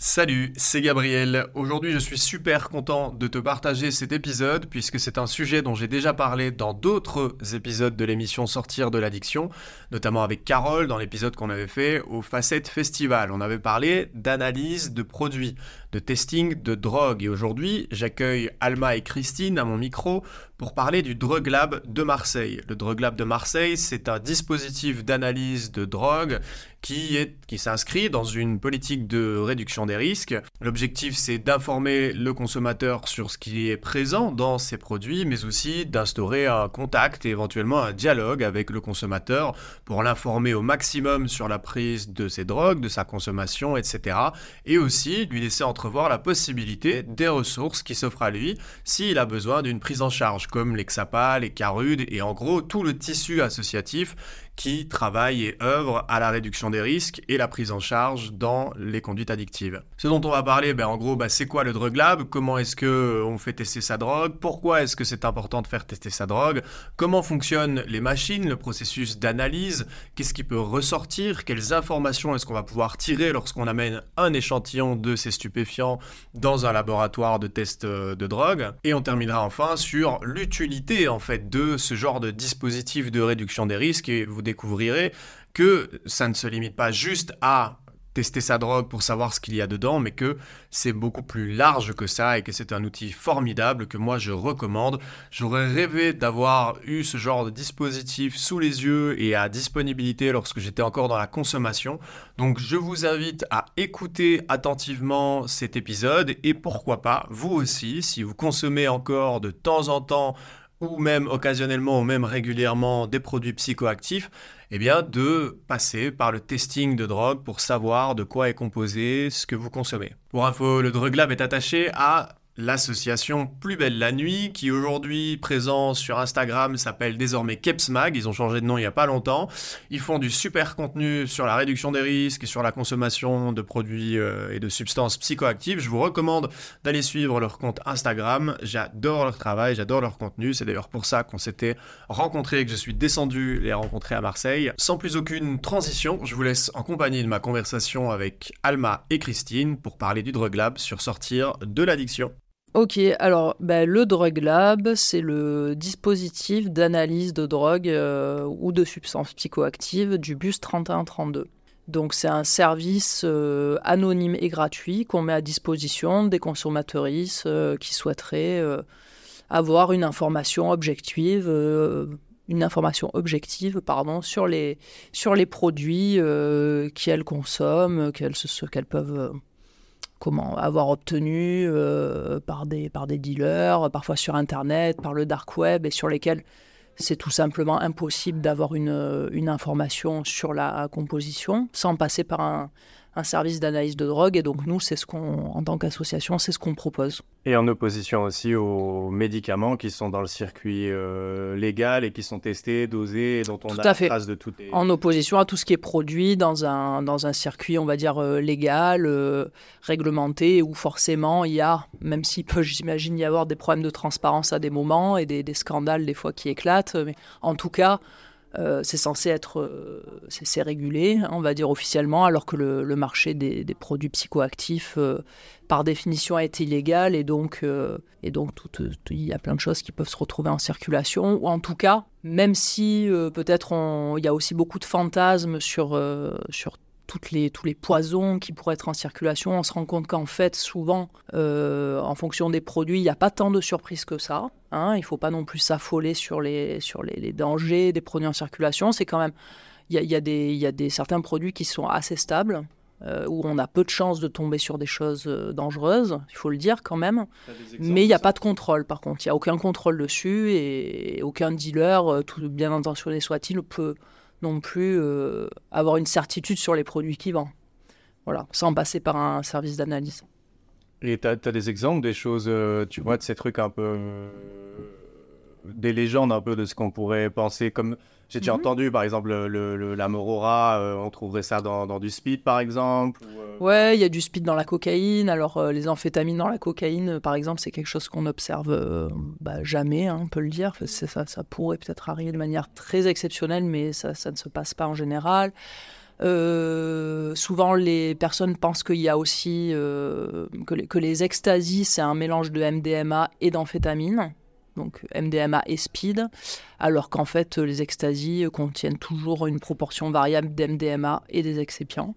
Salut, 0.00 0.52
c'est 0.56 0.80
Gabriel. 0.80 1.48
Aujourd'hui, 1.54 1.90
je 1.90 1.98
suis 1.98 2.18
super 2.18 2.68
content 2.68 3.12
de 3.12 3.26
te 3.26 3.38
partager 3.38 3.90
cet 3.90 4.12
épisode 4.12 4.66
puisque 4.66 5.00
c'est 5.00 5.18
un 5.18 5.26
sujet 5.26 5.60
dont 5.60 5.74
j'ai 5.74 5.88
déjà 5.88 6.14
parlé 6.14 6.52
dans 6.52 6.72
d'autres 6.72 7.36
épisodes 7.52 7.96
de 7.96 8.04
l'émission 8.04 8.46
Sortir 8.46 8.92
de 8.92 8.98
l'addiction, 9.00 9.50
notamment 9.90 10.22
avec 10.22 10.44
Carole 10.44 10.86
dans 10.86 10.98
l'épisode 10.98 11.34
qu'on 11.34 11.50
avait 11.50 11.66
fait 11.66 12.00
au 12.02 12.22
Facette 12.22 12.68
Festival. 12.68 13.32
On 13.32 13.40
avait 13.40 13.58
parlé 13.58 14.12
d'analyse 14.14 14.92
de 14.94 15.02
produits, 15.02 15.56
de 15.90 15.98
testing 15.98 16.62
de 16.62 16.76
drogue 16.76 17.24
et 17.24 17.28
aujourd'hui, 17.28 17.88
j'accueille 17.90 18.50
Alma 18.60 18.94
et 18.94 19.02
Christine 19.02 19.58
à 19.58 19.64
mon 19.64 19.78
micro 19.78 20.22
pour 20.58 20.74
parler 20.74 21.02
du 21.02 21.16
Drug 21.16 21.46
Lab 21.48 21.82
de 21.86 22.02
Marseille. 22.04 22.60
Le 22.68 22.76
Drug 22.76 23.00
Lab 23.00 23.16
de 23.16 23.24
Marseille, 23.24 23.76
c'est 23.76 24.08
un 24.08 24.20
dispositif 24.20 25.04
d'analyse 25.04 25.72
de 25.72 25.84
drogue 25.84 26.38
qui, 26.80 27.16
est, 27.16 27.36
qui 27.46 27.58
s'inscrit 27.58 28.10
dans 28.10 28.24
une 28.24 28.60
politique 28.60 29.06
de 29.06 29.36
réduction 29.36 29.86
des 29.86 29.96
risques. 29.96 30.34
L'objectif, 30.60 31.16
c'est 31.16 31.38
d'informer 31.38 32.12
le 32.12 32.32
consommateur 32.32 33.08
sur 33.08 33.30
ce 33.30 33.38
qui 33.38 33.68
est 33.68 33.76
présent 33.76 34.30
dans 34.32 34.58
ces 34.58 34.76
produits, 34.76 35.24
mais 35.24 35.44
aussi 35.44 35.86
d'instaurer 35.86 36.46
un 36.46 36.68
contact 36.68 37.26
et 37.26 37.30
éventuellement 37.30 37.82
un 37.82 37.92
dialogue 37.92 38.44
avec 38.44 38.70
le 38.70 38.80
consommateur 38.80 39.54
pour 39.84 40.02
l'informer 40.02 40.54
au 40.54 40.62
maximum 40.62 41.28
sur 41.28 41.48
la 41.48 41.58
prise 41.58 42.12
de 42.12 42.28
ces 42.28 42.44
drogues, 42.44 42.80
de 42.80 42.88
sa 42.88 43.04
consommation, 43.04 43.76
etc. 43.76 44.16
Et 44.64 44.78
aussi 44.78 45.26
lui 45.26 45.40
laisser 45.40 45.64
entrevoir 45.64 46.08
la 46.08 46.18
possibilité 46.18 47.02
des 47.02 47.28
ressources 47.28 47.82
qui 47.82 47.94
s'offrent 47.94 48.22
à 48.22 48.30
lui 48.30 48.56
s'il 48.84 49.18
a 49.18 49.26
besoin 49.26 49.62
d'une 49.62 49.80
prise 49.80 50.02
en 50.02 50.10
charge 50.10 50.46
comme 50.46 50.76
les 50.76 50.84
XAPA, 50.84 51.40
les 51.40 51.50
CARUD 51.50 52.04
et 52.08 52.22
en 52.22 52.34
gros 52.34 52.62
tout 52.62 52.82
le 52.82 52.96
tissu 52.96 53.42
associatif 53.42 54.14
qui 54.58 54.88
travaille 54.88 55.44
et 55.44 55.56
œuvre 55.62 56.04
à 56.08 56.18
la 56.18 56.30
réduction 56.30 56.68
des 56.68 56.80
risques 56.80 57.22
et 57.28 57.36
la 57.36 57.46
prise 57.46 57.70
en 57.70 57.78
charge 57.78 58.32
dans 58.32 58.72
les 58.76 59.00
conduites 59.00 59.30
addictives. 59.30 59.82
Ce 59.96 60.08
dont 60.08 60.20
on 60.24 60.30
va 60.30 60.42
parler, 60.42 60.74
ben, 60.74 60.88
en 60.88 60.96
gros, 60.96 61.14
ben, 61.14 61.28
c'est 61.28 61.46
quoi 61.46 61.62
le 61.62 61.72
Drug 61.72 61.94
Lab? 61.94 62.24
Comment 62.24 62.58
est-ce 62.58 62.74
que 62.74 63.22
on 63.24 63.38
fait 63.38 63.52
tester 63.52 63.80
sa 63.80 63.98
drogue? 63.98 64.34
Pourquoi 64.40 64.82
est-ce 64.82 64.96
que 64.96 65.04
c'est 65.04 65.24
important 65.24 65.62
de 65.62 65.68
faire 65.68 65.86
tester 65.86 66.10
sa 66.10 66.26
drogue? 66.26 66.62
Comment 66.96 67.22
fonctionnent 67.22 67.84
les 67.86 68.00
machines, 68.00 68.48
le 68.48 68.56
processus 68.56 69.20
d'analyse? 69.20 69.86
Qu'est-ce 70.16 70.34
qui 70.34 70.42
peut 70.42 70.58
ressortir? 70.58 71.44
Quelles 71.44 71.72
informations 71.72 72.34
est-ce 72.34 72.44
qu'on 72.44 72.54
va 72.54 72.64
pouvoir 72.64 72.96
tirer 72.96 73.30
lorsqu'on 73.30 73.68
amène 73.68 74.02
un 74.16 74.32
échantillon 74.32 74.96
de 74.96 75.14
ces 75.14 75.30
stupéfiants 75.30 76.00
dans 76.34 76.66
un 76.66 76.72
laboratoire 76.72 77.38
de 77.38 77.46
test 77.46 77.84
euh, 77.84 78.16
de 78.16 78.26
drogue? 78.26 78.72
Et 78.82 78.92
on 78.92 79.02
terminera 79.02 79.44
enfin 79.44 79.76
sur 79.76 80.18
l'utilité 80.24 81.06
en 81.06 81.20
fait 81.20 81.48
de 81.48 81.76
ce 81.76 81.94
genre 81.94 82.18
de 82.18 82.32
dispositif 82.32 83.12
de 83.12 83.20
réduction 83.20 83.64
des 83.64 83.76
risques. 83.76 84.08
Et 84.08 84.24
vous 84.24 84.42
découvrirez 84.48 85.12
que 85.52 86.00
ça 86.06 86.28
ne 86.28 86.34
se 86.34 86.46
limite 86.46 86.76
pas 86.76 86.90
juste 86.90 87.32
à 87.40 87.78
tester 88.18 88.40
sa 88.40 88.58
drogue 88.58 88.88
pour 88.88 89.04
savoir 89.04 89.32
ce 89.32 89.38
qu'il 89.38 89.54
y 89.54 89.62
a 89.62 89.68
dedans, 89.68 90.00
mais 90.00 90.10
que 90.10 90.38
c'est 90.70 90.92
beaucoup 90.92 91.22
plus 91.22 91.52
large 91.52 91.92
que 91.92 92.08
ça 92.08 92.36
et 92.36 92.42
que 92.42 92.50
c'est 92.50 92.72
un 92.72 92.82
outil 92.82 93.12
formidable 93.12 93.86
que 93.86 93.96
moi 93.96 94.18
je 94.18 94.32
recommande. 94.32 94.98
J'aurais 95.30 95.72
rêvé 95.72 96.12
d'avoir 96.12 96.78
eu 96.84 97.04
ce 97.04 97.16
genre 97.16 97.44
de 97.44 97.50
dispositif 97.50 98.36
sous 98.36 98.58
les 98.58 98.82
yeux 98.82 99.20
et 99.22 99.36
à 99.36 99.48
disponibilité 99.48 100.32
lorsque 100.32 100.58
j'étais 100.58 100.82
encore 100.82 101.06
dans 101.06 101.16
la 101.16 101.28
consommation. 101.28 102.00
Donc 102.38 102.58
je 102.58 102.74
vous 102.74 103.06
invite 103.06 103.44
à 103.50 103.66
écouter 103.76 104.40
attentivement 104.48 105.46
cet 105.46 105.76
épisode 105.76 106.34
et 106.42 106.54
pourquoi 106.54 107.02
pas 107.02 107.26
vous 107.30 107.52
aussi, 107.52 108.02
si 108.02 108.24
vous 108.24 108.34
consommez 108.34 108.88
encore 108.88 109.40
de 109.40 109.52
temps 109.52 109.86
en 109.90 110.00
temps 110.00 110.34
ou 110.80 110.98
même 110.98 111.26
occasionnellement 111.26 112.00
ou 112.00 112.04
même 112.04 112.24
régulièrement 112.24 113.06
des 113.06 113.20
produits 113.20 113.52
psychoactifs, 113.52 114.30
eh 114.70 114.78
bien 114.78 115.02
de 115.02 115.58
passer 115.66 116.10
par 116.10 116.32
le 116.32 116.40
testing 116.40 116.96
de 116.96 117.06
drogue 117.06 117.42
pour 117.42 117.60
savoir 117.60 118.14
de 118.14 118.22
quoi 118.22 118.48
est 118.48 118.54
composé 118.54 119.30
ce 119.30 119.46
que 119.46 119.56
vous 119.56 119.70
consommez. 119.70 120.14
Pour 120.28 120.46
info, 120.46 120.82
le 120.82 120.90
Drug 120.90 121.14
Lab 121.14 121.32
est 121.32 121.40
attaché 121.40 121.90
à 121.94 122.36
L'association 122.60 123.46
Plus 123.46 123.76
Belle 123.76 124.00
la 124.00 124.10
Nuit, 124.10 124.50
qui 124.52 124.72
aujourd'hui 124.72 125.36
présent 125.36 125.94
sur 125.94 126.18
Instagram, 126.18 126.76
s'appelle 126.76 127.16
désormais 127.16 127.54
Kepsmag. 127.54 128.16
Ils 128.16 128.28
ont 128.28 128.32
changé 128.32 128.60
de 128.60 128.66
nom 128.66 128.76
il 128.76 128.80
n'y 128.80 128.86
a 128.86 128.90
pas 128.90 129.06
longtemps. 129.06 129.48
Ils 129.90 130.00
font 130.00 130.18
du 130.18 130.28
super 130.28 130.74
contenu 130.74 131.28
sur 131.28 131.46
la 131.46 131.54
réduction 131.54 131.92
des 131.92 132.00
risques 132.00 132.42
et 132.42 132.46
sur 132.48 132.64
la 132.64 132.72
consommation 132.72 133.52
de 133.52 133.62
produits 133.62 134.18
euh, 134.18 134.52
et 134.52 134.58
de 134.58 134.68
substances 134.68 135.18
psychoactives. 135.18 135.78
Je 135.78 135.88
vous 135.88 136.00
recommande 136.00 136.50
d'aller 136.82 137.00
suivre 137.00 137.38
leur 137.38 137.58
compte 137.58 137.78
Instagram. 137.86 138.56
J'adore 138.60 139.26
leur 139.26 139.38
travail, 139.38 139.76
j'adore 139.76 140.00
leur 140.00 140.18
contenu. 140.18 140.52
C'est 140.52 140.64
d'ailleurs 140.64 140.88
pour 140.88 141.04
ça 141.04 141.22
qu'on 141.22 141.38
s'était 141.38 141.76
rencontrés 142.08 142.64
que 142.64 142.72
je 142.72 142.76
suis 142.76 142.92
descendu 142.92 143.60
les 143.60 143.72
rencontrer 143.72 144.16
à 144.16 144.20
Marseille. 144.20 144.72
Sans 144.78 144.98
plus 144.98 145.14
aucune 145.14 145.60
transition, 145.60 146.18
je 146.24 146.34
vous 146.34 146.42
laisse 146.42 146.72
en 146.74 146.82
compagnie 146.82 147.22
de 147.22 147.28
ma 147.28 147.38
conversation 147.38 148.10
avec 148.10 148.52
Alma 148.64 149.06
et 149.10 149.20
Christine 149.20 149.76
pour 149.76 149.96
parler 149.96 150.24
du 150.24 150.32
Drug 150.32 150.56
Lab 150.56 150.76
sur 150.78 151.02
sortir 151.02 151.56
de 151.64 151.84
l'addiction. 151.84 152.32
Ok, 152.74 153.00
alors 153.18 153.56
bah, 153.60 153.86
le 153.86 154.04
Drug 154.04 154.38
Lab, 154.38 154.94
c'est 154.94 155.22
le 155.22 155.74
dispositif 155.74 156.70
d'analyse 156.70 157.32
de 157.32 157.46
drogue 157.46 157.88
euh, 157.88 158.44
ou 158.44 158.72
de 158.72 158.84
substances 158.84 159.32
psychoactives 159.32 160.18
du 160.18 160.36
bus 160.36 160.60
3132. 160.60 161.46
Donc 161.88 162.12
c'est 162.12 162.28
un 162.28 162.44
service 162.44 163.22
euh, 163.24 163.78
anonyme 163.84 164.36
et 164.38 164.50
gratuit 164.50 165.06
qu'on 165.06 165.22
met 165.22 165.32
à 165.32 165.40
disposition 165.40 166.24
des 166.26 166.38
consommateurs 166.38 167.06
euh, 167.46 167.76
qui 167.78 167.94
souhaiteraient 167.94 168.62
avoir 169.48 169.92
une 169.92 170.04
information 170.04 170.70
objective, 170.70 171.48
une 172.48 172.62
information 172.62 173.10
objective 173.14 173.80
pardon, 173.80 174.20
sur, 174.20 174.46
les, 174.46 174.76
sur 175.12 175.34
les 175.34 175.46
produits 175.46 176.20
qu'elles 176.94 177.24
consomment, 177.24 178.12
qu'elles 178.12 178.86
peuvent 178.86 179.32
comment 180.18 180.56
avoir 180.56 180.88
obtenu 180.88 181.66
euh, 181.66 182.40
par, 182.40 182.66
des, 182.66 182.88
par 182.88 183.06
des 183.06 183.18
dealers, 183.18 183.90
parfois 183.90 184.16
sur 184.16 184.34
Internet, 184.34 185.00
par 185.00 185.14
le 185.14 185.26
dark 185.26 185.56
web, 185.56 185.86
et 185.86 185.90
sur 185.90 186.08
lesquels 186.08 186.42
c'est 186.96 187.16
tout 187.16 187.30
simplement 187.30 187.80
impossible 187.80 188.40
d'avoir 188.40 188.74
une, 188.74 189.28
une, 189.32 189.48
information 189.48 190.24
sur 190.24 190.52
la 190.52 190.88
composition 190.90 191.68
sans 191.72 191.94
passer 191.94 192.24
par 192.24 192.40
un, 192.40 192.70
un 193.16 193.24
service 193.24 193.60
d'analyse 193.60 193.96
de 193.96 194.06
drogue. 194.06 194.36
Et 194.36 194.42
donc 194.42 194.66
nous, 194.66 194.80
c'est 194.80 194.96
ce 194.96 195.06
qu'on, 195.06 195.50
en 195.52 195.62
tant 195.62 195.78
qu'association, 195.78 196.38
c'est 196.38 196.52
ce 196.52 196.58
qu'on 196.58 196.74
propose. 196.74 197.22
Et 197.44 197.56
en 197.56 197.66
opposition 197.66 198.22
aussi 198.24 198.54
aux 198.54 199.10
médicaments 199.10 199.76
qui 199.76 199.90
sont 199.90 200.08
dans 200.08 200.20
le 200.20 200.26
circuit 200.26 200.90
euh, 200.90 201.56
légal 201.56 202.04
et 202.04 202.12
qui 202.12 202.22
sont 202.22 202.38
testés, 202.38 202.86
dosés, 202.86 203.40
et 203.40 203.42
dont 203.42 203.58
on 203.64 203.68
tout 203.68 203.80
a 203.80 203.88
à 203.88 203.94
fait. 203.94 204.08
trace 204.08 204.26
de 204.26 204.34
tout. 204.34 204.52
En 204.72 204.88
opposition 204.90 205.38
à 205.38 205.44
tout 205.44 205.56
ce 205.56 205.64
qui 205.64 205.72
est 205.72 205.78
produit 205.78 206.36
dans 206.36 206.64
un, 206.64 207.02
dans 207.02 207.26
un 207.26 207.32
circuit, 207.32 207.78
on 207.78 207.84
va 207.84 207.96
dire, 207.96 208.18
euh, 208.18 208.40
légal, 208.40 209.06
euh, 209.06 209.46
réglementé, 209.82 210.62
où 210.62 210.74
forcément 210.74 211.44
il 211.44 211.54
y 211.54 211.60
a, 211.60 211.86
même 212.00 212.24
s'il 212.24 212.44
peut, 212.44 212.62
j'imagine, 212.62 213.18
y 213.18 213.24
avoir 213.24 213.46
des 213.46 213.56
problèmes 213.56 213.84
de 213.84 213.90
transparence 213.90 214.52
à 214.52 214.58
des 214.58 214.70
moments 214.70 215.16
et 215.16 215.26
des, 215.26 215.42
des 215.42 215.54
scandales 215.54 216.04
des 216.04 216.14
fois 216.14 216.32
qui 216.32 216.48
éclatent, 216.48 216.96
mais 216.96 217.14
en 217.42 217.54
tout 217.54 217.70
cas, 217.70 218.00
euh, 218.56 218.80
c'est 218.82 218.96
censé 218.96 219.28
être 219.28 219.60
euh, 219.60 220.02
c'est 220.28 220.62
régulé, 220.62 221.18
hein, 221.22 221.28
on 221.32 221.40
va 221.40 221.52
dire 221.52 221.68
officiellement, 221.68 222.24
alors 222.24 222.46
que 222.46 222.56
le, 222.56 222.96
marché 222.96 223.34
des, 223.34 223.64
produits 223.78 224.08
psychoactifs, 224.08 224.94
euh, 224.96 225.18
par 225.68 225.84
définition, 225.84 226.38
est 226.38 226.58
illégal 226.60 227.14
et 227.14 227.24
donc 227.24 227.62
et 228.22 228.30
donc 228.30 228.52
il 229.10 229.22
y 229.22 229.32
a 229.34 229.38
plein 229.38 229.54
de 229.54 229.60
choses 229.60 229.82
qui 229.82 229.92
peuvent 229.92 230.08
se 230.08 230.16
retrouver 230.16 230.48
en 230.48 230.58
circulation. 230.58 231.34
Ou 231.42 231.46
en 231.46 231.60
tout 231.60 231.74
cas, 231.74 232.06
même 232.22 232.54
si 232.54 233.08
peut-être 233.34 233.74
il 234.16 234.24
y 234.24 234.28
a 234.28 234.34
aussi 234.34 234.54
beaucoup 234.54 234.78
de 234.78 234.84
fantasmes 234.84 235.60
sur 235.60 236.00
sur 236.48 236.78
toutes 237.08 237.30
les, 237.32 237.50
tous 237.50 237.66
les 237.66 237.74
poisons 237.74 238.38
qui 238.38 238.52
pourraient 238.52 238.74
être 238.74 238.88
en 238.88 238.94
circulation, 238.94 239.58
on 239.58 239.62
se 239.64 239.72
rend 239.72 239.86
compte 239.86 240.06
qu'en 240.06 240.26
fait, 240.26 240.54
souvent, 240.54 241.08
euh, 241.34 242.00
en 242.00 242.14
fonction 242.14 242.50
des 242.50 242.60
produits, 242.60 243.00
il 243.00 243.02
n'y 243.02 243.08
a 243.08 243.16
pas 243.16 243.30
tant 243.30 243.50
de 243.50 243.60
surprises 243.62 244.04
que 244.04 244.18
ça. 244.18 244.50
Hein. 244.70 244.94
Il 244.94 245.00
ne 245.00 245.04
faut 245.04 245.16
pas 245.16 245.30
non 245.30 245.44
plus 245.44 245.58
s'affoler 245.58 246.12
sur, 246.12 246.42
les, 246.42 246.80
sur 246.80 247.02
les, 247.02 247.32
dangers 247.32 247.92
des 247.92 248.02
produits 248.02 248.28
en 248.28 248.34
circulation. 248.34 248.92
C'est 248.92 249.06
quand 249.06 249.18
même, 249.18 249.32
il 249.88 249.96
y 249.96 249.98
a, 249.98 250.02
y, 250.02 250.14
a 250.14 250.18
y 250.18 250.66
a, 250.66 250.72
des, 250.72 250.90
certains 250.90 251.22
produits 251.22 251.54
qui 251.54 251.64
sont 251.64 251.88
assez 251.88 252.14
stables. 252.14 252.62
Euh, 253.06 253.26
où 253.28 253.42
on 253.44 253.58
a 253.58 253.68
peu 253.68 253.84
de 253.84 253.90
chances 253.90 254.18
de 254.18 254.26
tomber 254.26 254.58
sur 254.58 254.76
des 254.76 254.84
choses 254.84 255.28
euh, 255.28 255.52
dangereuses, 255.52 256.18
il 256.30 256.36
faut 256.36 256.50
le 256.50 256.56
dire 256.56 256.82
quand 256.82 256.96
même. 256.96 257.26
Mais 257.78 258.02
il 258.02 258.08
n'y 258.08 258.12
a 258.12 258.18
pas 258.18 258.32
de 258.32 258.40
contrôle 258.40 258.84
par 258.84 259.00
contre, 259.00 259.24
il 259.24 259.28
n'y 259.28 259.30
a 259.30 259.36
aucun 259.36 259.56
contrôle 259.56 259.98
dessus 259.98 260.50
et, 260.50 261.22
aucun 261.22 261.52
dealer, 261.52 262.24
tout 262.26 262.48
bien 262.48 262.72
intentionné 262.72 263.20
soit-il, 263.20 263.62
peut, 263.62 263.94
non 264.42 264.60
plus 264.60 264.98
euh, 264.98 265.48
avoir 265.70 265.96
une 265.96 266.06
certitude 266.06 266.58
sur 266.58 266.74
les 266.74 266.84
produits 266.84 267.16
qu'il 267.16 267.34
vend. 267.34 267.48
Voilà, 268.24 268.46
sans 268.52 268.74
passer 268.74 269.00
par 269.00 269.16
un 269.16 269.42
service 269.42 269.76
d'analyse. 269.76 270.22
Et 271.00 271.18
tu 271.18 271.28
as, 271.28 271.36
des 271.36 271.70
exemples 271.70 272.02
des 272.02 272.12
choses, 272.12 272.46
euh, 272.48 272.84
tu 272.84 273.00
vois, 273.00 273.16
de 273.16 273.22
ces 273.22 273.34
trucs 273.34 273.58
un 273.58 273.70
peu. 273.70 273.82
Euh, 273.82 274.28
des 275.64 275.92
légendes 275.92 276.32
un 276.32 276.40
peu 276.40 276.56
de 276.56 276.64
ce 276.64 276.74
qu'on 276.74 276.90
pourrait 276.90 277.30
penser 277.30 277.70
comme. 277.70 277.96
J'ai 278.28 278.40
déjà 278.40 278.52
mhm. 278.52 278.60
entendu, 278.60 278.90
par 278.90 279.02
exemple, 279.02 279.30
le, 279.30 279.94
la 279.94 280.08
Morora, 280.08 280.96
on 280.98 281.08
trouverait 281.08 281.42
ça 281.42 281.62
dans, 281.62 281.98
du 281.98 282.10
speed, 282.10 282.42
par 282.42 282.60
exemple. 282.60 283.22
Ouais, 283.60 283.96
il 283.96 284.00
y 284.00 284.04
a 284.04 284.08
du 284.08 284.20
speed 284.20 284.44
dans 284.44 284.54
la 284.54 284.64
cocaïne. 284.64 285.28
Alors, 285.28 285.72
les 285.72 285.88
amphétamines 285.88 286.36
dans 286.36 286.48
la 286.48 286.58
cocaïne, 286.58 287.18
par 287.18 287.34
exemple, 287.34 287.60
c'est 287.60 287.72
quelque 287.72 287.86
chose 287.86 288.08
qu'on 288.08 288.26
observe 288.26 289.10
bah, 289.40 289.62
jamais, 289.64 290.06
hein, 290.06 290.20
on 290.22 290.28
peut 290.28 290.40
le 290.40 290.48
dire. 290.48 290.74
Ça, 290.86 291.44
pourrait 291.44 291.78
peut-être 291.78 292.08
arriver 292.08 292.30
de 292.30 292.38
manière 292.38 292.72
très 292.72 293.08
exceptionnelle, 293.08 293.64
mais 293.64 293.92
ça, 293.92 294.10
ne 294.10 294.36
se 294.36 294.48
passe 294.48 294.74
pas 294.74 294.86
en 294.86 294.94
général. 294.94 295.52
Euh, 296.20 297.34
souvent, 297.34 297.74
les 297.74 298.14
personnes 298.14 298.56
pensent 298.56 298.82
qu'il 298.82 298.96
y 298.96 299.08
a 299.08 299.16
aussi 299.16 299.70
euh, 299.72 300.48
que, 300.66 300.74
les, 300.74 300.86
que 300.86 301.22
extasies, 301.22 301.84
c'est 301.84 302.00
un 302.00 302.14
mélange 302.14 302.50
de 302.50 302.62
MDMA 302.62 303.30
et 303.40 303.50
d'amphétamine, 303.50 304.34
donc 304.76 305.06
MDMA 305.14 305.62
et 305.66 305.76
speed, 305.76 306.26
alors 306.78 307.08
qu'en 307.08 307.24
fait, 307.24 307.58
les 307.58 307.82
extasies 307.82 308.46
contiennent 308.52 308.98
toujours 308.98 309.46
une 309.46 309.60
proportion 309.60 310.10
variable 310.10 310.54
d'MDMA 310.54 311.22
et 311.28 311.42
des 311.42 311.60
excipients, 311.60 312.14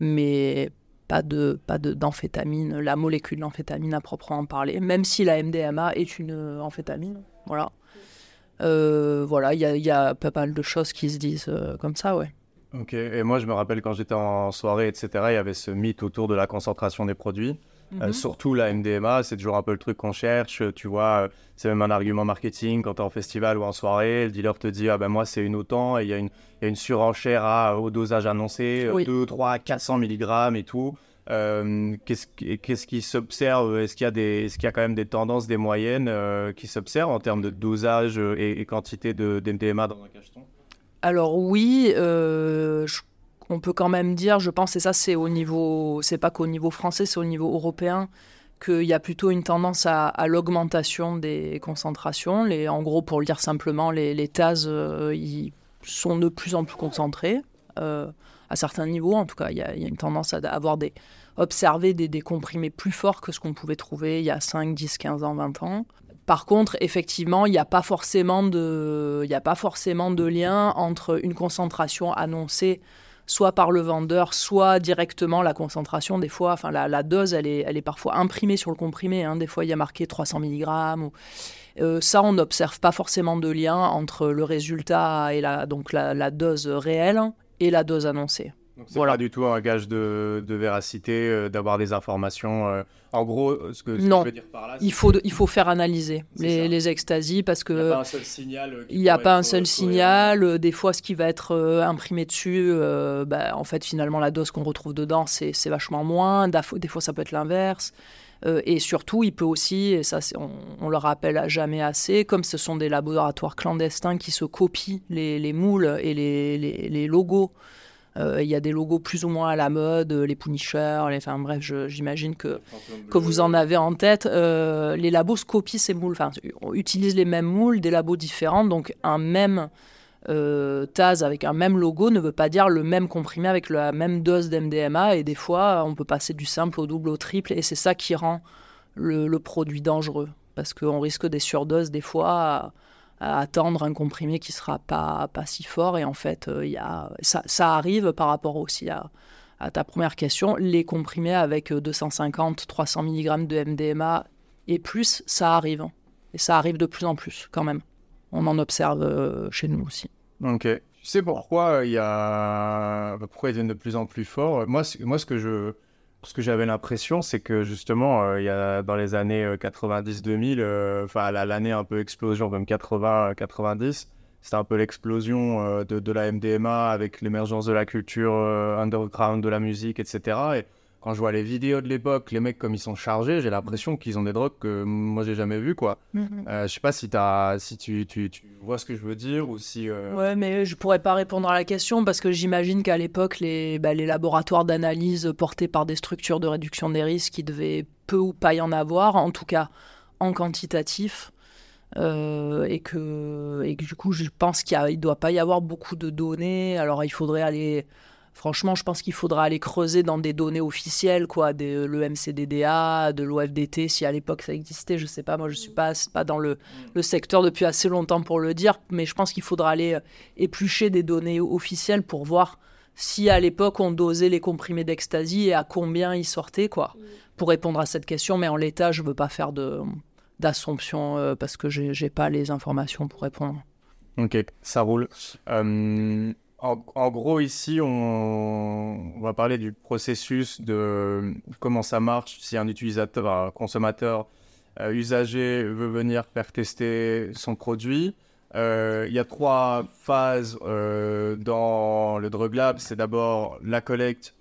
mais 0.00 0.70
pas 1.08 1.22
de 1.22 1.60
pas 1.66 1.78
d'amphétamine, 1.78 2.78
la 2.78 2.96
molécule 2.96 3.40
d'amphétamine 3.40 3.94
à 3.94 4.00
proprement 4.00 4.46
parler, 4.46 4.80
même 4.80 5.04
si 5.04 5.24
la 5.24 5.42
MDMA 5.42 5.92
est 5.94 6.18
une 6.18 6.58
amphétamine, 6.60 7.22
voilà. 7.46 7.72
Euh, 8.60 9.24
voilà, 9.28 9.52
il 9.52 9.60
y, 9.60 9.90
a 9.90 10.14
pas 10.14 10.30
mal 10.34 10.54
de 10.54 10.62
choses 10.62 10.92
qui 10.92 11.10
se 11.10 11.18
disent 11.18 11.50
comme 11.80 11.96
ça, 11.96 12.16
ouais. 12.16 12.32
Ok, 12.72 12.94
et 12.94 13.22
moi 13.22 13.38
je 13.38 13.46
me 13.46 13.52
rappelle 13.52 13.82
quand 13.82 13.92
j'étais 13.92 14.14
en 14.14 14.50
soirée, 14.50 14.88
etc., 14.88 15.08
il 15.28 15.34
y 15.34 15.36
avait 15.36 15.54
ce 15.54 15.70
mythe 15.70 16.02
autour 16.02 16.28
de 16.28 16.34
la 16.34 16.46
concentration 16.46 17.04
des 17.04 17.14
produits. 17.14 17.58
Euh, 18.00 18.06
mhm. 18.08 18.12
surtout 18.12 18.54
la 18.54 18.72
MDMA, 18.72 19.22
c'est 19.22 19.36
toujours 19.36 19.56
un 19.56 19.62
peu 19.62 19.72
le 19.72 19.78
truc 19.78 19.96
qu'on 19.96 20.12
cherche. 20.12 20.62
Tu 20.74 20.88
vois, 20.88 21.24
euh, 21.24 21.28
c'est 21.56 21.68
même 21.68 21.82
un 21.82 21.90
argument 21.90 22.24
marketing 22.24 22.82
quand 22.82 22.94
tu 22.94 23.02
es 23.02 23.04
en 23.04 23.10
festival 23.10 23.58
ou 23.58 23.62
en 23.62 23.72
soirée. 23.72 24.26
Le 24.26 24.30
dealer 24.30 24.58
te 24.58 24.66
dit 24.66 24.88
Ah 24.88 24.98
ben 24.98 25.08
moi 25.08 25.24
c'est 25.24 25.42
une 25.42 25.54
autant, 25.54 25.98
et 25.98 26.04
il 26.04 26.08
y, 26.08 26.14
a 26.14 26.18
une 26.68 26.76
surenchère 26.76 27.44
à, 27.44 27.78
au 27.78 27.90
dosage 27.90 28.26
annoncé 28.26 28.90
2, 29.06 29.26
3, 29.26 29.58
400 29.58 29.98
mg 29.98 30.56
et 30.56 30.64
tout. 30.64 30.96
Euh, 31.30 31.96
qu'est-ce 32.04 32.86
qui 32.86 33.02
s'observe? 33.02 33.78
Est-ce 33.78 33.96
qu'il 33.96 34.04
y, 34.04 34.08
a 34.08 34.10
des, 34.10 34.44
est 34.44 34.54
qu'il 34.54 34.64
y 34.64 34.66
a 34.66 34.72
quand 34.72 34.82
même 34.82 34.94
des 34.94 35.06
tendances, 35.06 35.46
des 35.46 35.56
moyennes 35.56 36.10
qui 36.54 36.66
s'observent 36.66 37.10
en 37.10 37.20
termes 37.20 37.42
de 37.42 37.50
dosage 37.50 38.18
et, 38.18 38.60
et 38.60 38.66
quantité 38.66 39.14
de, 39.14 39.40
d'MDMA 39.40 39.88
dans 39.88 40.02
un 40.02 40.08
cacheton? 40.08 40.42
Alors 41.04 41.36
oui, 41.36 41.92
euh, 41.94 42.86
on 43.50 43.60
peut 43.60 43.72
quand 43.72 43.88
même 43.88 44.14
dire, 44.14 44.38
je 44.38 44.50
pense, 44.50 44.76
et 44.76 44.80
ça 44.80 44.92
c'est 44.92 45.14
au 45.14 45.28
niveau, 45.28 46.00
c'est 46.02 46.18
pas 46.18 46.30
qu'au 46.30 46.46
niveau 46.46 46.70
français, 46.70 47.06
c'est 47.06 47.18
au 47.18 47.24
niveau 47.24 47.52
européen, 47.52 48.08
qu'il 48.64 48.82
y 48.82 48.92
a 48.92 49.00
plutôt 49.00 49.30
une 49.30 49.42
tendance 49.42 49.86
à, 49.86 50.12
l'augmentation 50.26 51.16
des 51.16 51.60
concentrations. 51.60 52.44
Les, 52.44 52.68
en 52.68 52.82
gros, 52.82 53.02
pour 53.02 53.20
le 53.20 53.26
dire 53.26 53.40
simplement, 53.40 53.90
les, 53.90 54.14
les 54.14 54.28
TAS 54.28 54.64
euh, 54.66 55.14
ils 55.14 55.52
sont 55.82 56.16
de 56.16 56.28
plus 56.28 56.54
en 56.54 56.64
plus 56.64 56.76
concentrés, 56.76 57.40
euh, 57.78 58.10
à 58.48 58.56
certains 58.56 58.86
niveaux 58.86 59.14
en 59.14 59.26
tout 59.26 59.36
cas. 59.36 59.50
Il 59.50 59.58
y 59.58 59.62
a, 59.62 59.74
une 59.74 59.96
tendance 59.96 60.32
à 60.32 60.38
avoir 60.38 60.78
des, 60.78 60.94
observer 61.36 61.94
des, 61.94 62.20
comprimés 62.20 62.70
plus 62.70 62.92
forts 62.92 63.20
que 63.20 63.32
ce 63.32 63.40
qu'on 63.40 63.54
pouvait 63.54 63.76
trouver 63.76 64.20
il 64.20 64.24
y 64.24 64.30
a 64.30 64.40
5, 64.40 64.74
10, 64.74 64.98
15 64.98 65.24
ans, 65.24 65.34
20 65.34 65.62
ans. 65.62 65.86
Par 66.26 66.46
contre, 66.46 66.76
effectivement, 66.80 67.44
il 67.44 67.50
n'y 67.50 67.58
a 67.58 67.60
il 67.60 67.62
a 67.62 67.66
pas 67.66 67.82
forcément 67.82 68.42
de 70.10 70.24
lien 70.24 70.70
entre 70.70 71.22
une 71.22 71.34
concentration 71.34 72.14
annoncée 72.14 72.80
soit 73.26 73.52
par 73.52 73.70
le 73.70 73.80
vendeur, 73.80 74.34
soit 74.34 74.78
directement 74.78 75.42
la 75.42 75.54
concentration. 75.54 76.18
Des 76.18 76.28
fois, 76.28 76.52
enfin 76.52 76.70
la, 76.70 77.02
dose, 77.02 77.34
elle 77.34 77.46
est, 77.46 77.64
elle 77.66 77.76
est 77.76 77.82
parfois 77.82 78.16
imprimée 78.16 78.56
sur 78.56 78.70
le 78.70 78.76
comprimé. 78.76 79.24
Hein. 79.24 79.36
Des 79.36 79.46
fois, 79.46 79.64
il 79.64 79.68
y 79.68 79.72
a 79.72 79.76
marqué 79.76 80.06
300 80.06 80.40
mg. 80.40 80.66
Euh, 81.80 82.00
ça, 82.00 82.22
on 82.22 82.34
n'observe 82.34 82.78
pas 82.80 82.92
forcément 82.92 83.36
de 83.36 83.50
lien 83.50 83.76
entre 83.76 84.28
le 84.28 84.44
résultat 84.44 85.34
et 85.34 85.40
la, 85.40 85.66
donc 85.66 85.92
la 85.92 86.30
dose 86.30 86.66
réelle 86.68 87.20
et 87.60 87.70
la 87.70 87.84
dose 87.84 88.06
annoncée. 88.06 88.52
Donc 88.76 88.86
c'est 88.88 88.96
voilà. 88.96 89.12
pas 89.12 89.18
du 89.18 89.30
tout 89.30 89.44
un 89.44 89.60
gage 89.60 89.86
de, 89.86 90.42
de 90.44 90.54
véracité, 90.56 91.28
euh, 91.28 91.48
d'avoir 91.48 91.78
des 91.78 91.92
informations. 91.92 92.68
Euh, 92.68 92.82
en 93.12 93.24
gros, 93.24 93.72
ce 93.72 93.84
que, 93.84 93.96
ce 94.00 94.04
non. 94.04 94.24
Que 94.24 94.30
je 94.30 94.34
veux 94.34 94.40
dire 94.40 94.50
par 94.50 94.66
là, 94.66 94.76
il 94.80 94.92
faut 94.92 95.12
il 95.22 95.30
faut 95.30 95.46
faire 95.46 95.68
analyser 95.68 96.24
les, 96.36 96.66
les, 96.66 96.88
extasies 96.88 97.44
parce 97.44 97.62
que 97.62 97.72
il 97.72 97.78
n'y 97.78 97.88
a 97.88 97.94
pas 97.94 98.00
un 98.00 98.04
seul 98.04 98.24
signal. 98.24 98.86
Il 98.90 99.00
n'y 99.00 99.08
a 99.08 99.18
pas 99.18 99.36
un 99.36 99.42
seul 99.44 99.66
signal. 99.66 100.58
Des 100.58 100.72
fois, 100.72 100.92
ce 100.92 101.02
qui 101.02 101.14
va 101.14 101.28
être 101.28 101.52
euh, 101.52 101.82
imprimé 101.82 102.24
dessus, 102.24 102.72
bah, 103.26 103.56
en 103.56 103.62
fait, 103.62 103.84
finalement, 103.84 104.18
la 104.18 104.32
dose 104.32 104.50
qu'on 104.50 104.64
retrouve 104.64 104.94
dedans, 104.94 105.26
c'est 105.26 105.68
vachement 105.68 106.02
moins. 106.02 106.48
Des 106.48 106.88
fois, 106.88 107.00
ça 107.00 107.12
peut 107.12 107.22
être 107.22 107.32
l'inverse. 107.32 107.92
et 108.44 108.80
surtout, 108.80 109.22
il 109.22 109.32
peut 109.32 109.44
aussi, 109.44 109.92
et 109.92 110.02
ça 110.02 110.18
on, 110.36 110.50
on, 110.80 110.88
le 110.88 110.96
rappelle 110.96 111.44
jamais 111.46 111.80
assez, 111.80 112.24
comme 112.24 112.42
ce 112.42 112.58
sont 112.58 112.74
des 112.74 112.88
laboratoires 112.88 113.54
clandestins 113.54 114.18
qui 114.18 114.32
se 114.32 114.44
copient 114.44 115.00
les, 115.08 115.38
les 115.38 115.52
moules 115.52 115.98
et 116.02 116.12
les, 116.12 116.58
les, 116.58 117.06
logos 117.06 117.52
euh, 117.54 117.58
il 118.16 118.46
y 118.46 118.54
a 118.54 118.60
des 118.60 118.70
logos 118.70 119.00
plus 119.00 119.24
ou 119.24 119.28
moins 119.28 119.50
à 119.50 119.56
la 119.56 119.70
mode, 119.70 120.12
euh, 120.12 120.26
les 120.26 120.36
Punisher, 120.36 121.04
les, 121.10 121.16
enfin 121.16 121.38
bref, 121.38 121.60
j'imagine 121.88 122.36
que, 122.36 122.60
que 123.10 123.18
vous 123.18 123.40
en 123.40 123.52
avez 123.52 123.76
en 123.76 123.94
tête. 123.94 124.26
Euh, 124.26 124.94
les 124.96 125.10
labos 125.10 125.44
copient 125.46 125.80
ces 125.80 125.94
moules, 125.94 126.12
enfin, 126.12 126.30
utilisent 126.72 127.16
les 127.16 127.24
mêmes 127.24 127.46
moules, 127.46 127.80
des 127.80 127.90
labos 127.90 128.16
différents, 128.16 128.64
donc 128.64 128.94
un 129.02 129.18
même 129.18 129.68
euh, 130.28 130.86
Taz 130.86 131.24
avec 131.24 131.44
un 131.44 131.52
même 131.52 131.76
logo 131.76 132.10
ne 132.10 132.20
veut 132.20 132.32
pas 132.32 132.48
dire 132.48 132.68
le 132.68 132.82
même 132.82 133.08
comprimé 133.08 133.48
avec 133.48 133.68
la 133.68 133.92
même 133.92 134.22
dose 134.22 134.48
d'MDMA, 134.48 135.16
et 135.16 135.24
des 135.24 135.34
fois, 135.34 135.82
on 135.84 135.94
peut 135.96 136.04
passer 136.04 136.34
du 136.34 136.44
simple 136.44 136.80
au 136.80 136.86
double, 136.86 137.08
au 137.08 137.16
triple, 137.16 137.52
et 137.52 137.62
c'est 137.62 137.74
ça 137.74 137.96
qui 137.96 138.14
rend 138.14 138.42
le, 138.94 139.26
le 139.26 139.38
produit 139.40 139.80
dangereux, 139.80 140.28
parce 140.54 140.72
qu'on 140.72 141.00
risque 141.00 141.26
des 141.26 141.40
surdoses 141.40 141.90
des 141.90 142.00
fois 142.00 142.72
attendre 143.20 143.82
un 143.82 143.92
comprimé 143.92 144.38
qui 144.38 144.52
sera 144.52 144.78
pas, 144.78 145.28
pas 145.32 145.46
si 145.46 145.62
fort. 145.62 145.98
Et 145.98 146.04
en 146.04 146.14
fait, 146.14 146.48
euh, 146.48 146.66
y 146.66 146.76
a, 146.76 147.12
ça, 147.20 147.42
ça, 147.46 147.74
arrive 147.76 148.12
par 148.12 148.28
rapport 148.28 148.56
aussi 148.56 148.90
à, 148.90 149.10
à, 149.60 149.70
ta 149.70 149.84
première 149.84 150.16
question. 150.16 150.56
Les 150.56 150.84
comprimés 150.84 151.34
avec 151.34 151.72
250, 151.72 152.66
300 152.66 153.02
mg 153.02 153.46
de 153.46 153.64
MDMA 153.64 154.26
et 154.68 154.78
plus, 154.78 155.22
ça 155.26 155.56
arrive. 155.56 155.86
Et 156.32 156.38
ça 156.38 156.58
arrive 156.58 156.76
de 156.76 156.86
plus 156.86 157.06
en 157.06 157.14
plus 157.14 157.48
quand 157.50 157.64
même. 157.64 157.80
On 158.32 158.46
en 158.46 158.58
observe 158.58 159.02
euh, 159.02 159.50
chez 159.50 159.68
nous 159.68 159.84
aussi. 159.84 160.10
Ok. 160.42 160.66
Tu 161.00 161.06
sais 161.10 161.22
pourquoi 161.22 161.84
y 161.84 161.98
a 161.98 163.16
pourquoi 163.18 163.50
ils 163.50 163.52
deviennent 163.52 163.68
de 163.68 163.74
plus 163.74 163.94
en 163.94 164.06
plus 164.06 164.24
forts? 164.24 164.66
Moi, 164.66 164.82
moi, 165.00 165.18
ce 165.18 165.26
que 165.26 165.38
je 165.38 165.74
ce 166.26 166.34
que 166.34 166.42
j'avais 166.42 166.66
l'impression, 166.66 167.22
c'est 167.22 167.40
que 167.40 167.62
justement, 167.62 168.22
euh, 168.22 168.40
il 168.40 168.44
y 168.44 168.48
a 168.48 168.82
dans 168.82 168.96
les 168.96 169.14
années 169.14 169.56
90-2000, 169.56 170.58
euh, 170.58 170.62
euh, 170.62 171.04
enfin 171.04 171.30
l'année 171.30 171.72
un 171.72 171.84
peu 171.84 172.00
explosion, 172.00 172.50
même 172.50 172.64
80-90, 172.64 174.08
c'était 174.40 174.56
un 174.56 174.64
peu 174.64 174.76
l'explosion 174.76 175.84
de, 175.84 176.12
la 176.12 176.30
MDMA 176.30 176.90
avec 176.90 177.22
l'émergence 177.22 177.64
de 177.66 177.72
la 177.72 177.86
culture 177.86 178.34
underground, 178.34 179.42
de 179.42 179.48
la 179.48 179.58
musique, 179.58 179.98
etc. 179.98 180.38
Et 180.56 180.64
quand 181.04 181.12
je 181.12 181.18
vois 181.18 181.32
les 181.32 181.42
vidéos 181.42 181.82
de 181.82 181.86
l'époque, 181.86 182.32
les 182.32 182.40
mecs 182.40 182.56
comme 182.56 182.74
ils 182.74 182.78
sont 182.78 182.94
chargés, 182.94 183.42
j'ai 183.42 183.50
l'impression 183.50 183.98
qu'ils 183.98 184.18
ont 184.18 184.22
des 184.22 184.32
drogues 184.32 184.58
que 184.58 184.84
moi 184.84 185.22
j'ai 185.22 185.34
jamais 185.34 185.58
vu 185.58 185.74
quoi. 185.74 185.98
Mm-hmm. 186.14 186.48
Euh, 186.48 186.66
je 186.66 186.72
sais 186.72 186.80
pas 186.80 186.92
si, 186.92 187.10
as, 187.12 187.56
si 187.58 187.76
tu, 187.76 188.06
tu, 188.06 188.30
tu, 188.30 188.42
vois 188.62 188.78
ce 188.78 188.86
que 188.86 188.96
je 188.96 189.02
veux 189.02 189.14
dire 189.14 189.50
ou 189.50 189.58
si. 189.58 189.90
Euh, 189.90 190.14
ouais, 190.14 190.34
mais 190.34 190.64
je 190.64 190.74
pourrais 190.74 191.00
pas 191.00 191.12
répondre 191.12 191.46
à 191.46 191.52
la 191.52 191.64
question 191.64 192.06
parce 192.06 192.22
que 192.22 192.32
j'imagine 192.32 192.82
qu'à 192.82 192.96
l'époque 192.96 193.40
les, 193.40 193.78
bah, 193.78 193.92
les 193.92 194.06
laboratoires 194.06 194.64
d'analyse 194.64 195.30
portés 195.36 195.68
par 195.68 195.84
des 195.84 195.94
structures 195.94 196.40
de 196.40 196.46
réduction 196.46 196.88
des 196.88 197.02
risques, 197.02 197.36
il 197.36 197.44
devait 197.44 197.84
peu 198.06 198.16
ou 198.16 198.32
pas 198.32 198.54
y 198.54 198.62
en 198.62 198.72
avoir, 198.72 199.16
en 199.16 199.30
tout 199.30 199.44
cas 199.44 199.68
en 200.20 200.32
quantitatif. 200.32 201.32
Euh, 201.98 202.64
et, 202.64 202.80
que, 202.80 203.62
et 203.62 203.76
que 203.76 203.84
du 203.84 203.94
coup, 203.94 204.12
je 204.12 204.24
pense 204.36 204.62
qu'il 204.62 204.78
ne 204.78 204.96
doit 204.96 205.14
pas 205.16 205.30
y 205.30 205.38
avoir 205.38 205.60
beaucoup 205.60 205.96
de 205.96 206.08
données. 206.08 206.76
Alors, 206.78 207.04
il 207.04 207.10
faudrait 207.10 207.42
aller 207.42 207.86
Franchement, 208.34 208.74
je 208.74 208.82
pense 208.82 209.00
qu'il 209.00 209.12
faudra 209.12 209.44
aller 209.44 209.60
creuser 209.60 210.02
dans 210.02 210.18
des 210.18 210.32
données 210.32 210.60
officielles, 210.60 211.28
quoi, 211.28 211.52
de 211.52 211.84
le 211.84 212.08
MCDDA, 212.08 213.12
de 213.12 213.22
l'OFDT, 213.22 213.86
si 213.86 214.04
à 214.04 214.10
l'époque 214.10 214.42
ça 214.42 214.52
existait, 214.52 214.98
je 214.98 215.06
sais 215.06 215.22
pas. 215.22 215.36
Moi, 215.36 215.48
je 215.48 215.54
suis 215.54 215.70
pas, 215.70 215.94
dans 216.24 216.38
le, 216.38 216.58
secteur 217.00 217.42
depuis 217.42 217.64
assez 217.64 217.88
longtemps 217.88 218.22
pour 218.22 218.40
le 218.40 218.52
dire, 218.52 218.80
mais 218.90 219.06
je 219.06 219.14
pense 219.14 219.32
qu'il 219.32 219.44
faudra 219.44 219.70
aller 219.70 219.94
euh, 219.94 220.00
éplucher 220.36 220.90
des 220.90 221.04
données 221.04 221.40
officielles 221.40 222.02
pour 222.02 222.24
voir 222.24 222.58
si 222.96 223.30
à 223.30 223.38
l'époque 223.38 223.78
on 223.78 223.92
dosait 223.92 224.28
les 224.28 224.40
comprimés 224.40 224.84
d'ecstasy 224.84 225.48
et 225.48 225.54
à 225.54 225.62
combien 225.62 226.12
ils 226.12 226.24
sortaient, 226.24 226.68
quoi, 226.68 226.96
pour 227.36 227.48
répondre 227.48 227.78
à 227.78 227.86
cette 227.86 228.04
question. 228.04 228.36
Mais 228.36 228.48
en 228.48 228.56
l'état, 228.56 228.90
je 228.90 229.02
veux 229.02 229.14
pas 229.14 229.28
faire 229.28 229.52
de 229.52 229.80
d'assomption 230.40 231.16
euh, 231.16 231.36
parce 231.36 231.56
que 231.56 231.68
j'ai 231.68 232.10
pas 232.10 232.28
les 232.30 232.50
informations 232.50 233.06
pour 233.06 233.22
répondre. 233.22 233.62
Ok, 234.18 234.36
ça 234.60 234.80
roule. 234.80 235.08
Euh, 235.48 236.32
en, 236.64 237.10
gros, 237.10 237.40
ici, 237.40 237.78
on, 237.82 239.20
va 239.20 239.34
parler 239.34 239.58
du 239.58 239.72
processus 239.72 240.60
de 240.60 241.34
comment 241.60 241.82
ça 241.82 242.00
marche 242.00 242.38
si 242.40 242.56
un 242.56 242.66
utilisateur, 242.68 243.28
un 243.28 243.50
consommateur, 243.50 244.26
euh, 244.80 244.92
usager 244.92 245.62
veut 245.62 245.88
venir 245.88 246.24
faire 246.24 246.50
tester 246.52 247.30
son 247.34 247.54
produit. 247.54 248.14
Euh, 248.54 249.04
il 249.08 249.14
y 249.14 249.18
a 249.18 249.24
trois 249.24 249.84
phases 250.00 250.58
euh, 250.62 251.36
dans 251.36 252.18
le 252.18 252.30
Drug 252.30 252.54
Lab. 252.54 252.78
C'est 252.78 252.96
d'abord 252.96 253.58
la 253.62 253.80
collecte, 253.82 254.34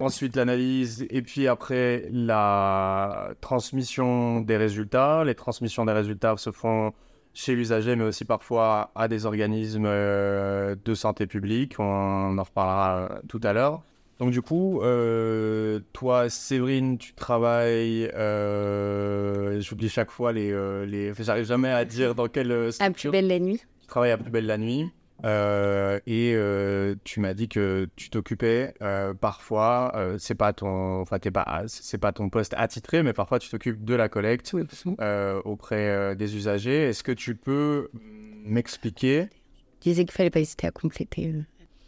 ensuite 0.00 0.36
l'analyse 0.36 1.06
et 1.08 1.22
puis 1.22 1.48
après 1.48 2.08
la 2.12 3.30
transmission 3.40 4.40
des 4.42 4.58
résultats. 4.58 5.24
Les 5.24 5.34
transmissions 5.34 5.86
des 5.86 5.92
résultats 5.92 6.36
se 6.36 6.50
font 6.50 6.92
chez 7.34 7.54
l'usager, 7.54 7.96
mais 7.96 8.04
aussi 8.04 8.24
parfois 8.24 8.92
à 8.94 9.08
des 9.08 9.26
organismes 9.26 9.86
euh, 9.86 10.76
de 10.84 10.94
santé 10.94 11.26
publique. 11.26 11.78
On 11.78 12.38
en 12.38 12.42
reparlera 12.42 12.96
euh, 12.96 13.20
tout 13.28 13.40
à 13.42 13.52
l'heure. 13.52 13.82
Donc 14.20 14.30
du 14.30 14.40
coup, 14.40 14.80
euh, 14.82 15.80
toi, 15.92 16.30
Séverine, 16.30 16.96
tu 16.96 17.12
travailles, 17.14 18.08
j'oublie 19.60 19.88
chaque 19.88 20.12
fois 20.12 20.32
les... 20.32 20.52
les... 20.86 21.12
J'arrive 21.18 21.44
jamais 21.44 21.70
à 21.70 21.84
dire 21.84 22.14
dans 22.14 22.28
quelle 22.28 22.72
structure. 22.72 23.10
À 23.10 23.12
plus 23.12 23.18
belle 23.18 23.26
la 23.26 23.40
nuit. 23.40 23.60
Tu 23.80 23.86
travailles 23.88 24.12
à 24.12 24.18
plus 24.18 24.30
belle 24.30 24.46
la 24.46 24.56
nuit. 24.56 24.88
Euh, 25.22 26.00
et 26.06 26.32
euh, 26.34 26.96
tu 27.04 27.20
m'as 27.20 27.34
dit 27.34 27.48
que 27.48 27.88
tu 27.96 28.10
t'occupais 28.10 28.74
euh, 28.82 29.14
parfois, 29.14 29.94
c'est 30.18 30.34
pas 30.34 30.52
ton, 30.52 31.00
enfin 31.00 31.18
pas, 31.18 31.62
c'est 31.66 31.98
pas 31.98 32.12
ton 32.12 32.28
poste 32.28 32.54
attitré, 32.56 33.02
mais 33.02 33.12
parfois 33.12 33.38
tu 33.38 33.48
t'occupes 33.48 33.84
de 33.84 33.94
la 33.94 34.08
collecte 34.08 34.54
auprès 35.44 36.16
des 36.16 36.36
usagers. 36.36 36.88
Est-ce 36.88 37.02
que 37.02 37.12
tu 37.12 37.34
peux 37.36 37.90
m'expliquer 38.44 39.28
Je 39.80 39.90
disais 39.90 40.04
qu'il 40.04 40.12
fallait 40.12 40.30
pas 40.30 40.40
hésiter 40.40 40.66
à 40.66 40.70
compléter. 40.70 41.34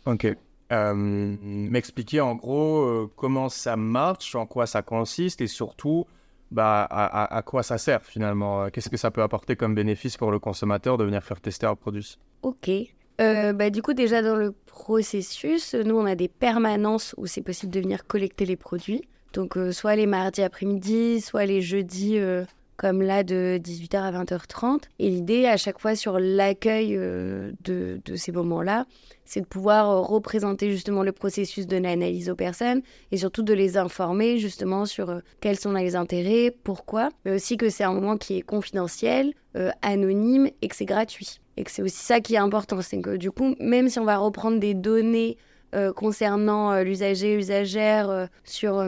Ok. 0.07 0.27
m'expliquer 0.71 2.21
en 2.21 2.37
gros 2.37 3.11
comment 3.17 3.49
ça 3.49 3.77
marche, 3.77 4.35
en 4.35 4.47
quoi 4.47 4.67
ça 4.67 4.83
consiste 4.83 5.41
et 5.41 5.49
surtout 5.49 6.07
bah, 6.53 6.87
à, 6.89 7.37
à, 7.37 7.43
quoi 7.43 7.65
ça 7.65 7.77
sert 7.77 8.05
finalement? 8.05 8.71
Qu'est-ce 8.71 8.89
que 8.89 8.97
ça 8.97 9.11
peut 9.11 9.23
apporter 9.23 9.57
comme 9.57 9.75
bénéfice 9.75 10.17
pour 10.17 10.31
le 10.31 10.39
consommateur 10.39 10.97
de 10.97 11.05
venir 11.05 11.23
faire 11.25 11.41
tester 11.41 11.67
un 11.67 11.75
produit? 11.75 12.19
Ok. 12.43 12.71
Euh, 13.21 13.53
bah, 13.53 13.71
du 13.71 13.83
coup, 13.83 13.95
déjà 13.95 14.23
dans 14.23 14.37
le 14.37 14.53
processus, 14.53 15.75
nous, 15.75 15.97
on 15.97 16.07
a 16.07 16.15
des 16.15 16.29
permanences 16.29 17.15
où 17.17 17.27
c'est 17.27 17.43
possible 17.43 17.73
de 17.73 17.81
venir 17.81 18.07
collecter 18.07 18.45
les 18.45 18.57
produits. 18.57 19.03
Donc, 19.33 19.57
euh, 19.57 19.73
soit 19.73 19.97
les 19.97 20.07
mardis 20.07 20.43
après-midi, 20.43 21.21
soit 21.21 21.47
les 21.47 21.63
jeudis, 21.63 22.19
euh, 22.19 22.45
comme 22.77 23.03
là, 23.03 23.23
de 23.23 23.59
18h 23.63 23.97
à 23.97 24.13
20h30. 24.13 24.83
Et 24.99 25.11
l'idée, 25.11 25.47
à 25.47 25.57
chaque 25.57 25.79
fois, 25.79 25.95
sur 25.95 26.19
l'accueil 26.19 26.95
de, 26.95 27.55
de, 27.65 28.17
ces 28.17 28.33
moments-là, 28.33 28.87
c'est 29.25 29.41
de 29.41 29.47
pouvoir 29.47 30.07
représenter 30.07 30.71
justement 30.71 31.03
le 31.03 31.13
processus 31.13 31.67
de 31.67 31.77
l'analyse 31.77 32.31
aux 32.31 32.37
personnes 32.37 32.83
et 33.13 33.17
surtout 33.17 33.43
de 33.43 33.55
les 33.55 33.77
informer 33.77 34.39
justement 34.39 34.87
sur 34.87 35.21
quels 35.41 35.59
sont 35.59 35.73
les 35.73 35.97
intérêts, 35.97 36.55
pourquoi, 36.65 37.09
mais 37.25 37.35
aussi 37.35 37.57
que 37.57 37.69
c'est 37.69 37.85
un 37.85 37.93
moment 37.93 38.17
qui 38.17 38.39
est 38.39 38.43
confidentiel, 38.43 39.33
anonyme 39.83 40.49
et 40.63 40.69
que 40.69 40.77
c'est 40.77 40.85
gratuit. 40.85 41.41
Et 41.57 41.65
que 41.65 41.71
c'est 41.71 41.83
aussi 41.83 42.05
ça 42.05 42.21
qui 42.21 42.35
est 42.35 42.39
important, 42.39 42.83
c'est 42.83 43.01
que 43.01 43.17
du 43.17 43.31
coup, 43.31 43.55
même 43.59 43.89
si 43.89 43.99
on 43.99 44.05
va 44.05 44.19
reprendre 44.19 44.61
des 44.61 44.75
données 44.75 45.39
euh, 45.75 45.93
concernant 45.93 46.73
euh, 46.73 46.85
l'usager, 46.85 47.35
usagère, 47.35 48.09
euh, 48.09 48.27
sur 48.45 48.87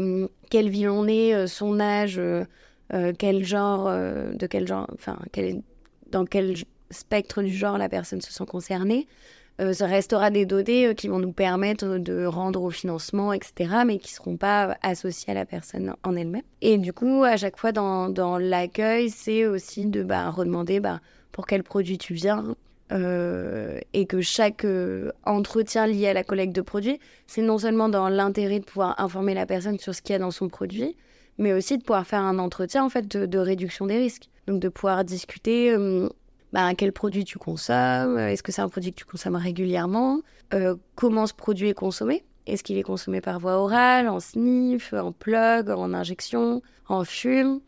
quelle 0.51 0.69
ville 0.69 0.89
on 0.89 1.07
est, 1.07 1.47
son 1.47 1.81
âge, 1.81 2.21
quel 3.19 3.45
genre, 3.45 3.91
de 3.91 4.47
quel 4.47 4.67
genre, 4.67 4.87
enfin, 4.95 5.19
dans 6.11 6.25
quel 6.25 6.55
spectre 6.91 7.43
du 7.43 7.53
genre 7.53 7.79
la 7.79 7.89
personne 7.89 8.21
se 8.21 8.33
sent 8.33 8.47
concernée, 8.47 9.07
ça 9.73 9.87
restera 9.87 10.31
des 10.31 10.47
données 10.47 10.95
qui 10.95 11.09
vont 11.09 11.19
nous 11.19 11.33
permettre 11.33 11.99
de 11.99 12.25
rendre 12.25 12.63
au 12.63 12.71
financement, 12.71 13.33
etc., 13.33 13.83
mais 13.85 13.99
qui 13.99 14.13
ne 14.13 14.17
seront 14.17 14.37
pas 14.37 14.77
associées 14.83 15.33
à 15.33 15.35
la 15.35 15.45
personne 15.45 15.95
en 16.05 16.17
elle-même. 16.17 16.43
Et 16.63 16.79
du 16.79 16.93
coup, 16.93 17.25
à 17.25 17.37
chaque 17.37 17.59
fois 17.59 17.73
dans, 17.73 18.09
dans 18.09 18.39
l'accueil, 18.39 19.11
c'est 19.11 19.47
aussi 19.47 19.87
de 19.87 20.03
bah, 20.03 20.31
redemander 20.31 20.81
bah, 20.81 21.01
pour 21.33 21.47
quel 21.47 21.63
produit 21.65 21.99
tu 21.99 22.15
viens, 22.15 22.55
euh, 22.91 23.79
et 23.93 24.07
que 24.07 24.23
chaque 24.23 24.65
euh, 24.65 25.13
entretien 25.27 25.87
lié 25.87 26.09
à 26.09 26.15
la 26.15 26.25
collecte 26.25 26.55
de 26.55 26.63
produits, 26.63 26.99
c'est 27.27 27.43
non 27.43 27.59
seulement 27.59 27.91
dans 27.91 28.09
l'intérêt 28.09 28.61
de 28.61 28.65
pouvoir 28.65 28.99
informer 28.99 29.35
la 29.35 29.45
personne 29.45 29.79
sur 29.79 29.95
ce 29.95 30.01
qu'il 30.01 30.15
y 30.15 30.17
a 30.17 30.19
dans 30.19 30.31
son 30.31 30.49
produit, 30.49 30.97
mais 31.39 31.53
aussi 31.53 31.79
de 31.79 31.83
pouvoir 31.83 32.07
faire 32.07 32.21
un 32.21 32.39
entretien 32.39 32.85
en 32.85 32.89
fait 32.89 33.09
de, 33.09 33.39
réduction 33.39 33.87
des 33.87 33.99
risques. 33.99 34.29
Donc 34.47 34.61
de 34.61 34.69
pouvoir 34.69 35.05
discuter 35.05 35.73
euh, 35.73 36.09
bah, 36.53 36.75
quel 36.77 36.93
produit 36.93 37.25
tu 37.25 37.39
consommes, 37.39 38.19
est-ce 38.19 38.43
que 38.43 38.53
c'est 38.53 38.63
un 38.63 38.69
produit 38.69 38.93
que 38.93 38.99
tu 38.99 39.05
consommes 39.05 39.37
régulièrement, 39.37 40.21
comment 40.95 41.27
ce 41.27 41.35
produit 41.35 41.69
est 41.69 41.75
consommé, 41.75 42.25
est-ce 42.47 42.63
qu'il 42.63 42.79
est 42.79 42.83
consommé 42.83 43.21
par 43.21 43.39
voie 43.39 43.59
orale, 43.59 44.09
en 44.09 44.21
sniff, 44.21 44.95
en 44.95 45.13
plug, 45.13 45.69
en 45.69 45.93
injection, 45.93 46.63
en 46.89 47.05
fume 47.05 47.61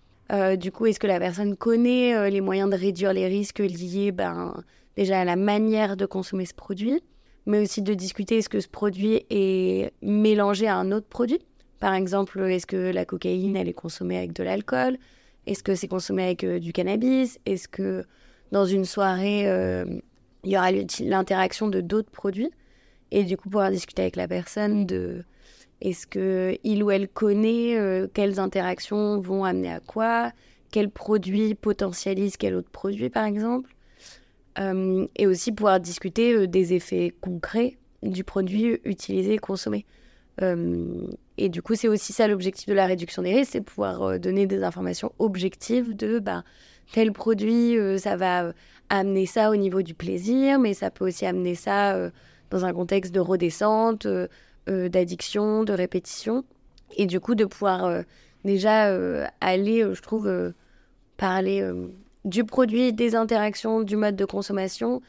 du 0.58 0.70
coup, 0.70 0.86
est-ce 0.86 1.00
que 1.00 1.08
la 1.08 1.18
personne 1.18 1.56
connaît 1.56 2.30
les 2.30 2.40
moyens 2.40 2.70
de 2.70 2.76
réduire 2.76 3.12
les 3.12 3.26
risques 3.26 3.58
liés 3.58 4.12
ben, 4.12 4.54
déjà 4.96 5.20
à 5.20 5.24
la 5.24 5.36
manière 5.36 5.96
de 5.96 6.06
consommer 6.06 6.46
ce 6.46 6.54
produit, 6.54 7.02
mais 7.46 7.60
aussi 7.60 7.82
de 7.82 7.94
discuter 7.94 8.38
est-ce 8.38 8.48
que 8.48 8.60
ce 8.60 8.68
produit 8.68 9.24
est 9.30 9.92
mélangé 10.02 10.66
à 10.66 10.76
un 10.76 10.92
autre 10.92 11.06
produit? 11.06 11.40
Par 11.80 11.94
exemple, 11.94 12.38
est-ce 12.42 12.66
que 12.66 12.92
la 12.92 13.06
cocaïne, 13.06 13.56
elle 13.56 13.68
est 13.68 13.72
consommée 13.72 14.18
avec 14.18 14.34
de 14.34 14.42
l'alcool? 14.42 14.98
Est-ce 15.46 15.62
que 15.62 15.74
c'est 15.74 15.88
consommé 15.88 16.22
avec 16.24 16.44
euh, 16.44 16.58
du 16.60 16.72
cannabis? 16.74 17.38
Est-ce 17.46 17.68
que 17.68 18.04
dans 18.52 18.66
une 18.66 18.84
soirée, 18.84 19.48
euh, 19.48 19.86
il 20.44 20.52
y 20.52 20.56
aura 20.58 20.70
l'interaction 20.70 21.68
de 21.68 21.80
d'autres 21.80 22.10
produits? 22.10 22.50
Et 23.10 23.24
du 23.24 23.38
coup, 23.38 23.48
pouvoir 23.48 23.70
discuter 23.70 24.02
avec 24.02 24.16
la 24.16 24.28
personne 24.28 24.84
de 24.84 25.24
est-ce 25.80 26.06
que 26.06 26.58
il 26.62 26.82
ou 26.84 26.90
elle 26.90 27.08
connaît 27.08 27.78
euh, 27.78 28.06
quelles 28.12 28.38
interactions 28.38 29.18
vont 29.18 29.44
amener 29.44 29.72
à 29.72 29.80
quoi? 29.80 30.32
Quel 30.70 30.90
produit 30.90 31.54
potentialise 31.54 32.36
quel 32.36 32.54
autre 32.54 32.70
produit, 32.70 33.08
par 33.08 33.24
exemple? 33.24 33.74
Et 35.16 35.26
aussi 35.26 35.52
pouvoir 35.52 35.80
discuter 35.80 36.46
des 36.46 36.74
effets 36.74 37.14
concrets 37.22 37.78
du 38.02 38.24
produit 38.24 38.78
utilisé 38.84 39.34
et 39.34 39.38
consommé. 39.38 39.86
Et 41.40 41.48
du 41.48 41.62
coup, 41.62 41.74
c'est 41.74 41.88
aussi 41.88 42.12
ça 42.12 42.28
l'objectif 42.28 42.68
de 42.68 42.74
la 42.74 42.86
réduction 42.86 43.22
des 43.22 43.34
risques, 43.34 43.52
c'est 43.52 43.60
pouvoir 43.62 44.20
donner 44.20 44.46
des 44.46 44.62
informations 44.62 45.12
objectives 45.18 45.96
de 45.96 46.18
bah, 46.18 46.44
tel 46.92 47.12
produit, 47.12 47.76
ça 47.98 48.16
va 48.16 48.52
amener 48.90 49.24
ça 49.24 49.50
au 49.50 49.56
niveau 49.56 49.80
du 49.80 49.94
plaisir, 49.94 50.58
mais 50.58 50.74
ça 50.74 50.90
peut 50.90 51.06
aussi 51.06 51.24
amener 51.24 51.54
ça 51.54 52.10
dans 52.50 52.64
un 52.66 52.72
contexte 52.74 53.14
de 53.14 53.20
redescente, 53.20 54.06
d'addiction, 54.66 55.64
de 55.64 55.72
répétition. 55.72 56.44
Et 56.96 57.06
du 57.06 57.20
coup, 57.20 57.34
de 57.34 57.46
pouvoir 57.46 58.02
déjà 58.44 58.94
aller, 59.40 59.82
je 59.94 60.02
trouve, 60.02 60.52
parler 61.16 61.64
du 62.26 62.44
produit, 62.44 62.92
des 62.92 63.14
interactions, 63.14 63.80
du 63.80 63.96
mode 63.96 64.16
de 64.16 64.26
consommation 64.26 65.00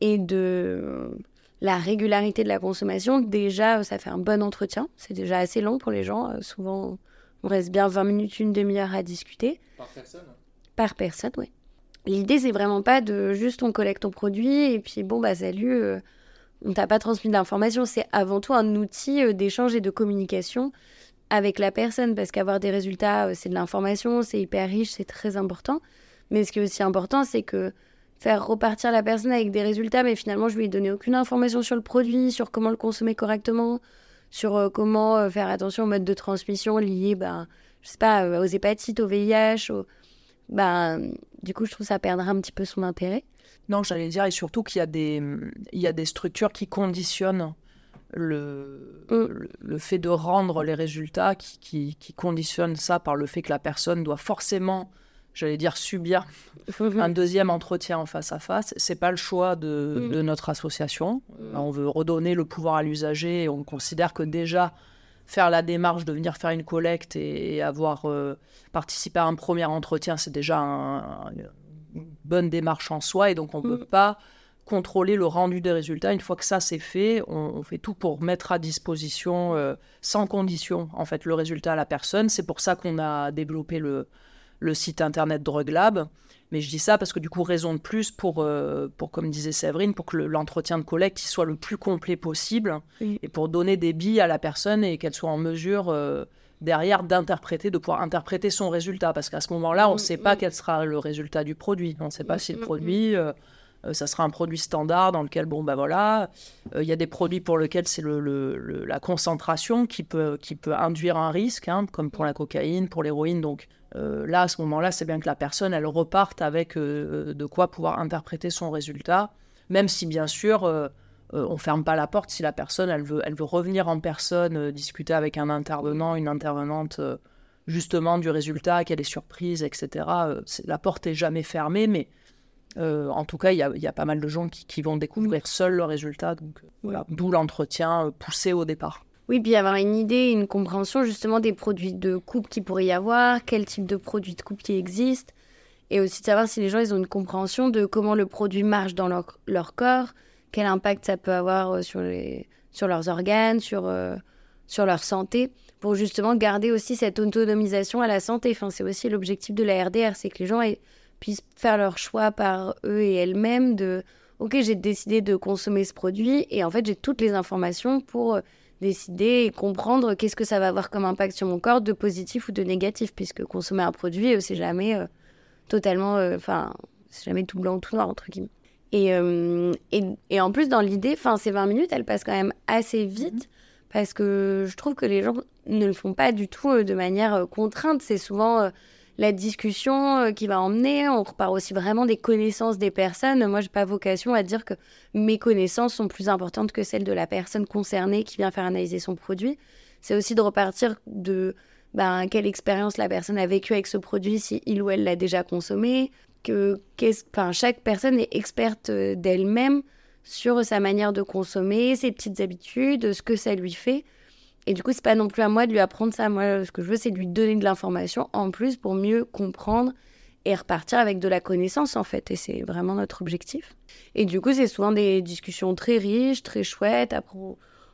et 0.00 0.18
de 0.18 1.10
la 1.60 1.78
régularité 1.78 2.42
de 2.42 2.48
la 2.48 2.58
consommation, 2.58 3.20
déjà, 3.20 3.82
ça 3.82 3.98
fait 3.98 4.10
un 4.10 4.18
bon 4.18 4.42
entretien. 4.42 4.88
C'est 4.96 5.14
déjà 5.14 5.38
assez 5.38 5.60
long 5.60 5.78
pour 5.78 5.90
les 5.90 6.04
gens. 6.04 6.30
Euh, 6.30 6.40
souvent, 6.42 6.98
on 7.42 7.48
reste 7.48 7.70
bien 7.70 7.88
20 7.88 8.04
minutes, 8.04 8.40
une 8.40 8.52
demi-heure 8.52 8.94
à 8.94 9.02
discuter. 9.02 9.60
Par 9.78 9.88
personne 9.88 10.24
Par 10.76 10.94
personne, 10.94 11.32
oui. 11.38 11.50
L'idée, 12.04 12.38
c'est 12.38 12.52
vraiment 12.52 12.82
pas 12.82 13.00
de 13.00 13.32
juste 13.32 13.62
on 13.62 13.72
collecte 13.72 14.02
ton 14.02 14.10
produit 14.10 14.72
et 14.72 14.78
puis 14.78 15.02
bon, 15.02 15.18
bah 15.18 15.34
salut, 15.34 15.72
euh, 15.72 15.98
on 16.64 16.72
t'a 16.72 16.86
pas 16.86 16.98
transmis 16.98 17.30
d'informations. 17.30 17.84
C'est 17.84 18.06
avant 18.12 18.40
tout 18.40 18.54
un 18.54 18.76
outil 18.76 19.22
euh, 19.22 19.32
d'échange 19.32 19.74
et 19.74 19.80
de 19.80 19.90
communication 19.90 20.72
avec 21.30 21.58
la 21.58 21.72
personne 21.72 22.14
parce 22.14 22.30
qu'avoir 22.30 22.60
des 22.60 22.70
résultats, 22.70 23.34
c'est 23.34 23.48
de 23.48 23.54
l'information, 23.54 24.22
c'est 24.22 24.40
hyper 24.40 24.68
riche, 24.68 24.90
c'est 24.90 25.04
très 25.04 25.36
important. 25.36 25.80
Mais 26.30 26.44
ce 26.44 26.52
qui 26.52 26.60
est 26.60 26.62
aussi 26.62 26.82
important, 26.82 27.24
c'est 27.24 27.42
que 27.42 27.72
faire 28.18 28.46
repartir 28.46 28.92
la 28.92 29.02
personne 29.02 29.32
avec 29.32 29.50
des 29.50 29.62
résultats, 29.62 30.02
mais 30.02 30.16
finalement, 30.16 30.48
je 30.48 30.56
lui 30.56 30.66
ai 30.66 30.68
donné 30.68 30.90
aucune 30.90 31.14
information 31.14 31.62
sur 31.62 31.76
le 31.76 31.82
produit, 31.82 32.32
sur 32.32 32.50
comment 32.50 32.70
le 32.70 32.76
consommer 32.76 33.14
correctement, 33.14 33.80
sur 34.30 34.56
euh, 34.56 34.68
comment 34.68 35.16
euh, 35.16 35.30
faire 35.30 35.48
attention 35.48 35.84
au 35.84 35.86
mode 35.86 36.04
de 36.04 36.14
transmission 36.14 36.78
lié, 36.78 37.14
ben, 37.14 37.46
je 37.82 37.90
sais 37.90 37.98
pas, 37.98 38.24
euh, 38.24 38.40
aux 38.40 38.46
hépatites, 38.46 39.00
au 39.00 39.06
VIH. 39.06 39.70
Ben, 40.48 41.12
du 41.42 41.54
coup, 41.54 41.66
je 41.66 41.72
trouve 41.72 41.84
que 41.84 41.88
ça 41.88 41.98
perdra 41.98 42.30
un 42.30 42.40
petit 42.40 42.52
peu 42.52 42.64
son 42.64 42.82
intérêt. 42.82 43.24
Non, 43.68 43.82
j'allais 43.82 44.08
dire, 44.08 44.24
et 44.24 44.30
surtout 44.30 44.62
qu'il 44.62 44.78
y, 44.78 44.82
a 44.82 44.86
des, 44.86 45.22
il 45.72 45.80
y 45.80 45.86
a 45.86 45.92
des 45.92 46.04
structures 46.04 46.52
qui 46.52 46.66
conditionnent 46.66 47.54
le, 48.12 49.04
mm. 49.10 49.48
le, 49.58 49.78
fait 49.78 49.98
de 49.98 50.08
rendre 50.08 50.62
les 50.62 50.74
résultats, 50.74 51.34
qui, 51.34 51.58
qui, 51.58 51.96
qui 51.96 52.12
conditionnent 52.12 52.76
ça 52.76 53.00
par 53.00 53.16
le 53.16 53.26
fait 53.26 53.42
que 53.42 53.50
la 53.50 53.58
personne 53.58 54.04
doit 54.04 54.16
forcément 54.16 54.90
j'allais 55.36 55.58
dire 55.58 55.76
subir 55.76 56.26
un 56.80 57.08
deuxième 57.10 57.50
entretien 57.50 57.98
en 57.98 58.06
face 58.06 58.32
à 58.32 58.40
face. 58.40 58.74
C'est 58.76 58.98
pas 58.98 59.10
le 59.10 59.16
choix 59.16 59.54
de, 59.54 60.10
mm. 60.10 60.20
notre 60.22 60.48
association. 60.48 61.22
Euh, 61.40 61.54
on 61.54 61.70
veut 61.70 61.88
redonner 61.88 62.34
le 62.34 62.44
pouvoir 62.44 62.76
à 62.76 62.82
l'usager. 62.82 63.48
On 63.48 63.62
considère 63.62 64.12
que 64.12 64.24
déjà 64.24 64.72
faire 65.26 65.50
la 65.50 65.62
démarche 65.62 66.04
de 66.04 66.12
venir 66.12 66.36
faire 66.36 66.50
une 66.50 66.64
collecte 66.64 67.16
et, 67.16 67.62
avoir 67.62 68.06
euh, 68.06 68.38
participé 68.72 69.18
à 69.18 69.26
un 69.26 69.34
premier 69.34 69.66
entretien, 69.66 70.16
c'est 70.16 70.30
déjà 70.30 70.58
une 70.58 71.50
bonne 72.24 72.48
démarche 72.48 72.90
en 72.90 73.00
soi. 73.00 73.30
Et 73.30 73.34
donc 73.34 73.54
on 73.54 73.58
ne 73.58 73.76
peut 73.76 73.82
mm. 73.82 73.86
pas 73.86 74.18
contrôler 74.64 75.16
le 75.16 75.26
rendu 75.26 75.60
des 75.60 75.70
résultats. 75.70 76.12
Une 76.12 76.20
fois 76.20 76.34
que 76.34 76.44
ça 76.44 76.60
c'est 76.60 76.78
fait, 76.78 77.22
on, 77.28 77.62
fait 77.62 77.78
tout 77.78 77.94
pour 77.94 78.22
mettre 78.22 78.52
à 78.52 78.58
disposition 78.58 79.54
euh, 79.54 79.74
sans 80.00 80.26
condition 80.26 80.88
en 80.94 81.04
fait 81.04 81.24
le 81.26 81.34
résultat 81.34 81.74
à 81.74 81.76
la 81.76 81.86
personne. 81.86 82.30
C'est 82.30 82.46
pour 82.46 82.60
ça 82.60 82.74
qu'on 82.74 82.98
a 82.98 83.30
développé 83.32 83.78
le, 83.78 84.08
le 84.58 84.74
site 84.74 85.00
internet 85.00 85.42
Drug 85.42 85.68
Lab. 85.68 86.08
Mais 86.52 86.60
je 86.60 86.70
dis 86.70 86.78
ça 86.78 86.96
parce 86.96 87.12
que 87.12 87.18
du 87.18 87.28
coup, 87.28 87.42
raison 87.42 87.74
de 87.74 87.78
plus 87.78 88.10
pour, 88.10 88.36
euh, 88.38 88.88
pour 88.96 89.10
comme 89.10 89.30
disait 89.30 89.52
Séverine, 89.52 89.94
pour 89.94 90.06
que 90.06 90.16
l'entretien 90.16 90.78
de 90.78 90.84
collecte 90.84 91.18
soit 91.18 91.44
le 91.44 91.56
plus 91.56 91.76
complet 91.76 92.16
possible 92.16 92.80
et 93.00 93.28
pour 93.28 93.48
donner 93.48 93.76
des 93.76 93.92
billes 93.92 94.20
à 94.20 94.26
la 94.26 94.38
personne 94.38 94.84
et 94.84 94.98
qu'elle 94.98 95.14
soit 95.14 95.30
en 95.30 95.38
mesure 95.38 95.88
euh, 95.88 96.24
derrière 96.60 97.02
d'interpréter, 97.02 97.70
de 97.70 97.78
pouvoir 97.78 98.00
interpréter 98.00 98.50
son 98.50 98.70
résultat. 98.70 99.12
Parce 99.12 99.28
qu'à 99.28 99.40
ce 99.40 99.52
moment-là, 99.54 99.88
on 99.88 99.94
ne 99.94 99.96
mm, 99.96 99.98
sait 99.98 100.16
pas 100.16 100.34
mm. 100.34 100.38
quel 100.38 100.52
sera 100.52 100.84
le 100.84 100.98
résultat 100.98 101.42
du 101.42 101.56
produit. 101.56 101.96
On 102.00 102.06
ne 102.06 102.10
sait 102.10 102.24
pas 102.24 102.36
mm, 102.36 102.40
si 102.40 102.52
le 102.52 102.60
produit... 102.60 103.16
Euh, 103.16 103.32
ça 103.92 104.08
sera 104.08 104.24
un 104.24 104.30
produit 104.30 104.58
standard 104.58 105.12
dans 105.12 105.22
lequel, 105.22 105.46
bon, 105.46 105.62
ben 105.62 105.76
voilà, 105.76 106.30
il 106.74 106.82
y 106.82 106.90
a 106.90 106.96
des 106.96 107.06
produits 107.06 107.40
pour 107.40 107.56
lesquels 107.56 107.86
c'est 107.86 108.02
le, 108.02 108.58
la 108.84 108.98
concentration 108.98 109.86
qui 109.86 110.02
peut, 110.02 110.38
qui 110.42 110.56
peut 110.56 110.74
induire 110.74 111.16
un 111.16 111.30
risque, 111.30 111.68
hein, 111.68 111.86
comme 111.92 112.10
pour 112.10 112.24
la 112.24 112.32
cocaïne, 112.32 112.88
pour 112.88 113.04
l'héroïne. 113.04 113.40
Donc, 113.40 113.68
euh, 113.94 114.26
là, 114.26 114.42
à 114.42 114.48
ce 114.48 114.60
moment-là, 114.62 114.90
c'est 114.90 115.04
bien 115.04 115.20
que 115.20 115.26
la 115.26 115.36
personne, 115.36 115.72
elle 115.72 115.86
reparte 115.86 116.42
avec 116.42 116.76
euh, 116.76 117.34
de 117.34 117.46
quoi 117.46 117.70
pouvoir 117.70 117.98
interpréter 117.98 118.50
son 118.50 118.70
résultat, 118.70 119.32
même 119.68 119.88
si 119.88 120.06
bien 120.06 120.26
sûr, 120.26 120.64
euh, 120.64 120.88
euh, 121.34 121.46
on 121.48 121.56
ferme 121.56 121.82
pas 121.82 121.96
la 121.96 122.06
porte 122.06 122.30
si 122.30 122.42
la 122.42 122.52
personne, 122.52 122.88
elle 122.88 123.02
veut, 123.02 123.20
elle 123.24 123.34
veut 123.34 123.44
revenir 123.44 123.88
en 123.88 123.98
personne, 123.98 124.56
euh, 124.56 124.72
discuter 124.72 125.12
avec 125.12 125.38
un 125.38 125.50
intervenant, 125.50 126.14
une 126.14 126.28
intervenante, 126.28 127.00
euh, 127.00 127.16
justement 127.66 128.18
du 128.18 128.30
résultat, 128.30 128.84
qu'elle 128.84 129.00
est 129.00 129.04
surprise, 129.04 129.64
etc. 129.64 130.06
la 130.64 130.78
porte 130.78 131.06
est 131.08 131.14
jamais 131.14 131.42
fermée, 131.42 131.88
mais 131.88 132.08
en 132.78 133.24
tout 133.24 133.38
cas, 133.38 133.52
il 133.52 133.56
y, 133.56 133.86
a, 133.86 133.92
pas 133.92 134.04
mal 134.04 134.20
de 134.20 134.28
gens 134.28 134.48
qui, 134.50 134.82
vont 134.82 134.98
découvrir 134.98 135.46
seuls 135.46 135.72
le 135.72 135.84
résultat. 135.84 136.34
Donc 136.34 136.60
voilà, 136.82 137.06
d'où 137.08 137.30
l'entretien 137.30 138.12
poussé 138.18 138.52
au 138.52 138.66
départ. 138.66 139.05
Oui, 139.28 139.40
puis 139.40 139.56
avoir 139.56 139.74
une 139.74 139.96
idée, 139.96 140.30
une 140.30 140.46
compréhension 140.46 141.02
justement 141.02 141.40
des 141.40 141.52
produits 141.52 141.92
de 141.92 142.16
coupe 142.16 142.48
qui 142.48 142.60
pourrait 142.60 142.84
y 142.84 142.92
avoir, 142.92 143.44
quel 143.44 143.64
type 143.64 143.86
de 143.86 143.96
produits 143.96 144.36
de 144.36 144.42
coupe 144.42 144.62
qui 144.62 144.76
existent, 144.76 145.34
et 145.90 146.00
aussi 146.00 146.20
de 146.20 146.26
savoir 146.26 146.48
si 146.48 146.60
les 146.60 146.68
gens 146.68 146.78
ils 146.78 146.94
ont 146.94 146.96
une 146.96 147.08
compréhension 147.08 147.68
de 147.68 147.86
comment 147.86 148.14
le 148.14 148.26
produit 148.26 148.62
marche 148.62 148.94
dans 148.94 149.08
leur, 149.08 149.38
leur 149.46 149.74
corps, 149.74 150.14
quel 150.52 150.66
impact 150.66 151.06
ça 151.06 151.16
peut 151.16 151.32
avoir 151.32 151.72
euh, 151.72 151.82
sur, 151.82 152.00
les, 152.00 152.48
sur 152.70 152.86
leurs 152.86 153.08
organes, 153.08 153.58
sur, 153.58 153.86
euh, 153.86 154.14
sur 154.68 154.86
leur 154.86 155.02
santé, 155.02 155.50
pour 155.80 155.96
justement 155.96 156.36
garder 156.36 156.70
aussi 156.70 156.94
cette 156.94 157.18
autonomisation 157.18 158.00
à 158.00 158.06
la 158.06 158.20
santé. 158.20 158.50
Enfin, 158.52 158.70
c'est 158.70 158.84
aussi 158.84 159.08
l'objectif 159.08 159.54
de 159.54 159.64
la 159.64 159.84
RDR, 159.84 160.14
c'est 160.14 160.28
que 160.28 160.38
les 160.38 160.46
gens 160.46 160.60
puissent 161.18 161.42
faire 161.56 161.78
leur 161.78 161.98
choix 161.98 162.30
par 162.30 162.74
eux 162.84 163.00
et 163.00 163.14
elles-mêmes 163.14 163.74
de 163.74 164.02
ok 164.38 164.56
j'ai 164.60 164.74
décidé 164.74 165.22
de 165.22 165.34
consommer 165.34 165.84
ce 165.84 165.94
produit 165.94 166.46
et 166.50 166.62
en 166.62 166.70
fait 166.70 166.84
j'ai 166.84 166.94
toutes 166.94 167.22
les 167.22 167.32
informations 167.32 168.02
pour 168.02 168.34
euh, 168.34 168.40
décider 168.80 169.44
et 169.46 169.50
comprendre 169.50 170.14
qu'est-ce 170.14 170.36
que 170.36 170.44
ça 170.44 170.58
va 170.58 170.68
avoir 170.68 170.90
comme 170.90 171.04
impact 171.04 171.34
sur 171.34 171.46
mon 171.46 171.58
corps 171.58 171.80
de 171.80 171.92
positif 171.92 172.48
ou 172.48 172.52
de 172.52 172.62
négatif 172.62 173.14
puisque 173.14 173.44
consommer 173.44 173.82
un 173.82 173.92
produit 173.92 174.40
c'est 174.42 174.54
jamais 174.54 174.98
totalement 175.68 176.16
enfin 176.34 176.74
c'est 177.08 177.24
jamais 177.24 177.44
tout 177.44 177.58
blanc 177.58 177.76
ou 177.76 177.80
tout 177.80 177.96
noir 177.96 178.08
entre 178.08 178.26
guillemets 178.28 178.50
euh, 178.94 179.72
et, 179.92 180.02
et, 180.30 180.40
en 180.40 180.52
plus, 180.52 180.68
dans 180.68 180.80
l'idée, 180.80 181.16
ces 181.38 181.50
20 181.50 181.66
minutes, 181.66 181.92
elles 181.92 182.04
passent 182.04 182.24
quand 182.24 182.32
même 182.32 182.52
assez 182.66 183.04
vite 183.04 183.34
mhm. 183.34 183.40
parce 183.92 184.12
que 184.12 184.64
je 184.66 184.76
trouve 184.76 184.94
que 184.94 185.06
les 185.06 185.22
gens 185.22 185.34
ne 185.66 185.86
le 185.86 185.92
font 185.92 186.14
pas 186.14 186.32
du 186.32 186.48
tout 186.48 186.70
euh, 186.70 186.84
de 186.84 186.94
manière 186.94 187.34
euh, 187.34 187.46
contrainte. 187.46 188.02
C'est 188.02 188.18
souvent 188.18 188.70
la 189.18 189.32
discussion 189.32 190.32
qui 190.34 190.46
va 190.46 190.60
emmener. 190.60 191.08
On 191.08 191.22
repart 191.22 191.52
aussi 191.52 191.74
vraiment 191.74 192.06
des 192.06 192.16
connaissances 192.16 192.78
des 192.78 192.90
personnes. 192.90 193.46
Moi, 193.46 193.60
j'ai 193.60 193.68
pas 193.68 193.84
vocation 193.84 194.34
à 194.34 194.42
dire 194.42 194.64
que 194.64 194.74
mes 195.14 195.38
connaissances 195.38 195.94
sont 195.94 196.08
plus 196.08 196.28
importantes 196.28 196.72
que 196.72 196.82
celles 196.82 197.04
de 197.04 197.12
la 197.12 197.26
personne 197.26 197.66
concernée 197.66 198.24
qui 198.24 198.36
vient 198.36 198.50
faire 198.50 198.64
analyser 198.64 198.98
son 198.98 199.14
produit. 199.14 199.58
C'est 200.00 200.14
aussi 200.14 200.34
de 200.34 200.40
repartir 200.40 200.96
de 201.06 201.54
ben, 201.94 202.28
quelle 202.28 202.46
expérience 202.46 202.98
la 202.98 203.08
personne 203.08 203.38
a 203.38 203.46
vécue 203.46 203.72
avec 203.72 203.86
ce 203.86 203.96
produit, 203.96 204.38
si 204.38 204.62
il 204.66 204.82
ou 204.82 204.90
elle 204.90 205.02
l'a 205.02 205.16
déjà 205.16 205.42
consommé, 205.42 206.10
que 206.42 206.80
enfin, 207.32 207.52
chaque 207.52 207.80
personne 207.80 208.20
est 208.20 208.28
experte 208.32 208.90
euh, 208.90 209.14
d'elle-même 209.16 209.82
sur 210.22 210.64
sa 210.64 210.80
manière 210.80 211.12
de 211.12 211.22
consommer, 211.22 211.96
ses 211.96 212.12
petites 212.12 212.40
habitudes, 212.40 213.12
ce 213.12 213.22
que 213.22 213.36
ça 213.36 213.54
lui 213.54 213.72
fait. 213.72 214.04
Et 214.66 214.74
du 214.74 214.82
coup, 214.82 214.92
c'est 214.92 215.04
pas 215.04 215.14
non 215.14 215.28
plus 215.28 215.42
à 215.42 215.48
moi 215.48 215.66
de 215.66 215.72
lui 215.72 215.78
apprendre 215.78 216.12
ça. 216.12 216.28
Moi, 216.28 216.64
ce 216.64 216.72
que 216.72 216.82
je 216.82 216.90
veux, 216.90 216.96
c'est 216.96 217.10
lui 217.10 217.26
donner 217.26 217.56
de 217.56 217.64
l'information 217.64 218.28
en 218.32 218.50
plus 218.50 218.76
pour 218.76 218.94
mieux 218.94 219.24
comprendre 219.24 219.92
et 220.44 220.54
repartir 220.54 220.98
avec 220.98 221.18
de 221.18 221.28
la 221.28 221.40
connaissance, 221.40 221.96
en 221.96 222.04
fait. 222.04 222.30
Et 222.30 222.36
c'est 222.36 222.62
vraiment 222.62 222.94
notre 222.94 223.22
objectif. 223.22 223.76
Et 224.14 224.24
du 224.24 224.40
coup, 224.40 224.52
c'est 224.52 224.66
souvent 224.66 224.92
des 224.92 225.22
discussions 225.22 225.74
très 225.74 225.98
riches, 225.98 226.42
très 226.42 226.64
chouettes. 226.64 227.12
Après, 227.12 227.38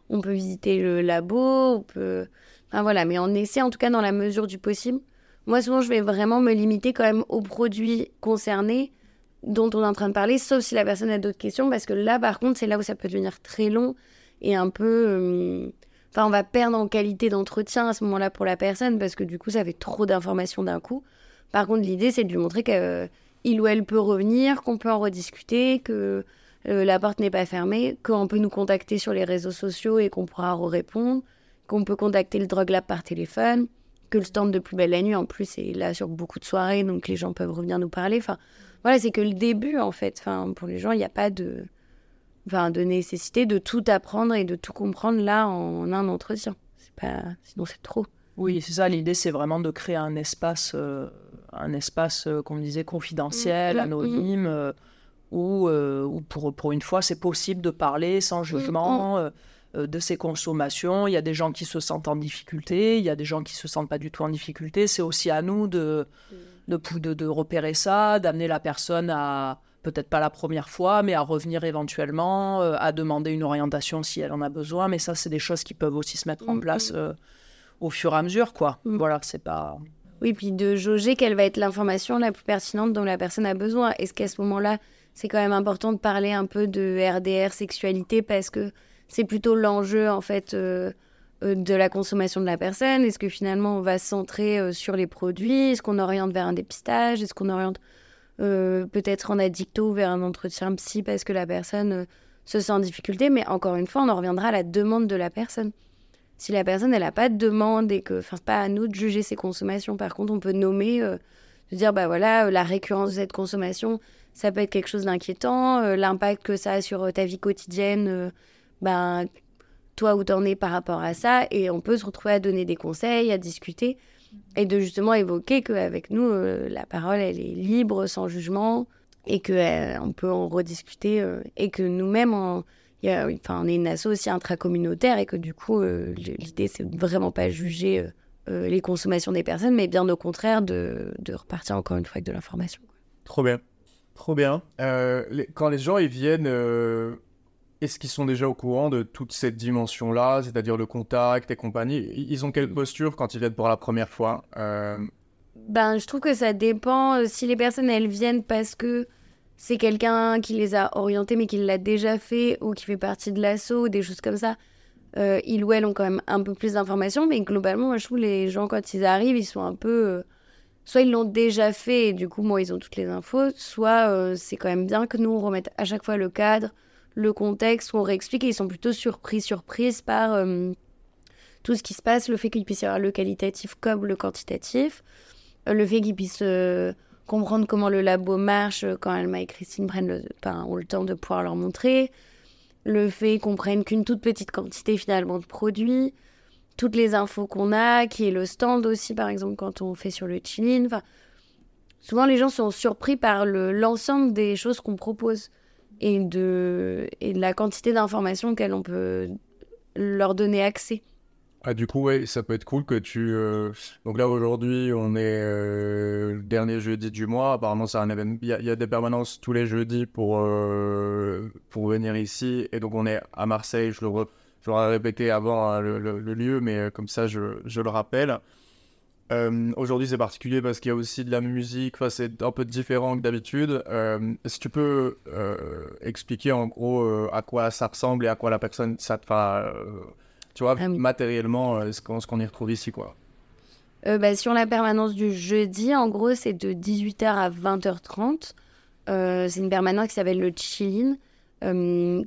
on 0.09 0.21
peut 0.21 0.33
visiter 0.33 0.79
le 0.79 1.03
labo, 1.03 1.77
on 1.77 1.83
peut. 1.83 2.27
Enfin, 2.69 2.83
voilà. 2.83 3.05
Mais 3.05 3.19
on 3.19 3.35
essaie, 3.35 3.63
en 3.63 3.71
tout 3.71 3.79
cas, 3.79 3.91
dans 3.91 4.01
la 4.01 4.13
mesure 4.13 4.47
du 4.47 4.59
possible, 4.59 5.01
moi, 5.47 5.61
souvent, 5.61 5.83
je 5.83 5.89
vais 5.89 6.01
vraiment 6.01 6.41
me 6.41 6.53
limiter 6.53 6.93
quand 6.93 7.05
même 7.05 7.25
aux 7.29 7.43
produits 7.43 8.11
concernés 8.21 8.93
dont 9.43 9.69
on 9.75 9.83
est 9.83 9.87
en 9.87 9.93
train 9.93 10.09
de 10.09 10.15
parler, 10.15 10.39
sauf 10.39 10.61
si 10.63 10.75
la 10.75 10.85
personne 10.85 11.11
a 11.11 11.19
d'autres 11.19 11.39
questions, 11.39 11.69
parce 11.69 11.85
que 11.85 11.93
là, 11.93 12.21
par 12.21 12.39
contre, 12.39 12.61
c'est 12.61 12.69
là 12.69 12.79
où 12.79 12.83
ça 12.83 12.95
peut 12.95 13.09
devenir 13.09 13.41
très 13.43 13.69
long 13.69 13.95
et 14.41 14.55
un 14.55 14.71
peu... 14.71 15.05
Euh, 15.09 15.73
enfin, 16.13 16.27
on 16.27 16.31
va 16.31 16.45
perdre 16.45 16.77
en 16.77 16.87
qualité 16.87 17.29
d'entretien 17.29 17.89
à 17.89 17.95
ce 17.95 18.05
moment-là 18.05 18.31
pour 18.31 18.45
la 18.45 18.57
personne, 18.57 18.99
parce 18.99 19.15
que 19.15 19.25
du 19.25 19.39
coup, 19.39 19.51
ça 19.51 19.65
fait 19.65 19.73
trop 19.73 20.07
d'informations 20.07 20.63
d'un 20.63 20.79
coup. 20.79 21.03
Par 21.51 21.67
contre, 21.67 21.83
l'idée, 21.83 22.13
c'est 22.13 22.25
de 22.25 22.31
lui 22.31 22.39
montrer 22.39 22.63
qu'il 22.63 23.61
ou 23.61 23.67
elle 23.67 23.85
peut 23.85 23.99
revenir, 23.99 24.63
qu'on 24.63 24.79
peut 24.79 24.91
en 24.91 25.01
rediscuter, 25.01 25.81
que 25.81 26.25
euh, 26.69 26.85
la 26.85 26.99
porte 26.99 27.19
n'est 27.19 27.31
pas 27.31 27.47
fermée, 27.47 27.99
qu'on 28.03 28.29
peut 28.29 28.39
nous 28.39 28.51
contacter 28.51 28.99
sur 28.99 29.13
les 29.13 29.25
réseaux 29.25 29.51
sociaux 29.51 29.99
et 29.99 30.11
qu'on 30.11 30.27
pourra 30.27 30.55
répondre, 30.55 31.23
qu'on 31.67 31.85
peut 31.85 31.97
contacter 31.97 32.39
le 32.39 32.47
Drug 32.47 32.71
Lab 32.71 32.85
par 32.85 33.03
téléphone 33.03 33.67
que 34.11 34.19
le 34.19 34.25
stand 34.25 34.53
de 34.53 34.59
Plus 34.59 34.77
Belle 34.77 34.91
la 34.91 35.03
Nuit, 35.03 35.15
en 35.15 35.25
plus, 35.25 35.59
est 35.59 35.75
là 35.75 35.95
sur 35.95 36.07
beaucoup 36.07 36.39
de 36.39 36.45
soirées, 36.45 36.85
donc 36.85 37.09
les 37.09 37.17
gens 37.17 37.33
peuvent 37.33 37.51
revenir 37.51 37.79
nous 37.79 37.89
parler. 37.89 38.19
Enfin, 38.19 38.37
voilà, 38.83 38.99
c'est 38.99 39.11
que 39.11 39.23
le 39.23 39.33
début, 39.33 39.79
en 39.79 39.91
fait. 39.91 40.19
Enfin, 40.21 40.53
pour 40.55 40.69
les 40.69 40.79
gens, 40.79 40.93
il 40.93 40.99
n'y 40.99 41.05
a 41.05 41.09
pas 41.09 41.31
de, 41.31 41.65
enfin, 42.47 42.71
de 42.71 42.83
nécessité 42.83 43.47
de 43.47 43.59
tout 43.59 43.85
apprendre 43.87 44.35
et 44.35 44.45
de 44.45 44.57
tout 44.57 44.73
comprendre 44.73 45.21
là 45.21 45.49
en 45.49 45.93
un 45.93 46.09
entretien. 46.09 46.57
C'est 46.77 46.95
pas, 46.95 47.23
sinon 47.45 47.65
c'est 47.65 47.83
trop. 47.83 48.07
Oui, 48.37 48.61
c'est 48.61 48.73
ça. 48.73 48.89
L'idée, 48.89 49.15
c'est 49.15 49.31
vraiment 49.31 49.61
de 49.61 49.71
créer 49.71 49.97
un 49.97 50.17
espace, 50.17 50.73
euh, 50.75 51.09
un 51.53 51.73
espace, 51.73 52.27
euh, 52.27 52.41
comme 52.43 52.63
disait, 52.63 52.85
confidentiel, 52.85 53.77
mmh, 53.77 53.81
mmh, 53.81 53.83
anonyme, 53.83 54.47
euh, 54.47 54.73
où, 55.31 55.69
où, 55.69 56.21
pour, 56.23 56.55
pour 56.55 56.73
une 56.73 56.83
fois, 56.83 57.03
c'est 57.03 57.21
possible 57.21 57.61
de 57.61 57.71
parler 57.71 58.21
sans 58.21 58.41
mmh, 58.41 58.45
jugement. 58.45 59.31
Euh, 59.75 59.87
de 59.87 59.99
ses 59.99 60.19
consommations. 60.19 61.07
Il 61.07 61.13
y 61.13 61.17
a 61.17 61.23
des 61.23 61.33
gens 61.33 61.51
qui 61.51 61.65
se 61.65 61.81
sentent 61.81 62.07
en 62.07 62.15
difficulté, 62.15 62.99
il 62.99 63.05
y 63.05 63.09
a 63.09 63.17
des 63.17 63.25
gens 63.25 63.43
qui 63.43 63.55
se 63.55 63.67
sentent 63.67 63.89
pas 63.89 63.97
du 63.97 64.11
tout 64.11 64.23
en 64.23 64.29
difficulté. 64.29 64.87
C'est 64.87 65.01
aussi 65.01 65.31
à 65.31 65.41
nous 65.41 65.67
de, 65.67 66.07
de, 66.69 67.15
de, 67.15 67.27
repérer 67.27 67.73
ça, 67.73 68.19
d'amener 68.19 68.49
la 68.49 68.61
personne 68.61 69.09
à, 69.09 69.61
peut-être 69.83 70.09
pas 70.09 70.21
la 70.21 70.31
première 70.31 70.69
fois, 70.69 71.03
mais 71.03 71.15
à 71.15 71.21
revenir 71.21 71.65
éventuellement, 71.65 72.63
euh, 72.63 72.77
à 72.79 72.93
demander 72.93 73.31
une 73.33 73.43
orientation 73.43 74.03
si 74.03 74.21
elle 74.21 74.33
en 74.33 74.41
a 74.41 74.49
besoin. 74.49 74.89
Mais 74.89 74.99
ça, 74.99 75.15
c'est 75.15 75.31
des 75.31 75.39
choses 75.39 75.65
qui 75.65 75.75
peuvent 75.75 75.97
aussi 75.97 76.17
se 76.17 76.29
mettre 76.29 76.49
en 76.49 76.55
mm, 76.55 76.61
place. 76.61 76.93
Euh, 76.95 77.13
au 77.83 77.91
fur 77.91 78.15
et 78.15 78.17
à 78.17 78.23
mesure, 78.23 78.53
quoi. 78.53 78.79
Mm. 78.85 78.97
Voilà, 78.97 79.19
c'est 79.23 79.43
pas. 79.43 79.77
Oui, 80.23 80.33
puis 80.33 80.53
de 80.53 80.77
jauger 80.77 81.17
quelle 81.17 81.35
va 81.35 81.45
être 81.45 81.57
l'information 81.57 82.17
la 82.19 82.31
plus 82.31 82.45
pertinente 82.45 82.93
dont 82.93 83.05
la 83.05 83.19
personne 83.19 83.45
a 83.45 83.55
besoin. 83.55 83.93
Est-ce 83.99 84.15
qu'à 84.15 84.29
ce 84.29 84.41
moment-là, 84.41 84.79
c'est 85.15 85.29
quand 85.29 85.39
même 85.39 85.53
important 85.53 85.93
de 85.93 85.99
parler 85.99 86.33
un 86.33 86.47
peu 86.47 86.69
de 86.69 86.97
RDR, 87.17 87.53
sexualité, 87.53 88.23
parce 88.23 88.49
que 88.49 88.71
c'est 89.09 89.25
plutôt 89.25 89.55
l'enjeu 89.55 90.09
en 90.09 90.21
fait 90.21 90.55
euh, 90.55 90.93
euh, 91.43 91.55
de 91.57 91.75
la 91.75 91.89
consommation 91.89 92.41
de 92.41 92.47
la 92.47 92.57
personne? 92.57 93.03
Est-ce 93.03 93.19
que 93.19 93.29
finalement 93.29 93.79
on 93.79 93.81
va 93.81 93.99
se 93.99 94.07
centrer 94.07 94.61
euh, 94.61 94.73
sur 94.73 94.95
les 94.95 95.09
produits? 95.09 95.73
Est-ce 95.73 95.83
qu'on 95.83 95.99
oriente 95.99 96.33
vers 96.33 96.47
un 96.47 96.53
dépistage? 96.53 97.21
Est-ce 97.21 97.35
qu'on 97.35 97.49
oriente 97.49 97.79
peut-être 98.43 99.31
en 99.31 99.39
addicto 99.39 99.93
vers 99.93 100.11
un 100.11 100.23
entretien 100.23 100.75
psy 100.75 101.03
parce 101.03 101.25
que 101.25 101.33
la 101.33 101.47
personne 101.47 102.07
se 102.45 102.59
sent 102.61 102.73
en 102.73 102.81
difficulté 102.81 103.31
Mais 103.31 103.47
encore 103.47 103.77
une 103.77 103.87
fois, 103.87 104.03
on 104.03 104.09
en 104.09 104.17
reviendra 104.17 104.49
à 104.49 104.53
la 104.53 104.63
demande 104.63 105.07
de 105.07 105.17
la 105.17 105.31
personne. 105.31 105.71
Si 106.39 106.51
la 106.51 106.65
personne 106.65 106.93
elle 106.93 107.03
n'a 107.03 107.13
pas 107.13 107.29
de 107.29 107.37
demande 107.37 107.93
et 107.93 108.03
que, 108.03 108.19
enfin, 108.19 108.37
c'est 108.37 108.45
pas 108.45 108.61
à 108.61 108.69
nous 108.69 108.89
de 108.89 108.95
juger 108.95 109.23
ses 109.23 109.37
consommations. 109.37 109.97
Par 109.97 110.15
contre, 110.15 110.33
on 110.33 110.41
peut 110.41 110.53
nommer, 110.53 111.01
de 111.01 111.77
dire 111.77 111.93
bah 111.93 112.09
voilà, 112.09 112.51
la 112.51 112.65
récurrence 112.65 113.11
de 113.11 113.15
cette 113.15 113.33
consommation, 113.33 114.01
ça 114.33 114.51
peut 114.51 114.61
être 114.61 114.71
quelque 114.71 114.89
chose 114.89 115.05
d'inquiétant, 115.05 115.95
l'impact 115.95 116.43
que 116.43 116.57
ça 116.57 116.73
a 116.73 116.81
sur 116.81 117.13
ta 117.13 117.25
vie 117.25 117.39
quotidienne 117.39 118.33
ben, 118.83 119.27
toi 119.97 120.17
où 120.17 120.25
t'en 120.25 120.45
es 120.45 120.57
par 120.57 120.71
rapport 120.71 121.01
à 121.01 121.15
ça, 121.15 121.47
et 121.51 121.71
on 121.71 121.81
peut 121.81 121.97
se 121.97 122.05
retrouver 122.05 122.35
à 122.35 122.41
donner 122.41 122.65
des 122.65 122.77
conseils, 122.77 123.33
à 123.33 123.39
discuter, 123.39 123.97
et 124.57 124.67
de 124.67 124.81
justement 124.81 125.15
évoquer 125.15 125.63
qu'avec 125.63 126.11
nous, 126.11 126.29
euh, 126.29 126.69
la 126.69 126.87
parole, 126.87 127.19
elle 127.19 127.39
est 127.39 127.55
libre, 127.55 128.07
sans 128.07 128.29
jugement, 128.29 128.87
et 129.27 129.41
qu'on 129.41 129.53
euh, 129.55 130.13
peut 130.15 130.31
en 130.31 130.49
rediscuter, 130.49 131.21
euh, 131.21 131.41
et 131.57 131.71
que 131.71 131.83
nous-mêmes, 131.83 132.35
on, 132.35 132.65
on 133.05 133.69
est 133.69 133.75
une 133.75 133.87
asso 133.87 134.07
aussi 134.07 134.31
intracommunautaire, 134.31 135.19
et 135.19 135.27
que 135.27 135.37
du 135.37 135.55
coup, 135.55 135.83
l'idée, 135.83 136.69
c'est 136.69 136.85
vraiment 136.97 137.33
pas 137.33 137.51
juger 137.51 138.07
les 138.47 138.81
consommations 138.81 139.33
des 139.33 139.43
personnes, 139.43 139.75
mais 139.75 139.89
bien 139.89 140.09
au 140.09 140.17
contraire, 140.17 140.63
de, 140.63 141.13
de 141.19 141.35
repartir 141.35 141.77
encore 141.77 141.97
une 141.97 142.05
fois 142.05 142.17
avec 142.17 142.25
de 142.25 142.33
l'information. 142.33 142.83
Trop 143.25 143.43
bien. 143.43 143.61
Trop 144.15 144.35
bien. 144.35 144.63
quand 145.55 145.69
les 145.69 145.79
gens 145.79 145.99
ils 145.99 146.09
viennent 146.09 146.49
est-ce 147.83 147.99
qu'ils 147.99 148.11
sont 148.11 148.25
déjà 148.25 148.49
au 148.49 148.55
courant 148.55 148.91
de 148.91 149.03
toute 149.03 149.33
cette 149.33 149.57
dimension-là, 149.57 150.43
c'est-à-dire 150.43 150.77
le 150.77 150.87
contact 150.87 151.51
et 151.51 151.57
compagnie? 151.57 152.09
Ils 152.17 152.47
ont 152.47 152.53
quelle 152.53 152.73
posture 152.73 153.17
quand 153.17 153.35
ils 153.35 153.41
viennent 153.41 153.55
pour 153.55 153.69
la 153.69 153.77
première 153.77 154.09
fois 154.09 154.45
euh? 154.57 154.97
Ben, 155.69 155.99
je 155.99 156.07
trouve 156.07 156.21
que 156.21 156.33
ça 156.33 156.53
dépend. 156.53 157.17
Euh, 157.17 157.25
si 157.27 157.47
les 157.47 157.57
personnes, 157.57 157.91
elles 157.91 158.07
viennent 158.07 158.45
parce 158.45 158.77
que 158.77 159.09
c'est 159.57 159.79
quelqu'un 159.79 160.41
qui 160.41 160.55
les 160.55 160.75
a 160.77 160.97
orientés, 160.97 161.35
mais 161.35 161.47
qui 161.47 161.59
l'a 161.59 161.79
déjà 161.79 162.19
fait, 162.19 162.57
ou 162.61 162.73
qui 162.73 162.85
fait 162.85 162.97
partie 162.97 163.33
de 163.33 163.41
l'assaut, 163.41 163.87
ou 163.87 163.89
des 163.89 164.03
choses 164.03 164.21
comme 164.21 164.37
ça, 164.37 164.57
euh, 165.17 165.41
ils 165.45 165.65
ou 165.65 165.73
elles 165.73 165.85
ont 165.85 165.93
quand 165.93 166.05
même 166.05 166.23
un 166.29 166.43
peu 166.43 166.55
plus 166.55 166.75
d'informations. 166.75 167.27
Mais 167.27 167.41
globalement, 167.41 167.89
moi, 167.89 167.97
je 167.97 168.05
trouve 168.05 168.19
les 168.19 168.49
gens, 168.49 168.69
quand 168.69 168.95
ils 168.95 169.05
arrivent, 169.05 169.37
ils 169.37 169.45
sont 169.45 169.63
un 169.63 169.75
peu... 169.75 170.23
soit 170.85 171.03
ils 171.03 171.11
l'ont 171.11 171.25
déjà 171.25 171.73
fait, 171.73 172.09
et 172.09 172.13
du 172.13 172.29
coup, 172.29 172.43
moi, 172.43 172.63
ils 172.63 172.73
ont 172.73 172.79
toutes 172.79 172.97
les 172.97 173.07
infos, 173.07 173.51
soit 173.57 174.37
c'est 174.37 174.57
quand 174.57 174.69
même 174.69 174.87
bien 174.87 175.07
que 175.09 175.17
nous, 175.17 175.31
on 175.31 175.41
remette 175.41 175.71
à 175.79 175.85
chaque 175.85 176.05
fois 176.05 176.17
le 176.17 176.29
cadre, 176.29 176.71
le 177.15 177.33
contexte, 177.33 177.93
où 177.93 177.99
on 177.99 178.03
réexplique 178.03 178.45
et 178.45 178.49
ils 178.49 178.55
sont 178.55 178.69
plutôt 178.69 178.93
surpris, 178.93 179.41
surprises 179.41 180.01
par 180.01 180.35
euh, 180.35 180.73
tout 181.63 181.75
ce 181.75 181.83
qui 181.83 181.95
se 181.95 182.03
passe, 182.03 182.29
le 182.29 182.37
fait 182.37 182.51
qu'il 182.51 182.65
puisse 182.65 182.83
y 182.83 182.87
avoir 182.87 182.99
le 182.99 183.11
qualitatif 183.11 183.75
comme 183.81 184.07
le 184.07 184.17
quantitatif, 184.17 185.03
euh, 185.69 185.75
le 185.75 185.87
fait 185.87 186.01
qu'ils 186.01 186.15
puissent 186.15 186.43
euh, 186.43 186.93
comprendre 187.27 187.67
comment 187.67 187.89
le 187.89 188.01
labo 188.01 188.37
marche 188.37 188.85
quand 189.01 189.11
Alma 189.11 189.41
et 189.41 189.47
Christine 189.47 189.87
prennent 189.87 190.09
le, 190.09 190.25
ont 190.67 190.77
le 190.77 190.85
temps 190.85 191.05
de 191.05 191.15
pouvoir 191.15 191.43
leur 191.43 191.57
montrer. 191.57 192.11
le 192.85 193.11
fait 193.11 193.39
qu'on 193.39 193.55
prenne 193.55 193.85
qu'une 193.85 194.05
toute 194.05 194.21
petite 194.21 194.51
quantité 194.51 194.97
finalement 194.97 195.39
de 195.39 195.47
produits, 195.47 196.15
toutes 196.77 196.97
les 196.97 197.15
infos 197.15 197.47
qu'on 197.47 197.73
a, 197.73 198.07
qui 198.09 198.27
est 198.27 198.33
le 198.33 198.45
stand 198.45 198.87
aussi 198.87 199.15
par 199.15 199.29
exemple 199.29 199.57
quand 199.57 199.83
on 199.83 199.95
fait 199.95 200.11
sur 200.11 200.27
le 200.27 200.41
chillin. 200.43 200.87
Enfin, 200.87 201.03
souvent 202.01 202.27
les 202.27 202.39
gens 202.39 202.49
sont 202.49 202.73
surpris 202.73 203.17
par 203.17 203.47
l'ensemble 203.47 204.33
des 204.33 204.57
choses 204.57 204.81
qu'on 204.81 204.97
propose 204.97 205.51
et 206.01 206.21
de, 206.21 207.09
et 207.21 207.33
de 207.33 207.41
la 207.41 207.55
quantité 207.55 207.93
d'informations 207.93 208.51
auxquelles 208.51 208.75
on 208.75 208.83
peut 208.83 209.29
leur 209.97 210.35
donner 210.35 210.63
accès. 210.63 211.03
Ah, 211.65 211.75
du 211.75 211.87
coup, 211.87 212.03
ouais, 212.03 212.27
ça 212.27 212.43
peut 212.43 212.55
être 212.55 212.65
cool 212.65 212.85
que 212.85 212.97
tu. 212.97 213.33
Euh, 213.33 213.71
donc 214.05 214.19
là, 214.19 214.29
aujourd'hui, 214.29 214.93
on 214.93 215.15
est 215.15 215.41
euh, 215.41 216.35
le 216.35 216.43
dernier 216.43 216.81
jeudi 216.81 217.13
du 217.13 217.29
mois. 217.29 217.53
Apparemment, 217.53 217.87
c'est 217.87 217.99
un 217.99 218.11
événement. 218.11 218.37
Il 218.43 218.49
y, 218.49 218.71
a 218.71 218.77
des 218.77 218.87
permanences 218.89 219.41
tous 219.41 219.53
les 219.53 219.67
jeudis 219.67 220.07
pour, 220.07 220.41
euh, 220.41 221.53
pour 221.71 221.87
venir 221.87 222.17
ici. 222.17 222.67
Et 222.73 222.81
donc, 222.81 222.95
on 222.95 223.07
est 223.07 223.21
à 223.33 223.47
Marseille. 223.47 223.93
Je 223.93 224.01
l'aurais 224.05 224.91
répété 224.91 225.31
avant 225.31 225.81
le, 225.81 226.01
le, 226.01 226.35
lieu, 226.35 226.61
mais 226.61 226.91
comme 226.93 227.07
ça, 227.07 227.29
je, 227.29 227.61
je 227.65 227.81
le 227.81 227.91
rappelle. 227.91 228.41
Aujourd'hui, 229.77 230.09
c'est 230.09 230.19
particulier 230.19 230.61
parce 230.61 230.81
qu'il 230.81 230.91
y 230.91 230.93
a 230.93 230.95
aussi 230.95 231.25
de 231.25 231.31
la 231.31 231.41
musique. 231.41 231.95
Enfin, 231.97 232.11
c'est 232.11 232.43
un 232.43 232.51
peu 232.53 232.65
différent 232.65 233.17
que 233.17 233.23
d'habitude. 233.23 233.83
Est-ce 234.45 234.57
que 234.57 234.63
tu 234.63 234.69
peux 234.69 235.19
expliquer 236.03 236.53
en 236.53 236.67
gros 236.67 237.29
à 237.33 237.43
quoi 237.43 237.71
ça 237.71 237.87
ressemble 237.87 238.27
et 238.27 238.29
à 238.29 238.35
quoi 238.35 238.51
la 238.51 238.59
personne. 238.59 238.97
Ça, 238.99 239.19
tu 240.55 240.65
vois, 240.65 240.77
ah 240.79 240.89
matériellement, 240.89 241.77
euh, 241.77 241.93
ce 241.93 242.01
qu'on 242.01 242.41
y 242.41 242.45
retrouve 242.45 242.71
ici, 242.71 242.93
quoi? 242.93 243.15
Euh, 244.07 244.19
bah, 244.19 244.35
sur 244.35 244.53
la 244.53 244.67
permanence 244.67 245.15
du 245.15 245.33
jeudi, 245.33 245.95
en 245.95 246.09
gros, 246.09 246.35
c'est 246.35 246.53
de 246.53 246.73
18h 246.73 247.25
à 247.25 247.51
20h30. 247.51 248.53
Euh, 249.09 249.49
c'est 249.49 249.61
une 249.61 249.71
permanence 249.71 250.09
qui 250.09 250.15
s'appelle 250.15 250.41
le 250.41 250.53
Chillin, 250.55 251.17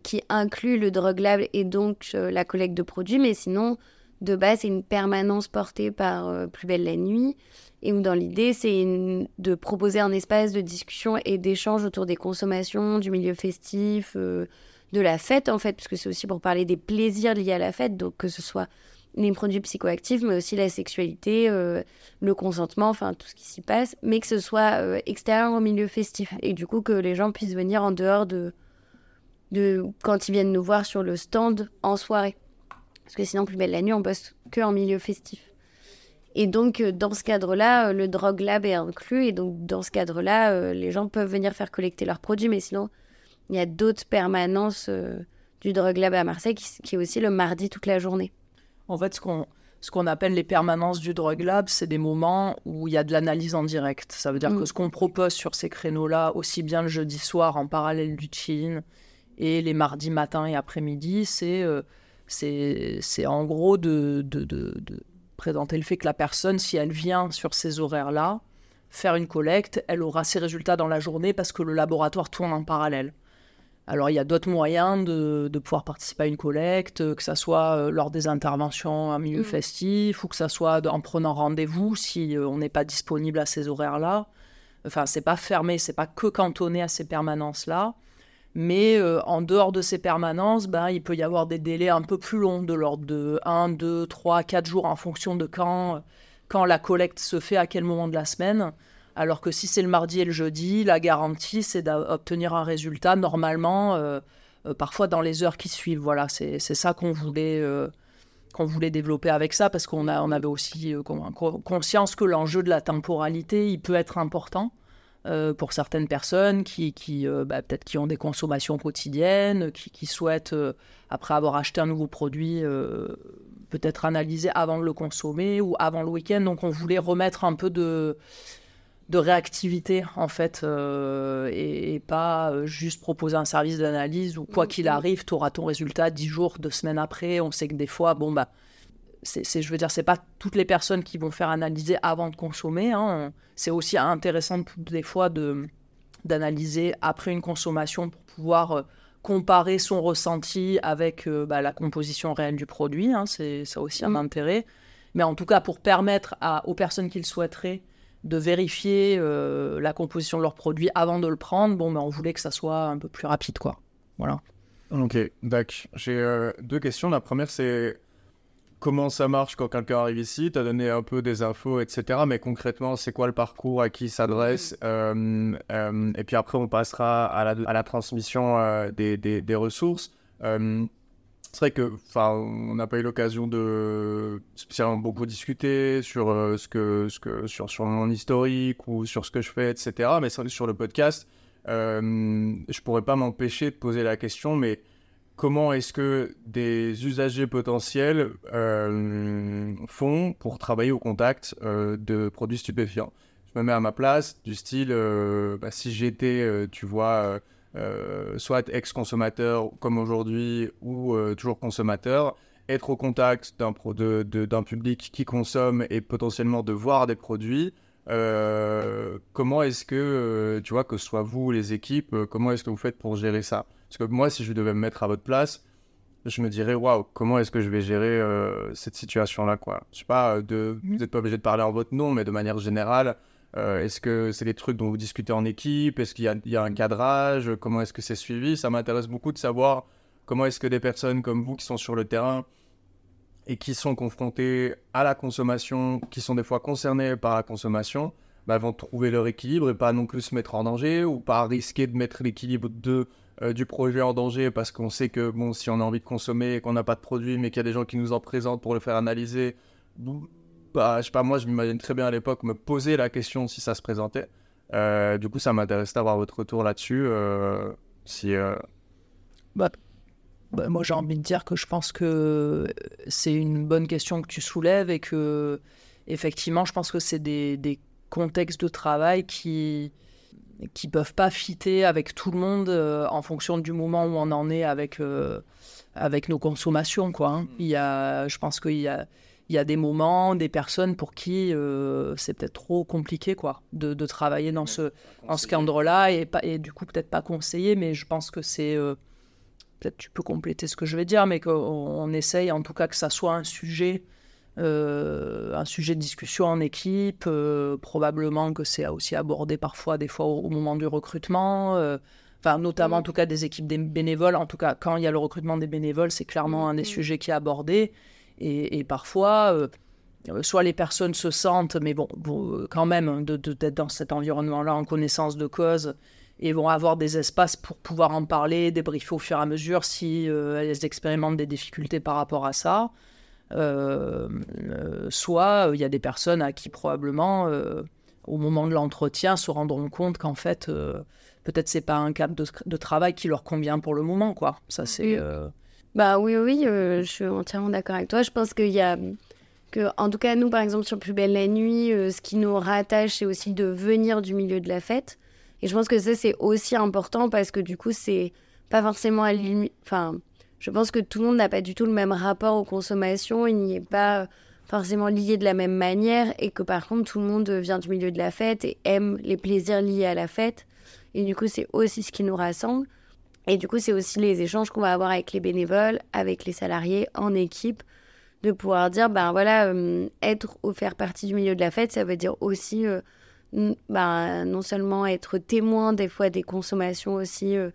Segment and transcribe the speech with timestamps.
[0.04, 3.20] qui inclut le drug lab et donc la collecte de produits.
[3.20, 3.78] Mais sinon,
[4.21, 7.36] de base, c'est une permanence portée par Plus Belle la Nuit.
[7.82, 12.15] Et où, dans l'idée, c'est de proposer un espace de discussion et d'échange autour des
[12.15, 14.47] consommations, du milieu festif, de
[15.01, 17.97] la fête, en fait, puisque c'est aussi pour parler des plaisirs liés à la fête,
[17.97, 18.67] donc que ce soit
[19.17, 21.84] les produits psychoactifs, mais aussi la sexualité, euh,
[22.19, 25.60] le consentement, enfin tout ce qui s'y passe, mais que ce soit euh, extérieur au
[25.60, 26.34] milieu festif.
[26.41, 28.54] Et du coup, que les gens puissent venir en dehors de,
[29.51, 32.36] de quand ils viennent nous voir sur le stand en soirée.
[33.06, 35.52] Parce que sinon, plus belle la nuit, on bosse que en milieu festif.
[36.36, 39.28] Et donc, euh, dans ce cadre-là, le Drug Lab est inclus.
[39.28, 42.50] Et donc, dans ce cadre-là, les gens peuvent venir faire collecter leurs produits.
[42.50, 42.89] Mais sinon,
[43.50, 45.18] il y a d'autres permanences euh,
[45.62, 48.32] du Drug Lab à Marseille qui, est aussi le mardi toute la journée.
[48.88, 49.48] En fait, ce qu'on
[49.82, 53.04] ce qu'on appelle les permanences du Drug Lab, c'est des moments où il y a
[53.04, 54.12] de l'analyse en direct.
[54.13, 54.65] Ça veut dire que mm.
[54.65, 58.82] ce qu'on propose sur ces créneaux-là, aussi bien le jeudi soir en parallèle du chill
[59.38, 61.84] et les mardis matin et après-midi, c'est euh,
[62.28, 65.04] c'est en gros de, de, de, de,
[65.38, 68.42] présenter le fait que la personne, si elle vient sur ces horaires-là,
[68.90, 72.54] faire une collecte, elle aura ses résultats dans la journée parce que le laboratoire tourne
[72.54, 73.14] en parallèle.
[73.88, 77.76] Alors il y a d'autres moyens de, pouvoir participer à une collecte, que ce soit
[77.76, 79.46] euh, lors des interventions en milieu mm.
[79.46, 83.46] festif ou que ce soit en prenant rendez-vous si euh, on n'est pas disponible à
[83.46, 84.28] ces horaires-là.
[84.88, 87.94] Enfin, c'est pas fermé, c'est pas que cantonné à ces permanences-là.
[88.56, 92.02] Mais euh, en dehors de ces permanences, ben, il peut y avoir des délais un
[92.02, 96.02] peu plus longs, de l'ordre de 1, 2, 3, 4 jours en fonction de quand,
[96.48, 98.72] quand la collecte se fait, à quel moment de la semaine.
[99.18, 103.18] Alors que si c'est le mardi et le jeudi, la garantie, c'est d'obtenir un résultat
[103.18, 104.22] normalement, euh,
[104.65, 106.00] euh, parfois dans les heures qui suivent.
[106.00, 107.62] Voilà, c'est ça qu'on voulait,
[108.58, 110.96] voulait développer avec ça, parce qu'on on avait aussi
[111.65, 114.72] conscience que l'enjeu de la temporalité, il peut être important.
[115.58, 120.56] Pour certaines personnes qui, qui bah, peut-être qui ont des consommations quotidiennes, qui, qui souhaitent,
[121.10, 122.62] après avoir acheté un nouveau produit,
[123.70, 126.42] peut-être analyser avant de le consommer ou avant le week-end.
[126.42, 128.18] Donc on voulait remettre un peu de,
[129.10, 134.66] de réactivité en fait euh, et, pas euh, juste proposer un service d'analyse où quoi
[134.66, 137.88] qu'il arrive tu auras ton résultat dix jours deux semaines après on sait que des
[137.88, 138.50] fois bon bah
[139.26, 142.36] c'est je veux dire c'est pas toutes les personnes qui vont faire analyser avant de
[142.36, 143.34] consommer hein.
[143.56, 145.68] c'est aussi intéressant des fois de
[146.24, 148.82] d'analyser après une consommation pour pouvoir euh,
[149.22, 153.26] comparer son ressenti avec bah, la composition réelle du produit hein.
[153.26, 154.16] c'est ça aussi un mm.
[154.18, 154.66] intérêt
[155.16, 157.82] mais en tout cas pour permettre à, aux personnes qui le souhaiteraient
[158.26, 162.10] de vérifier euh, la composition de leurs produits avant de le prendre, bon, mais on
[162.10, 163.80] voulait que ça soit un peu plus rapide, quoi.
[164.18, 164.42] Voilà.
[164.92, 165.76] Ok, d'accord.
[165.94, 167.10] J'ai euh, deux questions.
[167.10, 168.00] La première, c'est
[168.80, 172.20] comment ça marche quand quelqu'un arrive ici Tu as donné un peu des infos, etc.
[172.28, 175.54] Mais concrètement, c'est quoi le parcours, à qui s'adresse euh,
[176.18, 180.12] Et puis après, on passera à la, à la transmission des, des, des, ressources.
[181.56, 186.58] C'est vrai que, enfin, on n'a pas eu l'occasion de spécialement beaucoup discuter sur euh,
[186.58, 190.10] ce que, ce que, sur, sur mon historique ou sur ce que je fais, etc.
[190.22, 191.30] Mais sur le podcast,
[191.70, 194.82] euh, je pourrais pas m'empêcher de poser la question, mais
[195.36, 202.58] comment est-ce que des usagers potentiels euh, font pour travailler au contact euh, de produits
[202.58, 203.13] stupéfiants?
[203.54, 204.89] Je me mets à ma place, du style,
[205.62, 207.39] bah, si j'étais, tu vois
[207.76, 212.38] euh, soit ex-consommateur comme aujourd'hui ou euh, toujours consommateur,
[212.69, 213.74] être au contact d'un
[214.24, 217.74] d'un public qui consomme et potentiellement de voir des produits.
[218.08, 222.69] Euh, comment est-ce que, tu vois, que ce soit vous, les équipes, comment est-ce que
[222.69, 223.65] vous faites pour gérer ça?
[223.98, 225.64] Parce que moi, si je devais me mettre à votre place,
[226.26, 228.22] je me dirais, waouh, comment est-ce que je vais gérer
[228.74, 229.84] cette situation-là, quoi?
[229.94, 230.92] Je sais pas, de, mmh.
[230.92, 233.16] vous n'êtes pas obligé de parler en votre nom, mais de manière générale,
[233.56, 236.00] euh, est-ce que c'est des trucs dont vous discutez en équipe?
[236.00, 237.56] Est-ce qu'il y, a un cadrage?
[237.60, 238.58] Comment est-ce que c'est suivi?
[238.58, 239.86] Ça m'intéresse beaucoup de savoir
[240.26, 242.46] comment est-ce que des personnes comme vous qui sont sur le terrain
[243.48, 248.12] et qui sont confrontées à la consommation, qui sont des fois concernées par la consommation,
[248.46, 251.48] bah, vont trouver leur équilibre et pas non plus se mettre en danger ou pas
[251.48, 253.08] risquer de mettre l'équilibre de
[253.41, 256.06] euh, du projet en danger parce qu'on sait que bon, si on a envie de
[256.06, 258.13] consommer et qu'on n'a pas de produit, mais qu'il y a des gens qui nous
[258.13, 259.56] en présentent pour le faire analyser,
[260.74, 263.48] bah, je sais pas, moi je m'imagine très bien à l'époque me poser la question
[263.48, 264.30] si ça se présentait.
[264.74, 267.06] Euh, du coup, ça m'intéresse d'avoir votre retour là-dessus.
[267.06, 267.71] Euh,
[268.06, 268.34] si,
[269.56, 269.69] bah,
[270.52, 272.67] bah, moi, j'ai envie de dire que je pense que
[273.08, 275.60] c'est une bonne question que tu soulèves et que,
[276.08, 279.91] effectivement, je pense que c'est des, des, contextes de travail qui
[280.74, 284.32] qui peuvent pas fitter avec tout le monde euh, en fonction du moment où on
[284.32, 285.41] en est avec euh,
[285.96, 287.30] avec nos consommations quoi.
[287.30, 287.41] Hein.
[287.44, 287.48] Mm.
[287.60, 289.08] Il y a, je pense qu'il y a
[289.48, 293.62] il y a des moments, des personnes pour qui euh, c'est peut-être trop compliqué quoi,
[293.74, 294.91] de, de travailler dans ce,
[295.28, 298.76] dans ce cadre-là et, et du coup peut-être pas conseillé, mais je pense que c'est
[299.80, 302.88] peut-être tu peux compléter ce que je vais dire, mais qu'on essaye en tout cas
[302.88, 304.04] que ça soit un sujet,
[304.58, 307.26] un sujet de discussion en équipe.
[307.28, 311.78] Euh, probablement que c'est aussi abordé parfois, des fois au, moment du recrutement.
[311.78, 311.98] Euh,
[312.39, 314.36] enfin, notamment en tout cas des équipes des bénévoles.
[314.36, 316.84] En tout cas, quand il y a le recrutement des bénévoles, c'est clairement un des
[316.84, 317.91] sujets qui est abordé.
[318.38, 319.56] Et, parfois,
[320.41, 322.08] soit les personnes se sentent, mais bon,
[322.70, 325.96] quand même, d'être de, dans cet environnement-là en connaissance de cause
[326.39, 329.86] et vont avoir des espaces pour pouvoir en parler, débriefer au fur et à mesure
[329.86, 332.91] si euh, elles expérimentent des difficultés par rapport à ça.
[333.56, 334.28] Euh,
[334.70, 337.50] euh, soit il y a des personnes à qui probablement
[338.26, 340.70] au moment de l'entretien se rendront compte qu'en fait
[341.44, 344.60] peut-être c'est pas un cadre de, travail qui leur convient pour le moment quoi.
[344.68, 345.20] Ça c'est
[345.94, 348.24] bah oui oui je suis entièrement d'accord avec toi.
[348.24, 348.98] Je pense qu'il y a
[349.72, 352.56] que en tout cas nous par exemple sur Plus belle la nuit ce qui nous
[352.56, 355.18] rattache c'est aussi de venir du milieu de la fête.
[355.62, 358.34] Et je pense que ça, c'est aussi important parce que du coup, c'est
[358.70, 359.32] pas forcément à
[359.84, 360.15] Enfin,
[360.65, 363.45] je pense que tout le monde n'a pas du tout le même rapport aux consommations.
[363.45, 364.28] Il n'y est pas
[364.65, 367.88] forcément lié de la même manière et que par contre, tout le monde vient du
[367.88, 370.65] milieu de la fête et aime les plaisirs liés à la fête.
[371.13, 372.88] Et du coup, c'est aussi ce qui nous rassemble.
[373.45, 376.51] Et du coup, c'est aussi les échanges qu'on va avoir avec les bénévoles, avec les
[376.51, 377.84] salariés, en équipe,
[378.41, 381.91] de pouvoir dire, ben voilà, euh, être ou faire partie du milieu de la fête,
[381.91, 383.01] ça veut dire aussi euh,
[383.88, 387.69] bah, non seulement être témoin des fois des consommations aussi euh,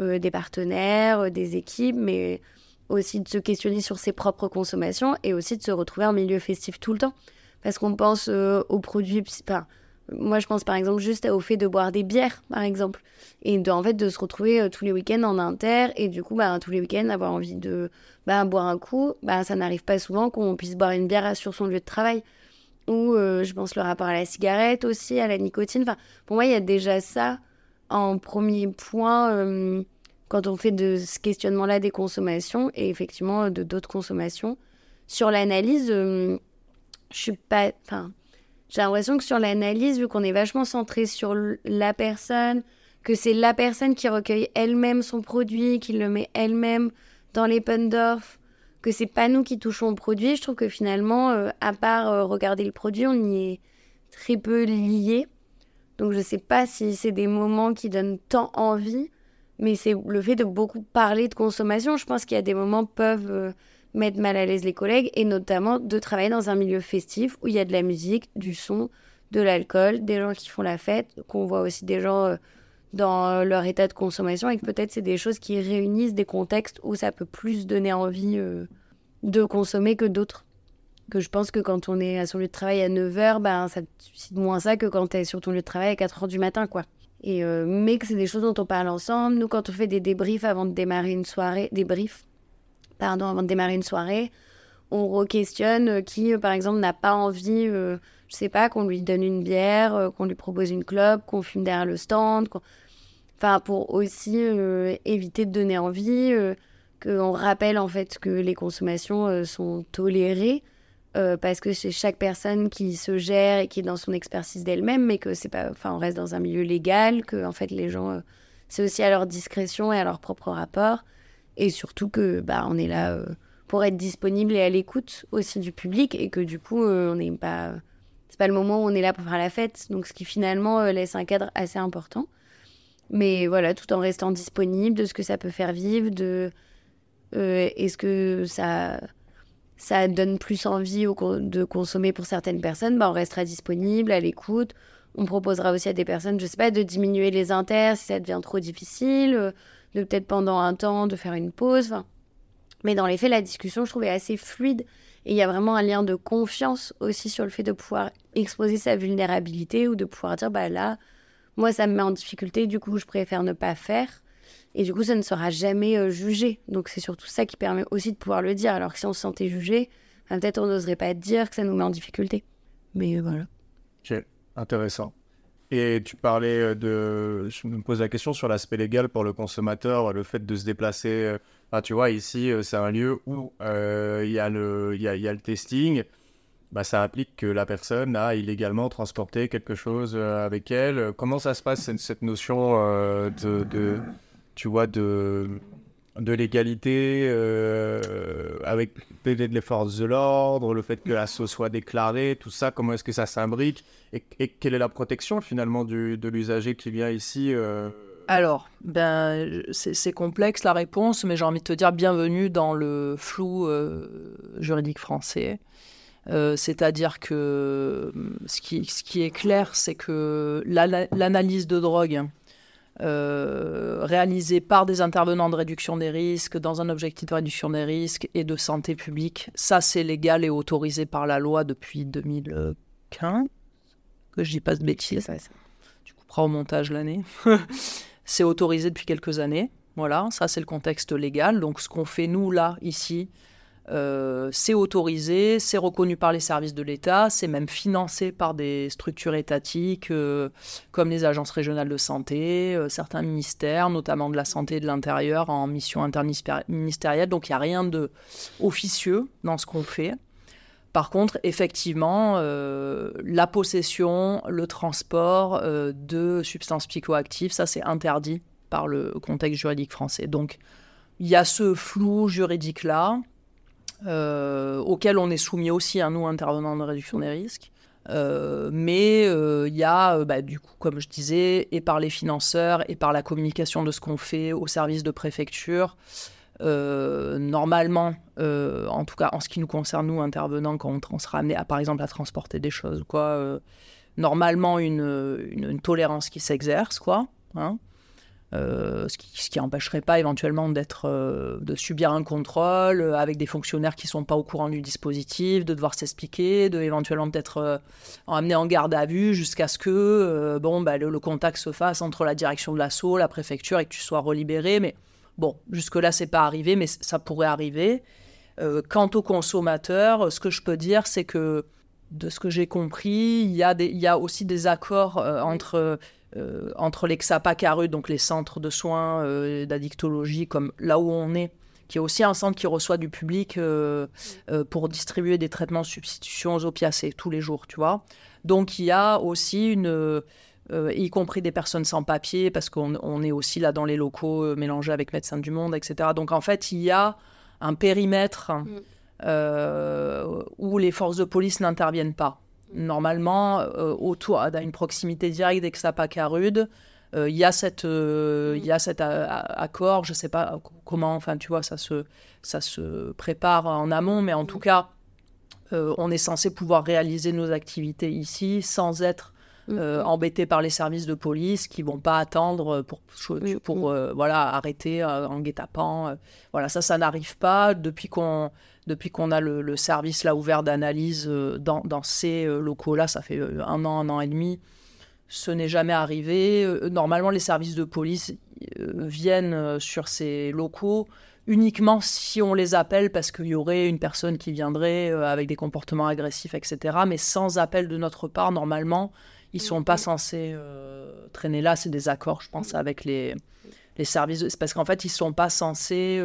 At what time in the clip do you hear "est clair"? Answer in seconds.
219.22-219.74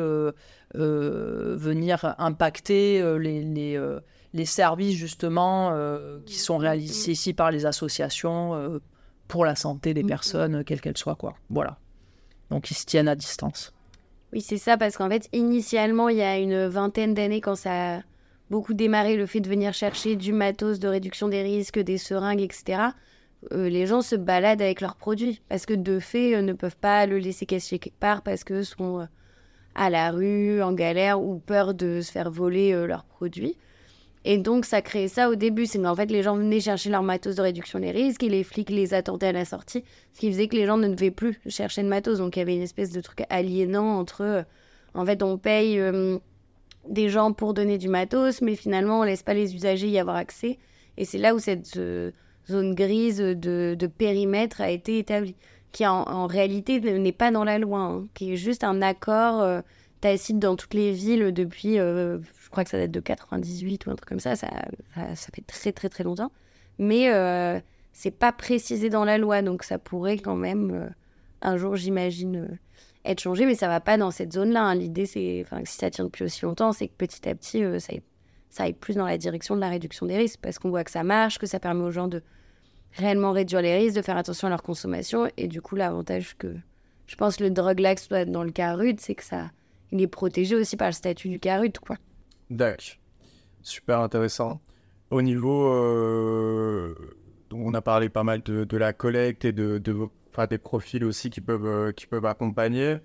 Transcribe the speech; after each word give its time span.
euh, 0.76 1.56
venir 1.56 2.16
impacter 2.18 3.00
euh, 3.00 3.18
les, 3.18 3.44
les, 3.44 3.78
euh, 3.78 4.00
les, 4.34 4.46
services 4.46 4.96
justement 4.96 5.72
qui 6.26 6.40
sont 6.40 6.58
réalisés 6.58 7.12
ici 7.12 7.34
par 7.34 7.52
les 7.52 7.68
associations 7.68 8.82
pour 9.28 9.46
la 9.46 9.56
santé 9.56 9.94
des 9.94 10.04
personnes, 10.04 10.64
quelles 10.64 10.82
qu'elles 10.82 10.98
soient. 10.98 11.16
Quoi. 11.16 11.36
Voilà. 11.52 11.78
Donc 12.50 12.72
ils 12.72 12.76
se 12.76 12.86
tiennent 12.86 13.08
à 13.08 13.16
distance. 13.16 13.72
Oui, 14.32 14.42
c'est 14.42 14.58
ça, 14.58 14.78
parce 14.78 14.98
qu'en 14.98 15.10
fait, 15.10 15.30
initialement, 15.32 16.10
il 16.10 16.18
y 16.18 16.24
a 16.24 16.40
une 16.40 16.66
vingtaine 16.66 17.14
d'années, 17.14 17.40
quand 17.40 17.56
ça 17.56 17.98
a 17.98 18.02
beaucoup 18.50 18.74
démarré, 18.74 19.16
le 19.16 19.28
fait 19.28 19.42
de 19.42 19.48
venir 19.48 19.76
chercher 19.76 20.16
du 20.16 20.34
matos 20.34 20.80
de 20.80 20.88
réduction 20.88 21.28
des 21.28 21.44
risques, 21.44 21.78
des 21.78 22.00
seringues, 22.00 22.42
etc., 22.42 22.82
les 23.52 23.86
gens 23.86 24.02
se 24.02 24.16
baladent 24.16 24.62
avec 24.62 24.82
leurs 24.82 24.96
produits, 24.96 25.42
parce 25.50 25.66
que 25.66 25.74
de 25.74 26.00
fait, 26.00 26.42
ne 26.42 26.54
peuvent 26.54 26.78
pas 26.78 27.06
le 27.06 27.18
laisser 27.20 27.46
cacher 27.46 27.80
quelque 27.80 28.00
part, 28.00 28.22
parce 28.22 28.44
que 28.44 28.64
sont 28.64 29.08
à 29.76 29.90
la 29.90 30.12
rue, 30.12 30.62
en 30.62 30.74
galère 30.74 31.22
ou 31.22 31.40
peur 31.40 31.74
de 31.74 32.02
se 32.02 32.12
faire 32.12 32.30
voler 32.30 32.74
euh, 32.74 32.86
leurs 32.86 33.06
produits. 33.06 33.58
Et 34.26 34.38
donc, 34.38 34.66
ça 34.66 34.82
créait 34.82 35.10
ça 35.10 35.30
au 35.30 35.36
début. 35.36 35.66
C'est 35.66 35.82
qu'en 35.82 35.96
fait, 35.96 36.10
les 36.10 36.24
gens 36.24 36.38
venaient 36.38 36.62
chercher 36.62 36.90
leur 36.90 37.04
matos 37.04 37.36
de 37.36 37.42
réduction 37.42 37.80
des 37.80 37.92
risques 37.92 38.24
et 38.24 38.30
les 38.30 38.44
flics 38.44 38.70
les 38.70 38.94
attendaient 38.94 39.28
à 39.28 39.32
la 39.34 39.46
sortie. 39.46 39.84
Ce 40.14 40.20
qui 40.20 40.32
faisait 40.32 40.48
que 40.48 40.56
les 40.56 40.66
gens 40.66 40.78
ne 40.78 40.88
devaient 40.88 41.12
plus 41.12 41.40
chercher 41.48 41.84
de 41.84 41.90
matos. 41.90 42.20
Donc, 42.20 42.36
il 42.38 42.40
y 42.40 42.42
avait 42.42 42.56
une 42.56 42.62
espèce 42.62 42.92
de 42.92 43.02
truc 43.02 43.24
aliénant 43.30 43.98
entre. 43.98 44.22
Euh, 44.22 44.44
en 44.94 45.06
fait, 45.06 45.24
on 45.24 45.38
paye 45.38 45.80
euh, 45.80 46.20
des 46.88 47.10
gens 47.10 47.34
pour 47.34 47.54
donner 47.54 47.78
du 47.78 47.90
matos, 47.90 48.42
mais 48.42 48.56
finalement, 48.56 49.02
on 49.02 49.04
laisse 49.04 49.24
pas 49.24 49.34
les 49.34 49.56
usagers 49.56 49.88
y 49.88 50.00
avoir 50.00 50.16
accès. 50.16 50.58
Et 50.96 51.04
c'est 51.04 51.18
là 51.18 51.34
où 51.34 51.40
cette 51.40 51.76
euh, 51.78 52.12
zone 52.50 52.76
grise 52.76 53.18
de, 53.18 53.88
périmètre 53.98 54.62
a 54.62 54.70
été 54.70 55.00
établie, 55.00 55.36
qui 55.72 55.86
en, 55.88 56.28
réalité 56.28 56.80
n'est 56.80 57.12
pas 57.12 57.32
dans 57.32 57.44
la 57.44 57.60
loi, 57.60 57.80
hein, 57.80 58.08
qui 58.14 58.34
est 58.34 58.38
juste 58.38 58.64
un 58.64 58.82
accord 58.82 59.64
tacite 60.02 60.40
dans 60.40 60.56
toutes 60.56 60.74
les 60.74 60.92
villes 60.92 61.32
depuis 61.34 61.80
je 62.54 62.56
crois 62.56 62.66
que 62.66 62.70
ça 62.70 62.78
date 62.78 62.92
de 62.92 63.00
98 63.00 63.88
ou 63.88 63.90
un 63.90 63.96
truc 63.96 64.08
comme 64.08 64.20
ça, 64.20 64.36
ça, 64.36 64.48
ça, 64.94 65.28
fait 65.34 65.42
très 65.42 65.72
très 65.72 65.90
très 65.90 66.04
longtemps. 66.04 66.32
Mais 66.78 67.12
euh, 67.12 67.60
c'est 67.94 68.12
pas 68.12 68.32
précisé 68.32 68.90
dans 68.90 69.06
la 69.06 69.18
loi, 69.18 69.42
donc 69.42 69.64
ça 69.64 69.80
pourrait 69.80 70.20
quand 70.20 70.36
même 70.36 70.72
euh, 70.72 70.90
un 71.42 71.58
jour, 71.58 71.76
j'imagine, 71.76 72.36
euh, 72.36 72.56
être 73.06 73.22
changé, 73.22 73.48
mais 73.48 73.56
ça 73.56 73.68
va 73.68 73.80
pas 73.80 73.98
dans 73.98 74.12
cette 74.12 74.34
zone-là. 74.34 74.66
Hein. 74.66 74.76
L'idée, 74.76 75.08
c'est, 75.08 75.44
enfin, 75.44 75.62
si 75.66 75.78
ça 75.78 75.90
tient 75.90 76.06
depuis 76.06 76.26
aussi 76.26 76.44
longtemps, 76.44 76.74
c'est 76.74 76.88
que 76.88 76.94
petit 76.96 77.28
à 77.28 77.34
petit, 77.34 77.64
ça, 77.80 77.94
ça 78.54 78.64
aille 78.64 78.74
plus 78.74 78.96
dans 78.96 79.08
la 79.08 79.18
direction 79.18 79.56
de 79.56 79.60
la 79.62 79.70
réduction 79.70 80.06
des 80.06 80.16
risques, 80.16 80.40
parce 80.40 80.60
qu'on 80.60 80.70
voit 80.70 80.84
que 80.84 80.92
ça 80.92 81.04
marche, 81.04 81.40
que 81.40 81.48
ça 81.48 81.60
permet 81.60 81.82
aux 81.82 81.90
gens 81.90 82.08
de 82.08 82.22
réellement 82.92 83.32
réduire 83.32 83.64
les 83.64 83.76
risques, 83.76 83.96
de 83.96 84.04
faire 84.04 84.16
attention 84.16 84.46
à 84.46 84.50
leur 84.52 84.62
consommation, 84.62 85.28
et 85.38 85.48
du 85.48 85.60
coup, 85.60 85.76
l'avantage 85.76 86.38
que 86.38 86.54
je 87.08 87.16
pense 87.16 87.40
le 87.40 87.50
drug 87.50 87.80
lax 87.80 88.10
doit 88.10 88.20
être 88.20 88.32
dans 88.32 88.44
le 88.44 88.52
cas 88.52 88.76
rude, 88.76 89.00
c'est 89.00 89.16
que 89.16 89.24
ça, 89.24 89.50
il 89.92 90.00
est 90.04 90.08
protégé 90.08 90.56
aussi 90.56 90.78
par 90.78 90.88
le 90.88 90.94
statut 90.94 91.30
du 91.30 91.40
cas 91.40 91.58
rude, 91.58 91.80
quoi. 91.80 91.98
D'accord. 92.52 92.98
Super 93.64 94.02
intéressant. 94.02 94.62
Au 95.10 95.24
niveau. 95.24 95.74
Euh, 95.74 96.94
on 97.52 97.74
a 97.74 97.82
parlé 97.82 98.10
pas 98.10 98.24
mal 98.24 98.44
de, 98.44 98.78
la 98.78 98.94
collecte 98.94 99.46
et 99.46 99.52
de, 99.52 99.80
des 99.80 100.58
profils 100.60 101.04
aussi 101.04 101.30
qui 101.30 101.42
peuvent, 101.42 101.66
euh, 101.66 101.92
qui 101.92 102.06
peuvent 102.06 102.26
accompagner. 102.26 102.98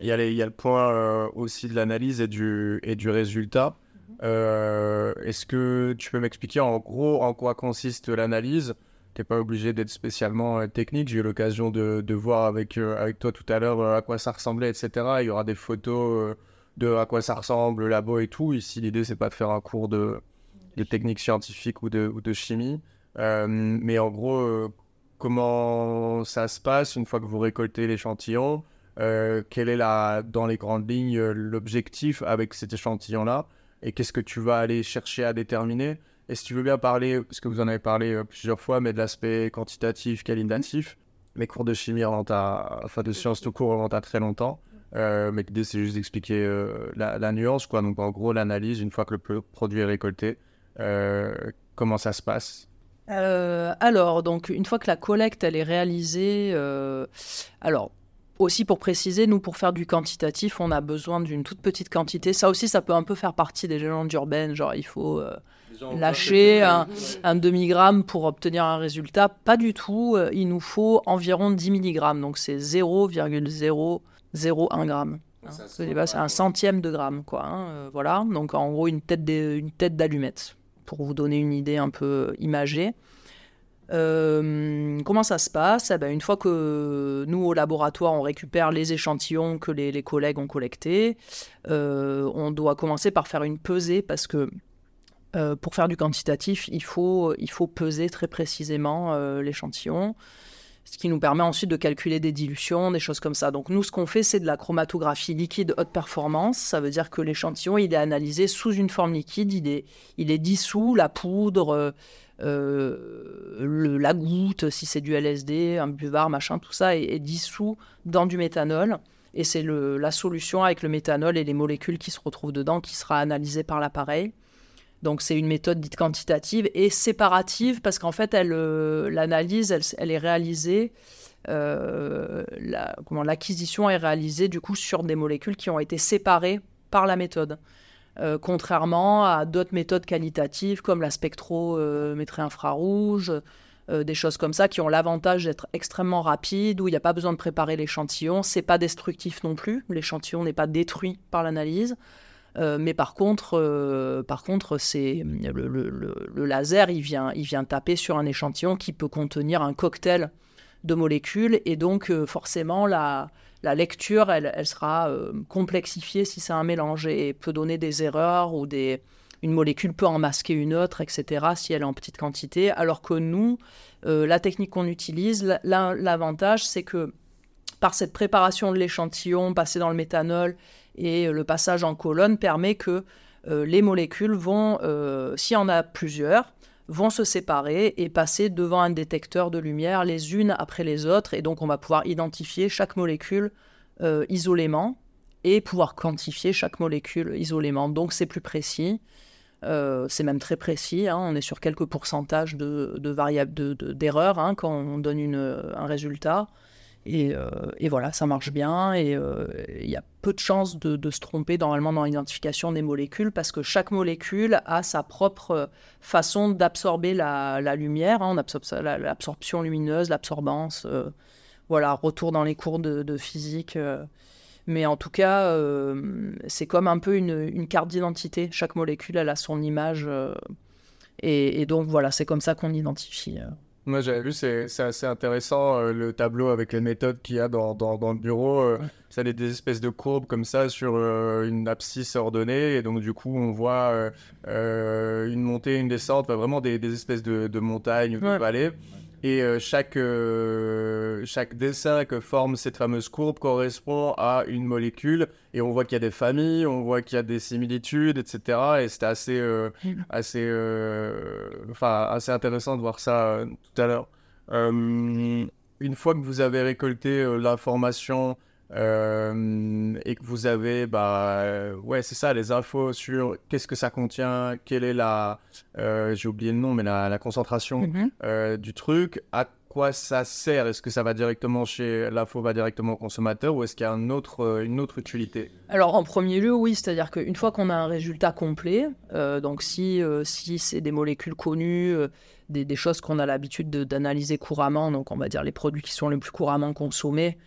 Il 0.00 0.06
y, 0.06 0.12
a 0.12 0.24
il 0.24 0.34
y 0.34 0.42
a 0.42 0.46
le 0.46 0.52
point 0.52 0.90
euh, 0.90 1.28
aussi 1.34 1.68
de 1.68 1.74
l'analyse 1.74 2.20
et 2.20 2.28
du, 2.28 2.80
et 2.82 2.96
du 2.96 3.10
résultat. 3.10 3.76
Mhm. 4.20 5.14
Est-ce 5.24 5.46
que 5.46 5.94
tu 5.98 6.10
peux 6.10 6.20
m'expliquer 6.20 6.60
en 6.60 6.78
gros 6.78 7.22
en 7.22 7.34
quoi 7.34 7.54
consiste 7.54 8.08
l'analyse? 8.08 8.74
Tu 9.14 9.20
n'es 9.20 9.24
pas 9.24 9.38
obligé 9.38 9.72
d'être 9.72 9.90
spécialement 9.90 10.66
technique. 10.68 11.08
J'ai 11.08 11.18
eu 11.18 11.22
l'occasion 11.22 11.70
de, 11.70 12.14
voir 12.14 12.46
avec, 12.46 12.78
avec 12.78 13.18
toi 13.18 13.32
tout 13.32 13.44
à 13.48 13.58
l'heure 13.58 13.82
à 13.94 14.02
quoi 14.02 14.18
ça 14.18 14.32
ressemblait, 14.32 14.70
etc. 14.70 14.90
Il 15.20 15.26
y 15.26 15.30
aura 15.30 15.44
des 15.44 15.54
photos 15.54 16.36
de 16.76 16.94
à 16.94 17.06
quoi 17.06 17.22
ça 17.22 17.34
ressemble, 17.34 17.82
le 17.84 17.88
labo 17.88 18.18
et 18.18 18.28
tout. 18.28 18.52
Ici, 18.52 18.80
l'idée, 18.80 19.04
c'est 19.04 19.16
pas 19.16 19.28
de 19.28 19.34
faire 19.34 19.50
un 19.50 19.60
cours 19.60 19.88
de, 19.88 20.20
de 20.76 20.84
technique 20.84 21.18
scientifique 21.18 21.82
ou 21.82 21.90
de, 21.90 22.08
ou 22.08 22.20
de 22.20 22.32
chimie. 22.32 22.80
Euh, 23.18 23.46
mais 23.48 23.98
en 23.98 24.10
gros, 24.10 24.38
euh, 24.40 24.68
comment 25.18 26.24
ça 26.24 26.48
se 26.48 26.60
passe 26.60 26.96
une 26.96 27.06
fois 27.06 27.20
que 27.20 27.26
vous 27.26 27.38
récoltez 27.38 27.86
l'échantillon? 27.86 28.64
Euh, 28.98 29.42
Quel 29.50 29.68
est, 29.68 29.76
la, 29.76 30.22
dans 30.22 30.46
les 30.46 30.56
grandes 30.56 30.88
lignes, 30.90 31.20
l'objectif 31.20 32.22
avec 32.22 32.54
cet 32.54 32.72
échantillon-là? 32.72 33.46
Et 33.82 33.92
qu'est-ce 33.92 34.12
que 34.12 34.20
tu 34.20 34.40
vas 34.40 34.58
aller 34.58 34.82
chercher 34.82 35.24
à 35.24 35.32
déterminer 35.32 35.98
Et 36.28 36.34
si 36.34 36.44
tu 36.44 36.54
veux 36.54 36.62
bien 36.62 36.78
parler, 36.78 37.20
parce 37.22 37.40
que 37.40 37.48
vous 37.48 37.60
en 37.60 37.68
avez 37.68 37.78
parlé 37.78 38.22
plusieurs 38.28 38.60
fois, 38.60 38.80
mais 38.80 38.92
de 38.92 38.98
l'aspect 38.98 39.50
quantitatif, 39.50 40.22
qualitatif, 40.22 40.96
mes 41.34 41.46
cours 41.46 41.64
de 41.64 41.74
chimie 41.74 42.04
remontent 42.04 42.34
à, 42.34 42.80
enfin 42.84 43.02
de 43.02 43.12
sciences 43.12 43.40
tout 43.40 43.52
court 43.52 43.70
remontent 43.70 43.96
à 43.96 44.00
très 44.00 44.20
longtemps. 44.20 44.60
Euh, 44.94 45.32
mais 45.32 45.42
l'idée, 45.42 45.64
c'est 45.64 45.78
juste 45.78 45.94
d'expliquer 45.94 46.44
euh, 46.44 46.90
la, 46.96 47.32
nuance. 47.32 47.66
Quoi. 47.66 47.82
Donc, 47.82 47.98
en 47.98 48.10
gros, 48.10 48.32
l'analyse, 48.32 48.80
une 48.80 48.90
fois 48.90 49.04
que 49.04 49.14
le 49.14 49.40
produit 49.40 49.80
est 49.80 49.84
récolté, 49.84 50.38
euh, 50.80 51.34
comment 51.74 51.98
ça 51.98 52.12
se 52.12 52.22
passe? 52.22 52.68
Alors, 53.08 54.22
donc, 54.22 54.48
une 54.48 54.64
fois 54.64 54.78
que 54.78 54.86
la 54.86 54.96
collecte, 54.96 55.44
elle 55.44 55.56
est 55.56 55.62
réalisée, 55.62 56.54
alors, 57.60 57.90
aussi 58.42 58.64
pour 58.64 58.78
préciser, 58.78 59.26
nous, 59.26 59.40
pour 59.40 59.56
faire 59.56 59.72
du 59.72 59.86
quantitatif, 59.86 60.60
on 60.60 60.70
a 60.70 60.80
besoin 60.80 61.20
d'une 61.20 61.42
toute 61.42 61.60
petite 61.60 61.88
quantité. 61.88 62.32
Ça 62.32 62.48
aussi, 62.48 62.68
ça 62.68 62.82
peut 62.82 62.92
un 62.92 63.02
peu 63.02 63.14
faire 63.14 63.34
partie 63.34 63.68
des 63.68 63.78
légendes 63.78 64.12
urbaines, 64.12 64.54
genre 64.54 64.74
il 64.74 64.86
faut 64.86 65.22
lâcher 65.96 66.62
un, 66.62 66.86
un 67.24 67.34
demi-gramme 67.34 68.04
pour 68.04 68.24
obtenir 68.24 68.64
un 68.64 68.76
résultat. 68.76 69.28
Pas 69.28 69.56
du 69.56 69.74
tout, 69.74 70.16
il 70.32 70.48
nous 70.48 70.60
faut 70.60 71.02
environ 71.06 71.50
10 71.50 71.70
milligrammes, 71.70 72.20
donc 72.20 72.38
c'est 72.38 72.56
0,0 72.56 74.00
0,1 74.34 74.86
gramme. 74.86 75.18
Hein. 75.46 75.50
C'est 75.66 76.16
un 76.16 76.28
centième 76.28 76.80
de 76.80 76.90
gramme, 76.90 77.24
quoi. 77.24 77.44
Hein, 77.44 77.68
euh, 77.70 77.90
voilà, 77.92 78.24
donc 78.30 78.54
en 78.54 78.70
gros 78.70 78.88
une 78.88 79.00
tête 79.00 79.24
d'allumette, 79.24 80.56
pour 80.86 81.02
vous 81.04 81.14
donner 81.14 81.38
une 81.38 81.52
idée 81.52 81.76
un 81.76 81.90
peu 81.90 82.34
imagée. 82.38 82.92
Euh, 83.92 85.00
comment 85.04 85.22
ça 85.22 85.38
se 85.38 85.50
passe? 85.50 85.90
Eh 85.90 85.98
ben, 85.98 86.12
Une 86.12 86.20
fois 86.20 86.36
que 86.36 87.24
nous, 87.28 87.44
au 87.44 87.52
laboratoire, 87.52 88.12
on 88.12 88.22
récupère 88.22 88.70
les 88.70 88.92
échantillons 88.92 89.58
que 89.58 89.70
les, 89.70 90.02
collègues 90.02 90.38
ont 90.38 90.46
collectés, 90.46 91.16
euh, 91.68 92.30
on 92.34 92.50
doit 92.50 92.74
commencer 92.74 93.10
par 93.10 93.28
faire 93.28 93.42
une 93.42 93.58
pesée 93.58 94.02
parce 94.02 94.26
que 94.26 94.50
pour 95.62 95.74
faire 95.74 95.88
du 95.88 95.96
quantitatif, 95.96 96.68
il 96.70 96.82
faut, 96.82 97.34
il 97.38 97.50
faut 97.50 97.66
peser 97.66 98.10
très 98.10 98.26
précisément 98.26 99.16
l'échantillon 99.40 100.14
ce 100.84 100.98
qui 100.98 101.08
nous 101.08 101.20
permet 101.20 101.42
ensuite 101.42 101.70
de 101.70 101.76
calculer 101.76 102.20
des 102.20 102.32
dilutions, 102.32 102.90
des 102.90 102.98
choses 102.98 103.20
comme 103.20 103.34
ça. 103.34 103.50
Donc 103.50 103.68
nous, 103.68 103.82
ce 103.82 103.90
qu'on 103.90 104.06
fait, 104.06 104.22
c'est 104.22 104.40
de 104.40 104.46
la 104.46 104.56
chromatographie 104.56 105.34
liquide 105.34 105.74
haute 105.78 105.90
performance. 105.90 106.58
Ça 106.58 106.80
veut 106.80 106.90
dire 106.90 107.10
que 107.10 107.22
l'échantillon, 107.22 107.78
il 107.78 107.92
est 107.92 107.96
analysé 107.96 108.46
sous 108.46 108.72
une 108.72 108.90
forme 108.90 109.12
liquide, 109.14 109.52
il 109.52 109.68
est, 109.68 109.84
il 110.18 110.30
est 110.30 110.38
dissous, 110.38 110.94
la 110.94 111.08
poudre, 111.08 111.94
euh, 112.40 113.56
le, 113.60 113.98
la 113.98 114.14
goutte, 114.14 114.70
si 114.70 114.86
c'est 114.86 115.00
du 115.00 115.14
LSD, 115.14 115.78
un 115.78 115.88
buvard, 115.88 116.30
machin, 116.30 116.58
tout 116.58 116.72
ça 116.72 116.96
est, 116.96 117.18
dissous 117.18 117.76
dans 118.04 118.26
du 118.26 118.36
méthanol. 118.36 118.98
Et 119.34 119.44
c'est 119.44 119.62
la 119.62 120.10
solution 120.10 120.62
avec 120.62 120.82
le 120.82 120.88
méthanol 120.88 121.38
et 121.38 121.44
les 121.44 121.54
molécules 121.54 121.98
qui 121.98 122.10
se 122.10 122.20
retrouvent 122.22 122.52
dedans 122.52 122.80
qui 122.80 122.94
sera 122.94 123.18
analysée 123.18 123.62
par 123.62 123.80
l'appareil. 123.80 124.32
Donc 125.02 125.20
c'est 125.20 125.36
une 125.36 125.48
méthode 125.48 125.80
dite 125.80 125.96
quantitative 125.96 126.70
et 126.74 126.88
séparative 126.88 127.80
parce 127.80 127.98
qu'en 127.98 128.12
fait, 128.12 128.34
euh, 128.34 129.10
l'analyse, 129.10 129.94
elle, 129.98 130.10
est 130.10 130.18
réalisée, 130.18 130.92
euh, 131.48 132.44
l'acquisition 133.10 133.90
est 133.90 133.96
réalisée 133.96 134.48
du 134.48 134.60
coup 134.60 134.76
sur 134.76 135.02
des 135.02 135.16
molécules 135.16 135.56
qui 135.56 135.70
ont 135.70 135.80
été 135.80 135.98
séparées 135.98 136.60
par 136.90 137.06
la 137.06 137.16
méthode. 137.16 137.58
Euh, 138.20 138.38
contrairement 138.38 139.24
à 139.24 139.44
d'autres 139.46 139.74
méthodes 139.74 140.04
qualitatives 140.04 140.82
comme 140.82 141.00
la 141.00 141.10
spectrométrie 141.10 142.42
infrarouge, 142.42 143.32
des 143.88 144.14
choses 144.14 144.38
comme 144.38 144.54
ça 144.54 144.68
qui 144.68 144.80
ont 144.80 144.88
l'avantage 144.88 145.44
d'être 145.44 145.66
extrêmement 145.74 146.22
rapides, 146.22 146.80
où 146.80 146.88
il 146.88 146.92
n'y 146.92 146.96
a 146.96 147.00
pas 147.00 147.12
besoin 147.12 147.32
de 147.32 147.36
préparer 147.36 147.76
l'échantillon, 147.76 148.42
c'est 148.42 148.62
pas 148.62 148.78
destructif 148.78 149.42
non 149.42 149.54
plus, 149.54 149.84
l'échantillon 149.90 150.44
n'est 150.44 150.54
pas 150.54 150.68
détruit 150.68 151.18
par 151.30 151.42
l'analyse. 151.42 151.96
Euh, 152.58 152.78
mais 152.78 152.94
par 152.94 153.14
contre, 153.14 153.58
euh, 153.58 154.22
par 154.22 154.42
contre, 154.42 154.78
c'est 154.78 155.22
le, 155.24 156.44
laser, 156.44 156.90
il 156.90 157.00
vient, 157.00 157.32
il 157.34 157.44
vient 157.44 157.64
taper 157.64 157.96
sur 157.96 158.18
un 158.18 158.26
échantillon 158.26 158.76
qui 158.76 158.92
peut 158.92 159.08
contenir 159.08 159.62
un 159.62 159.72
cocktail 159.72 160.30
de 160.84 160.94
molécules 160.94 161.60
et 161.64 161.76
donc 161.76 162.10
euh, 162.10 162.26
forcément 162.26 162.86
la, 162.86 163.30
lecture, 163.62 164.30
elle, 164.30 164.66
sera 164.66 165.08
complexifiée 165.48 166.24
si 166.24 166.40
c'est 166.40 166.52
un 166.52 166.64
mélange 166.64 167.06
et 167.06 167.32
peut 167.32 167.52
donner 167.52 167.78
des 167.78 168.02
erreurs 168.02 168.54
ou 168.54 168.66
des 168.66 169.02
une 169.44 169.52
molécule 169.52 169.92
peut 169.92 170.06
en 170.06 170.20
masquer 170.20 170.52
une 170.52 170.72
autre, 170.72 171.00
etc. 171.00 171.46
si 171.56 171.72
elle 171.72 171.82
est 171.82 171.84
en 171.84 171.92
petite 171.92 172.16
quantité. 172.16 172.70
Alors 172.70 173.02
que 173.02 173.14
nous, 173.14 173.58
la 174.04 174.38
technique 174.38 174.70
qu'on 174.70 174.86
utilise, 174.86 175.58
l'avantage, 175.64 176.64
c'est 176.64 176.84
que 176.84 177.12
par 177.80 177.94
cette 177.94 178.12
préparation 178.12 178.70
de 178.70 178.78
l'échantillon, 178.78 179.52
passé 179.52 179.80
dans 179.80 179.90
le 179.90 179.96
méthanol 179.96 180.56
et 180.96 181.30
le 181.30 181.44
passage 181.44 181.84
en 181.84 181.94
colonne 181.94 182.38
permet 182.38 182.74
que 182.74 183.04
euh, 183.48 183.64
les 183.66 183.82
molécules 183.82 184.34
vont, 184.34 184.78
euh, 184.82 185.36
s'il 185.36 185.54
y 185.54 185.56
en 185.56 185.68
a 185.68 185.82
plusieurs, 185.82 186.52
vont 186.88 187.10
se 187.10 187.24
séparer 187.24 187.94
et 187.96 188.08
passer 188.08 188.50
devant 188.50 188.80
un 188.80 188.90
détecteur 188.90 189.50
de 189.50 189.58
lumière 189.58 190.04
les 190.04 190.34
unes 190.34 190.54
après 190.58 190.84
les 190.84 191.06
autres. 191.06 191.34
Et 191.34 191.42
donc 191.42 191.62
on 191.62 191.66
va 191.66 191.78
pouvoir 191.78 192.06
identifier 192.06 192.68
chaque 192.68 192.96
molécule 192.96 193.52
euh, 194.00 194.26
isolément 194.28 194.98
et 195.44 195.60
pouvoir 195.60 195.94
quantifier 195.94 196.52
chaque 196.52 196.78
molécule 196.78 197.34
isolément. 197.36 197.88
Donc 197.88 198.12
c'est 198.12 198.26
plus 198.26 198.40
précis. 198.40 199.00
c'est 200.08 200.24
même 200.24 200.38
très 200.38 200.56
précis, 200.56 201.08
hein. 201.08 201.18
on 201.18 201.34
est 201.34 201.40
sur 201.40 201.60
quelques 201.60 201.86
pourcentages 201.86 202.56
de, 202.56 203.10
variables 203.10 203.76
d'erreur 203.76 204.38
hein, 204.38 204.54
quand 204.54 204.72
on 204.72 204.98
donne 204.98 205.34
un 205.34 205.86
résultat. 205.86 206.48
Euh, 207.08 207.50
et, 207.78 207.88
voilà, 207.88 208.12
ça 208.12 208.26
marche 208.26 208.52
bien 208.52 208.92
et 208.92 209.16
euh, 209.16 209.46
il 209.80 209.90
y 209.90 209.96
a 209.96 210.04
peu 210.22 210.32
de 210.32 210.38
chances 210.38 210.78
de, 210.78 211.10
se 211.10 211.18
tromper 211.18 211.58
normalement 211.58 211.92
dans 211.92 212.04
l'identification 212.04 212.70
des 212.70 212.82
molécules 212.82 213.32
parce 213.32 213.50
que 213.50 213.62
chaque 213.62 213.90
molécule 213.90 214.60
a 214.66 214.84
sa 214.84 215.02
propre 215.02 215.68
façon 216.00 216.50
d'absorber 216.50 217.14
la, 217.14 217.60
lumière. 217.76 218.22
Hein. 218.22 218.34
on 218.34 218.38
absorbe 218.38 218.64
l'absorption 218.82 219.62
lumineuse, 219.62 220.08
l'absorbance. 220.10 220.86
Euh, 220.86 221.10
voilà, 221.68 221.92
retour 221.94 222.32
dans 222.32 222.44
les 222.44 222.54
cours 222.54 222.78
de, 222.78 223.16
physique. 223.16 223.78
Mais 224.66 224.84
en 224.86 224.96
tout 224.96 225.10
cas, 225.10 225.56
c'est 226.46 226.66
comme 226.66 226.86
un 226.86 226.98
peu 226.98 227.16
une, 227.16 227.66
carte 227.66 227.88
d'identité. 227.88 228.50
Chaque 228.52 228.76
molécule, 228.76 229.16
elle 229.16 229.30
a 229.30 229.36
son 229.36 229.62
image. 229.62 230.06
Et, 231.22 231.64
donc 231.64 231.88
voilà, 231.88 232.10
c'est 232.10 232.26
comme 232.26 232.42
ça 232.42 232.54
qu'on 232.54 232.74
identifie. 232.74 233.38
Moi, 233.84 234.00
j'avais 234.00 234.20
vu, 234.20 234.32
c'est 234.32 234.68
assez 234.78 235.06
intéressant 235.06 235.76
euh, 235.78 235.92
le 235.92 236.12
tableau 236.12 236.48
avec 236.48 236.72
les 236.72 236.80
méthodes 236.80 237.20
qu'il 237.20 237.36
y 237.36 237.40
a 237.40 237.48
dans, 237.48 237.74
dans, 237.74 237.98
dans 237.98 238.12
le 238.12 238.18
bureau. 238.18 238.60
Euh, 238.60 238.78
ça 239.10 239.22
a 239.22 239.24
des 239.24 239.50
espèces 239.50 239.80
de 239.80 239.88
courbes 239.88 240.26
comme 240.26 240.44
ça 240.44 240.68
sur 240.68 240.94
euh, 240.94 241.48
une 241.48 241.66
abscisse 241.66 242.14
ordonnée. 242.14 242.76
Et 242.76 242.82
donc, 242.82 243.00
du 243.00 243.12
coup, 243.12 243.36
on 243.36 243.50
voit 243.50 244.12
une 244.46 245.42
montée, 245.42 245.78
une 245.80 245.88
descente, 245.88 246.28
vraiment 246.30 246.60
des, 246.60 246.78
des 246.78 246.94
espèces 246.94 247.24
de, 247.24 247.48
de 247.48 247.58
montagnes, 247.58 248.20
de 248.20 248.38
vallées. 248.38 248.70
Et 249.22 249.40
euh, 249.40 249.58
chaque, 249.60 249.96
euh, 249.96 251.22
chaque 251.24 251.56
dessin 251.56 252.04
que 252.04 252.18
forme 252.18 252.56
cette 252.56 252.76
fameuse 252.76 253.08
courbe 253.08 253.38
correspond 253.38 254.14
à 254.18 254.44
une 254.48 254.64
molécule. 254.64 255.28
Et 255.54 255.60
on 255.60 255.70
voit 255.70 255.84
qu'il 255.84 255.94
y 255.94 255.96
a 255.96 256.00
des 256.00 256.10
familles, 256.10 256.66
on 256.66 256.82
voit 256.82 257.02
qu'il 257.02 257.16
y 257.16 257.18
a 257.18 257.22
des 257.22 257.38
similitudes, 257.38 258.18
etc. 258.18 258.58
Et 258.82 258.88
c'était 258.88 259.06
assez, 259.06 259.38
euh, 259.38 259.70
mm. 259.84 260.04
assez, 260.10 261.70
enfin, 261.70 262.08
assez 262.10 262.32
intéressant 262.32 262.76
de 262.76 262.80
voir 262.80 262.98
ça 262.98 263.44
tout 263.74 263.82
à 263.82 263.86
l'heure. 263.86 264.08
une 264.50 265.94
fois 265.94 266.14
que 266.14 266.20
vous 266.20 266.40
avez 266.40 266.62
récolté 266.62 267.24
l'information 267.38 268.36
euh, 268.74 269.98
et 270.04 270.14
que 270.14 270.24
vous 270.24 270.46
avez, 270.46 270.86
bah, 270.86 271.40
euh, 271.40 271.76
ouais, 271.76 272.02
c'est 272.02 272.14
ça, 272.14 272.32
les 272.32 272.52
infos 272.52 272.92
sur 272.92 273.36
qu'est-ce 273.48 273.66
que 273.66 273.74
ça 273.74 273.90
contient, 273.90 274.56
quelle 274.64 274.84
est 274.84 274.94
la, 274.94 275.40
euh, 275.78 276.14
j'ai 276.14 276.28
oublié 276.28 276.52
le 276.52 276.58
nom, 276.58 276.72
mais 276.72 276.82
la, 276.82 277.18
concentration 277.18 277.86
mhm. 277.86 278.56
du 278.56 278.72
truc, 278.72 279.22
à 279.32 279.46
quoi 279.68 279.92
ça 279.92 280.24
sert? 280.24 280.66
Est-ce 280.66 280.80
que 280.80 280.90
ça 280.90 281.02
va 281.02 281.12
directement 281.12 281.64
chez 281.64 282.10
l'info, 282.10 282.40
va 282.40 282.54
directement 282.54 282.94
au 282.94 282.96
consommateur, 282.96 283.54
ou 283.54 283.62
est-ce 283.62 283.76
qu'il 283.76 283.84
y 283.84 283.86
a 283.86 283.92
un 283.92 284.10
autre, 284.10 284.62
une 284.64 284.80
autre 284.80 284.98
utilité? 284.98 285.50
Alors, 285.68 285.94
en 285.94 286.02
premier 286.02 286.40
lieu, 286.40 286.54
oui, 286.54 286.74
c'est-à-dire 286.74 287.10
qu'une 287.10 287.36
fois 287.36 287.52
qu'on 287.52 287.68
a 287.68 287.74
un 287.74 287.86
résultat 287.86 288.32
complet, 288.32 288.88
donc 289.12 289.62
si, 289.62 290.02
si 290.24 290.58
c'est 290.58 290.80
des 290.80 290.92
molécules 290.92 291.34
connues, 291.34 291.94
des, 292.48 292.64
des, 292.64 292.76
choses 292.76 293.00
qu'on 293.00 293.18
a 293.18 293.26
l'habitude 293.26 293.70
d'analyser 293.70 294.38
couramment, 294.38 294.90
donc 294.90 295.10
on 295.10 295.16
va 295.16 295.28
dire 295.28 295.42
les 295.42 295.52
produits 295.52 295.82
qui 295.82 295.92
sont 295.92 296.08
les 296.08 296.16
plus 296.16 296.32
couramment 296.32 296.72
consommés, 296.72 297.38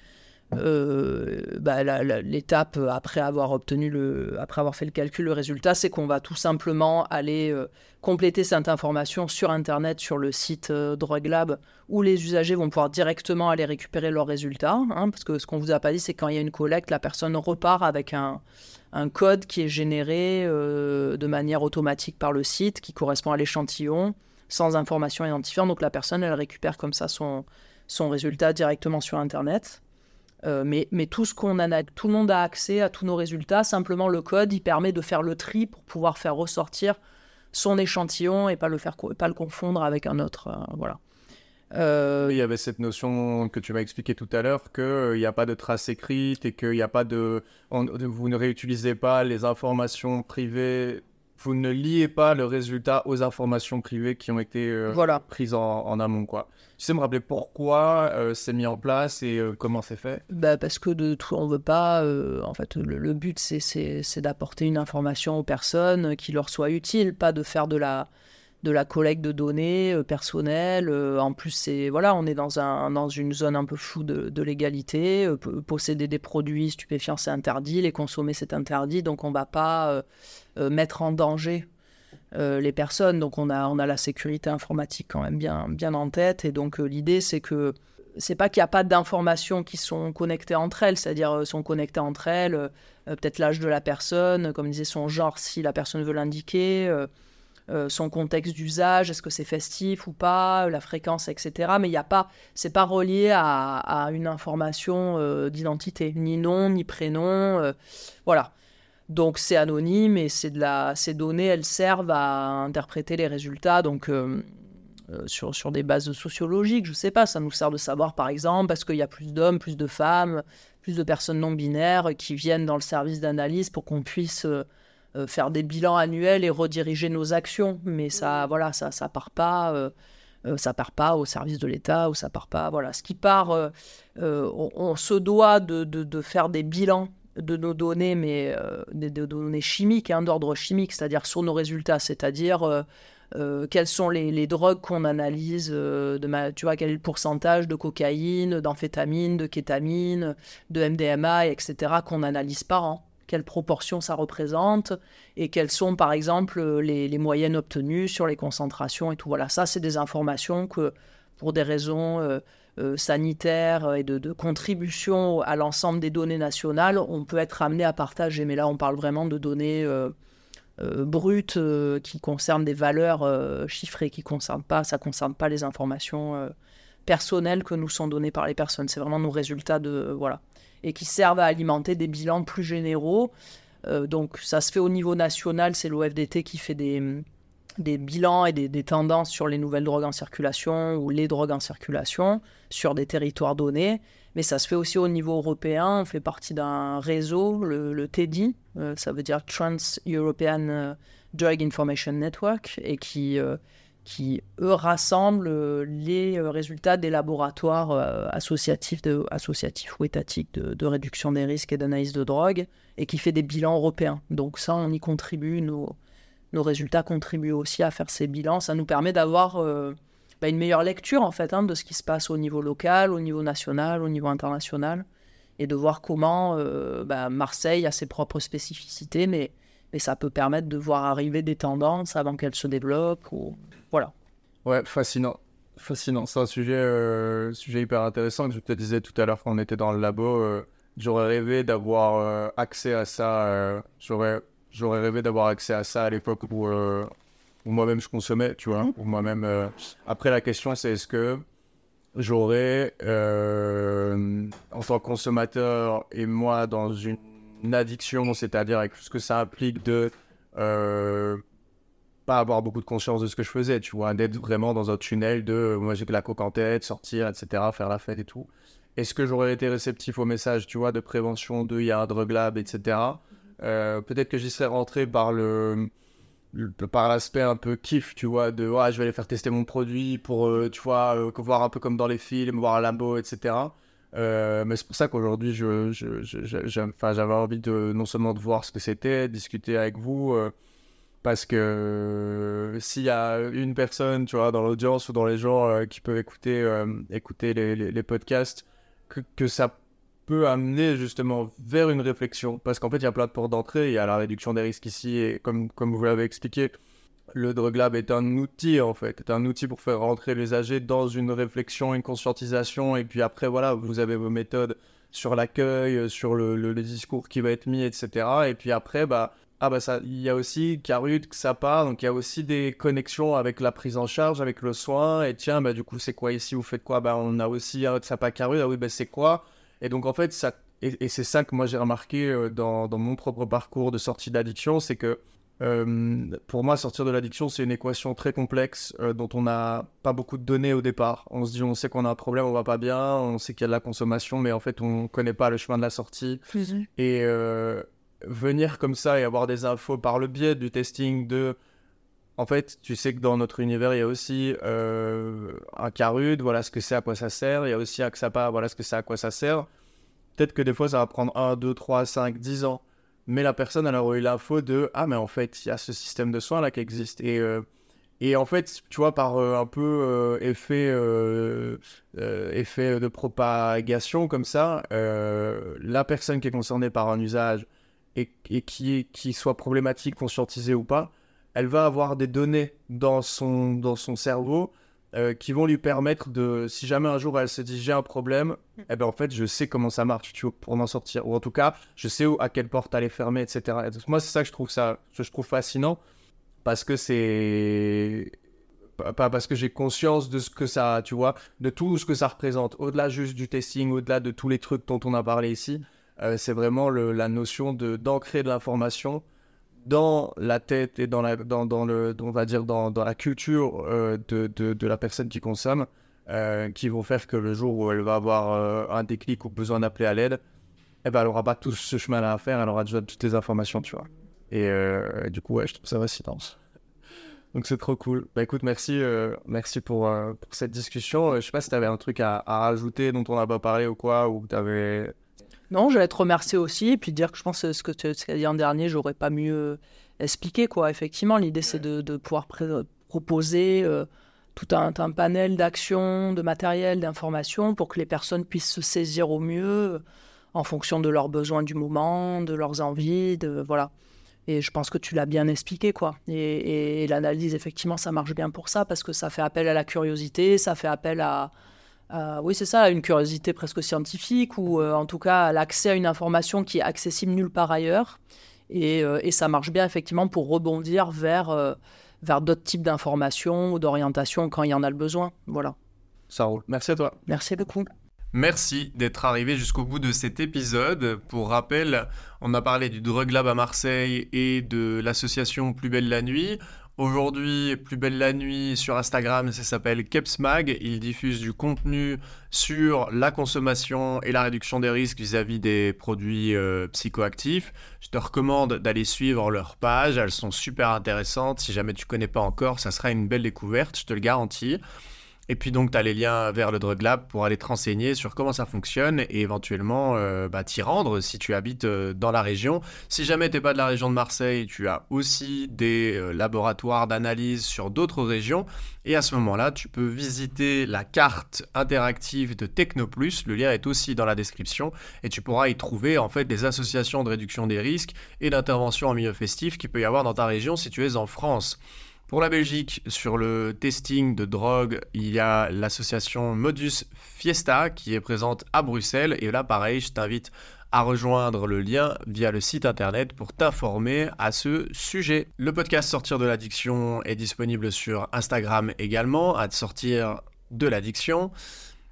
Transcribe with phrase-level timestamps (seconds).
[0.53, 1.83] euh, bah,
[2.21, 6.19] l'étape après avoir obtenu le, après avoir fait le calcul, le résultat, c'est qu'on va
[6.19, 7.67] tout simplement aller euh,
[8.01, 12.89] compléter cette information sur Internet, sur le site euh, DrugLab, où les usagers vont pouvoir
[12.89, 14.79] directement aller récupérer leurs résultats.
[14.91, 16.51] Hein, parce que ce qu'on vous a pas dit, c'est quand il y a une
[16.51, 18.39] collecte, la personne repart avec un,
[18.93, 24.13] un code qui est généré de manière automatique par le site, qui correspond à l'échantillon,
[24.47, 25.67] sans information identifiante.
[25.67, 27.45] Donc la personne, elle récupère comme ça son,
[27.87, 29.81] son résultat directement sur Internet.
[30.45, 33.63] Euh, mais, tout ce qu'on a, tout le monde a accès à tous nos résultats.
[33.63, 36.95] Simplement, le code, il permet de faire le tri pour pouvoir faire ressortir
[37.51, 40.49] son échantillon et pas le faire, pas le confondre avec un autre.
[40.49, 40.99] Euh, voilà.
[41.73, 45.25] Euh, il y avait cette notion que tu m'as expliqué tout à l'heure qu'il n'y
[45.25, 49.23] a pas de trace écrite et qu'il n'y a pas de, vous ne réutilisez pas
[49.23, 51.01] les informations privées
[51.45, 54.93] vous ne liez pas le résultat aux informations privées qui ont été euh,
[55.27, 56.25] prises en, amont.
[56.25, 56.49] Quoi.
[56.77, 60.23] Tu sais me rappeler pourquoi euh, c'est mis en place et euh, comment c'est fait?
[60.31, 62.03] Bah Parce que de tout, on veut pas.
[62.43, 67.31] en fait, le, but, c'est d'apporter une information aux personnes qui leur soit utile, pas
[67.31, 68.09] de faire de la,
[68.63, 70.89] de la collecte de données personnelles.
[70.89, 74.29] en plus, c'est voilà, on est dans, un, dans une zone un peu floue de,
[74.29, 75.29] de l'égalité.
[75.67, 77.83] posséder des produits stupéfiants, c'est interdit.
[77.83, 79.03] Les consommer, c'est interdit.
[79.03, 80.03] Donc, on va pas
[80.57, 81.67] mettre en danger
[82.37, 83.19] euh, les personnes.
[83.19, 86.43] Donc on a, on a la sécurité informatique quand même bien, bien en tête.
[86.43, 87.73] Et donc euh, l'idée, c'est que
[88.17, 91.99] c'est pas qu'il n'y a pas d'informations qui sont connectées entre elles, c'est-à-dire sont connectées
[91.99, 92.69] entre elles,
[93.05, 96.89] peut-être l'âge de la personne, comme disait son genre si la personne veut l'indiquer,
[97.89, 101.73] son contexte d'usage, est-ce que c'est festif ou pas, la fréquence, etc.
[101.77, 106.69] Mais il n'y a pas, c'est pas relié à, à une information d'identité, ni nom,
[106.69, 107.73] ni prénom,
[108.25, 108.53] voilà.
[109.09, 113.83] Donc c'est anonyme et c'est de la, ces données, elles servent à interpréter les résultats.
[113.83, 114.41] Donc euh,
[115.11, 118.15] euh, sur, sur, des bases sociologiques, je ne sais pas, ça nous sert de savoir
[118.15, 120.41] par exemple parce qu'il y a plus d'hommes, plus de femmes,
[120.81, 124.63] plus de personnes non binaires qui viennent dans le service d'analyse pour qu'on puisse euh,
[125.27, 127.79] faire des bilans annuels et rediriger nos actions.
[127.83, 129.91] Mais ça, voilà, ça, ça part pas.
[130.57, 132.69] ça part pas au service de l'État ou ça part pas.
[132.69, 133.71] Voilà, ce qui part,
[134.17, 139.09] on, se doit de, de, de, faire des bilans de nos données, mais euh, des,
[139.09, 142.83] données chimiques, hein, d'ordre chimique, c'est-à-dire sur nos résultats, c'est-à-dire euh,
[143.35, 147.75] euh, quelles sont les, drogues qu'on analyse, de tu vois, quel est le pourcentage de
[147.75, 150.35] cocaïne, d'amphétamine, de kétamine,
[150.69, 154.93] de MDMA, etc., qu'on analyse par an, quelle proportion ça représente,
[155.35, 159.27] et quelles sont, par exemple, les, les moyennes obtenues sur les concentrations et tout.
[159.27, 160.93] Voilà, ça, c'est des informations que,
[161.37, 162.39] pour des raisons
[162.77, 167.93] euh, sanitaire et de, contribution à l'ensemble des données nationales, on peut être amené à
[167.93, 168.43] partager.
[168.43, 170.09] Mais là, on parle vraiment de données euh,
[170.81, 171.57] euh, brutes
[172.03, 173.23] qui concernent des valeurs
[173.69, 176.49] chiffrées, qui concernent pas, ça ne concerne pas les informations
[177.05, 178.89] personnelles que nous sont données par les personnes.
[178.89, 180.41] C'est vraiment nos résultats de voilà
[180.83, 183.31] et qui servent à alimenter des bilans plus généraux.
[183.87, 187.23] donc ça se fait au niveau national, c'est l'OFDT qui fait des
[187.77, 191.59] des bilans et des, tendances sur les nouvelles drogues en circulation ou les drogues en
[191.59, 194.01] circulation sur des territoires donnés.
[194.35, 196.01] Mais ça se fait aussi au niveau européen.
[196.01, 200.93] On fait partie d'un réseau, le, TEDI, euh, ça veut dire Trans-European euh,
[201.33, 203.57] Drug Information Network, et qui, euh,
[204.03, 207.91] qui eux, rassemblent les résultats des laboratoires
[208.33, 209.01] associatifs,
[209.99, 212.67] ou étatiques de, réduction des risques et d'analyse de drogue,
[212.97, 214.21] et qui fait des bilans européens.
[214.29, 215.61] Donc ça, on y contribue,
[216.55, 218.59] nos résultats contribuent aussi à faire ces bilans.
[218.59, 219.93] Ça nous permet d'avoir euh,
[220.41, 223.11] bah, une meilleure lecture en fait hein, de ce qui se passe au niveau local,
[223.11, 225.05] au niveau national, au niveau international.
[225.59, 226.57] et de voir comment
[227.05, 229.51] bah, Marseille a ses propres spécificités, mais,
[229.93, 233.31] mais ça peut permettre de voir arriver des tendances avant qu'elles se développent.
[233.31, 233.55] Ou...
[233.91, 234.11] Voilà.
[234.65, 235.39] Ouais, fascinant.
[235.77, 236.25] Fascinant.
[236.25, 239.77] C'est un sujet, sujet hyper intéressant je te disais tout à l'heure quand on était
[239.77, 240.41] dans le labo.
[240.97, 243.83] J'aurais rêvé d'avoir accès à ça.
[243.99, 244.41] J'aurais
[244.75, 247.05] j'aurais rêvé d'avoir accès à ça à l'époque où, euh,
[247.65, 248.83] où moi-même je consommais, tu vois.
[248.83, 248.93] Mhm.
[248.97, 249.43] moi-même.
[249.43, 249.67] Euh,
[250.05, 251.39] Après, la question, c'est est-ce que
[252.15, 257.17] j'aurais, euh, en tant que consommateur et moi, dans une
[257.73, 260.11] addiction, c'est-à-dire avec ce que ça implique de
[262.25, 264.89] pas avoir beaucoup de conscience de ce que je faisais, tu vois, d'être vraiment dans
[264.89, 268.17] un tunnel de moi j'ai que la coque en tête, sortir, etc., faire la fête
[268.17, 268.47] et tout.
[268.97, 271.99] Est-ce que j'aurais été réceptif au message, tu vois, de prévention de il y a
[271.99, 272.97] un drug lab, etc.
[273.63, 275.89] Euh, peut-être que j'y serais rentré par le,
[276.91, 279.63] par l'aspect un peu kiff, tu vois, de ouais, je vais aller faire tester mon
[279.65, 282.81] produit pour, euh, tu vois, euh, voir un peu comme dans les films, voir un
[282.81, 283.55] Lambo, etc.
[284.13, 288.71] mais c'est pour ça qu'aujourd'hui, je, je, j'avais envie de non seulement de voir ce
[288.71, 290.37] que c'était, discuter avec vous,
[291.23, 295.85] parce que s'il y a une personne, tu vois, dans l'audience ou dans les gens
[295.89, 298.65] qui peuvent écouter, écouter les, les, les podcasts,
[299.09, 299.77] que, que ça
[300.25, 302.59] peut amener justement vers une réflexion.
[302.59, 303.89] Parce qu'en fait, il y a plein de portes d'entrée.
[303.89, 305.17] Il y a la réduction des risques ici.
[305.17, 306.71] Et comme, comme vous l'avez expliqué,
[307.33, 309.17] le Drug Lab est un outil, en fait.
[309.19, 312.95] C'est un outil pour faire rentrer les âgés dans une réflexion, une conscientisation.
[312.95, 314.77] Et puis après, voilà, vous avez vos méthodes
[315.11, 318.27] sur l'accueil, sur le, discours qui va être mis, etc.
[318.49, 321.21] Et puis après, bah, ah bah il y a aussi Carut,
[321.59, 324.73] part donc il y a aussi des connexions avec la prise en charge, avec le
[324.73, 325.23] soin.
[325.23, 326.99] Et tiens, bah du coup, c'est quoi ici Vous faites quoi?
[326.99, 329.45] Bah on a aussi un Sapa Carut, ah oui, bah c'est quoi?
[329.85, 332.97] Et donc, en fait, ça, et, c'est ça que moi j'ai remarqué euh, dans, dans,
[332.97, 335.19] mon propre parcours de sortie d'addiction, c'est que
[335.61, 339.85] euh, pour moi, sortir de l'addiction, c'est une équation très complexe euh, dont on n'a
[340.01, 341.27] pas beaucoup de données au départ.
[341.29, 343.53] On se dit, on sait qu'on a un problème, on va pas bien, on sait
[343.53, 345.83] qu'il y a de la consommation, mais en fait, on connaît pas le chemin de
[345.83, 346.41] la sortie.
[346.97, 347.23] Et
[348.21, 351.55] venir comme ça et avoir des infos par le biais du testing de
[352.37, 356.41] en fait, tu sais que dans notre univers, il y a aussi euh, un Carud,
[356.41, 357.65] voilà ce que c'est, à quoi ça sert.
[357.65, 359.65] Il y a aussi un Xapa, voilà ce que c'est, à quoi ça sert.
[360.35, 362.81] Peut-être que des fois, ça va prendre 1, 2, 3, 5, 10 ans.
[363.27, 365.77] Mais la personne, elle aura eu l'info de Ah, mais en fait, il y a
[365.77, 367.21] ce système de soins là qui existe.
[367.21, 367.61] Et, euh,
[368.19, 370.87] et en fait, tu vois, par euh, un peu effet,
[372.53, 377.65] effet de propagation comme ça, la personne qui est concernée par un usage
[378.17, 381.11] et, et qui, qui soit problématique, conscientisée ou pas,
[381.55, 384.71] elle va avoir des données dans son, dans son cerveau
[385.15, 388.01] euh, qui vont lui permettre de, si jamais un jour elle se dit j'ai un
[388.01, 388.81] problème, mm.
[388.89, 391.25] eh ben en fait je sais comment ça marche tu vois, pour m'en sortir.
[391.25, 393.77] Ou en tout cas, je sais où, à quelle porte aller fermer, etc.
[394.07, 395.97] moi c'est ça que je trouve ça, je trouve fascinant
[396.65, 398.31] parce que c'est
[398.97, 402.13] pas parce que j'ai conscience de ce que ça, tu vois, de tout ce que
[402.13, 405.51] ça représente, au-delà juste du testing, au-delà de tous les trucs dont on a parlé
[405.51, 405.81] ici,
[406.21, 409.23] euh, c'est vraiment la notion de d'ancrer de l'information
[409.85, 413.85] dans la tête et dans la, dans, le, on va dire dans, dans la culture
[413.87, 415.85] euh, de, de, de, la personne qui consomme,
[416.29, 419.49] euh, qui vont faire que le jour où elle va avoir euh, un déclic ou
[419.49, 420.39] besoin d'appeler à l'aide,
[421.05, 423.35] eh ben, elle aura pas tout ce chemin-là à faire, elle aura déjà toutes les
[423.35, 424.07] informations, tu vois.
[424.51, 424.69] Et
[425.29, 426.37] du coup, ouais, je trouve ça fascinant.
[427.53, 428.27] Donc c'est trop cool.
[428.35, 429.01] Bah écoute, merci,
[429.45, 430.09] merci pour,
[430.39, 431.35] pour, cette discussion.
[431.35, 433.59] je sais pas si tu avais un truc à, à, rajouter dont on n'a pas
[433.59, 435.13] parlé ou quoi, ou tu avais
[435.71, 438.07] non, j'allais te remercier aussi et puis dire que je pense que ce que tu
[438.07, 439.79] as dit en dernier, j'aurais pas mieux
[440.19, 440.67] expliqué.
[440.67, 440.89] Quoi.
[440.89, 442.47] Effectivement, l'idée, c'est de, pouvoir
[443.07, 444.05] proposer euh,
[444.53, 449.39] tout un, panel d'actions, de matériel, d'informations pour que les personnes puissent se saisir au
[449.39, 450.01] mieux
[450.53, 453.91] en fonction de leurs besoins du moment, de leurs envies, de voilà.
[454.47, 456.15] Et je pense que tu l'as bien expliqué, quoi.
[456.27, 459.83] et l'analyse, effectivement, ça marche bien pour ça parce que ça fait appel à la
[459.83, 461.51] curiosité, ça fait appel à,
[462.13, 465.95] euh, oui, c'est ça, une curiosité presque scientifique ou euh, en tout cas l'accès à
[465.95, 468.19] une information qui est accessible nulle part ailleurs.
[468.69, 471.75] Et, euh, et ça marche bien effectivement pour rebondir vers,
[472.23, 475.31] vers d'autres types d'informations ou d'orientations quand il y en a le besoin.
[475.47, 475.75] Voilà.
[476.29, 476.63] Ça roule.
[476.67, 477.13] Merci à toi.
[477.27, 477.85] Merci beaucoup.
[478.33, 481.21] Merci d'être arrivé jusqu'au bout de cet épisode.
[481.29, 482.07] Pour rappel,
[482.41, 486.59] on a parlé du Drug Lab à Marseille et de l'association Plus Belle la Nuit.
[486.97, 490.77] Aujourd'hui, Plus belle la nuit sur Instagram, ça s'appelle Kepsmag.
[490.79, 492.17] Il diffuse du contenu
[492.51, 497.73] sur la consommation et la réduction des risques vis-à-vis des produits euh, psychoactifs.
[497.99, 501.59] Je te recommande d'aller suivre leurs pages, elles sont super intéressantes.
[501.59, 504.79] Si jamais tu connais pas encore, ça sera une belle découverte, je te le garantis.
[505.47, 508.15] Et puis donc, tu as les liens vers le Drug Lab pour aller te renseigner
[508.15, 512.31] sur comment ça fonctionne et éventuellement euh, bah, t'y rendre si tu habites euh, dans
[512.31, 512.81] la région.
[513.09, 517.05] Si jamais tu pas de la région de Marseille, tu as aussi des euh, laboratoires
[517.05, 518.65] d'analyse sur d'autres régions.
[519.05, 523.43] Et à ce moment-là, tu peux visiter la carte interactive de Technoplus.
[523.45, 524.91] Le lien est aussi dans la description
[525.21, 529.09] et tu pourras y trouver en fait des associations de réduction des risques et d'intervention
[529.09, 531.79] en milieu festif qu'il peut y avoir dans ta région si tu es en France.
[532.27, 538.15] Pour la Belgique, sur le testing de drogue, il y a l'association Modus Fiesta qui
[538.15, 539.37] est présente à Bruxelles.
[539.41, 540.51] Et là, pareil, je t'invite
[540.91, 545.49] à rejoindre le lien via le site internet pour t'informer à ce sujet.
[545.57, 551.51] Le podcast Sortir de l'addiction est disponible sur Instagram également, à sortir de l'addiction.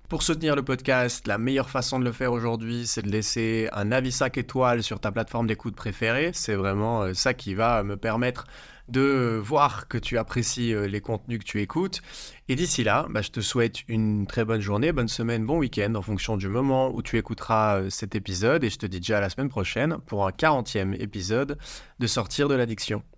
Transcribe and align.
Pour 0.10 0.22
soutenir 0.22 0.56
le 0.56 0.62
podcast, 0.62 1.28
la 1.28 1.40
meilleure 1.40 1.72
façon 1.72 1.98
de 1.98 2.06
le 2.06 2.12
faire 2.12 2.34
aujourd'hui, 2.34 2.86
c'est 2.86 3.02
de 3.02 3.10
laisser 3.10 3.68
un 3.74 3.92
avis 3.92 4.12
5 4.12 4.38
étoiles 4.38 4.84
sur 4.84 5.00
ta 5.00 5.12
plateforme 5.12 5.48
d'écoute 5.48 5.76
préférée. 5.76 6.30
C'est 6.34 6.54
vraiment 6.54 7.02
euh, 7.02 7.14
ça 7.16 7.34
qui 7.34 7.56
va 7.56 7.82
me 7.82 7.98
permettre 7.98 8.46
de 8.90 9.40
voir 9.42 9.88
que 9.88 9.98
tu 9.98 10.18
apprécies 10.18 10.74
euh, 10.74 10.88
les 10.88 11.02
contenus 11.02 11.40
que 11.40 11.46
tu 11.46 11.62
écoutes. 11.62 12.02
Et 12.50 12.56
d'ici 12.56 12.84
là, 12.84 13.06
bah, 13.10 13.22
je 13.22 13.30
te 13.30 13.40
souhaite 13.40 13.88
une 13.88 14.28
très 14.28 14.46
bonne 14.46 14.62
journée, 14.62 14.92
bonne 14.92 15.08
semaine, 15.08 15.46
bon 15.46 15.58
week-end 15.58 15.94
en 15.96 16.02
fonction 16.02 16.38
du 16.38 16.50
moment 16.50 16.94
où 16.94 17.02
tu 17.02 17.18
écouteras 17.18 17.82
euh, 17.82 17.90
cet 17.90 18.16
épisode. 18.16 18.64
Et 18.64 18.70
je 18.70 18.78
te 18.78 18.86
dis 18.86 19.00
déjà 19.00 19.20
à 19.20 19.22
la 19.22 19.30
semaine 19.30 19.50
prochaine 19.50 19.98
pour 20.06 20.26
un 20.28 20.32
40e 20.32 21.00
épisode 21.00 21.58
de 22.00 22.08
Sortir 22.08 22.48
de 22.50 22.56
l'addiction. 22.56 23.04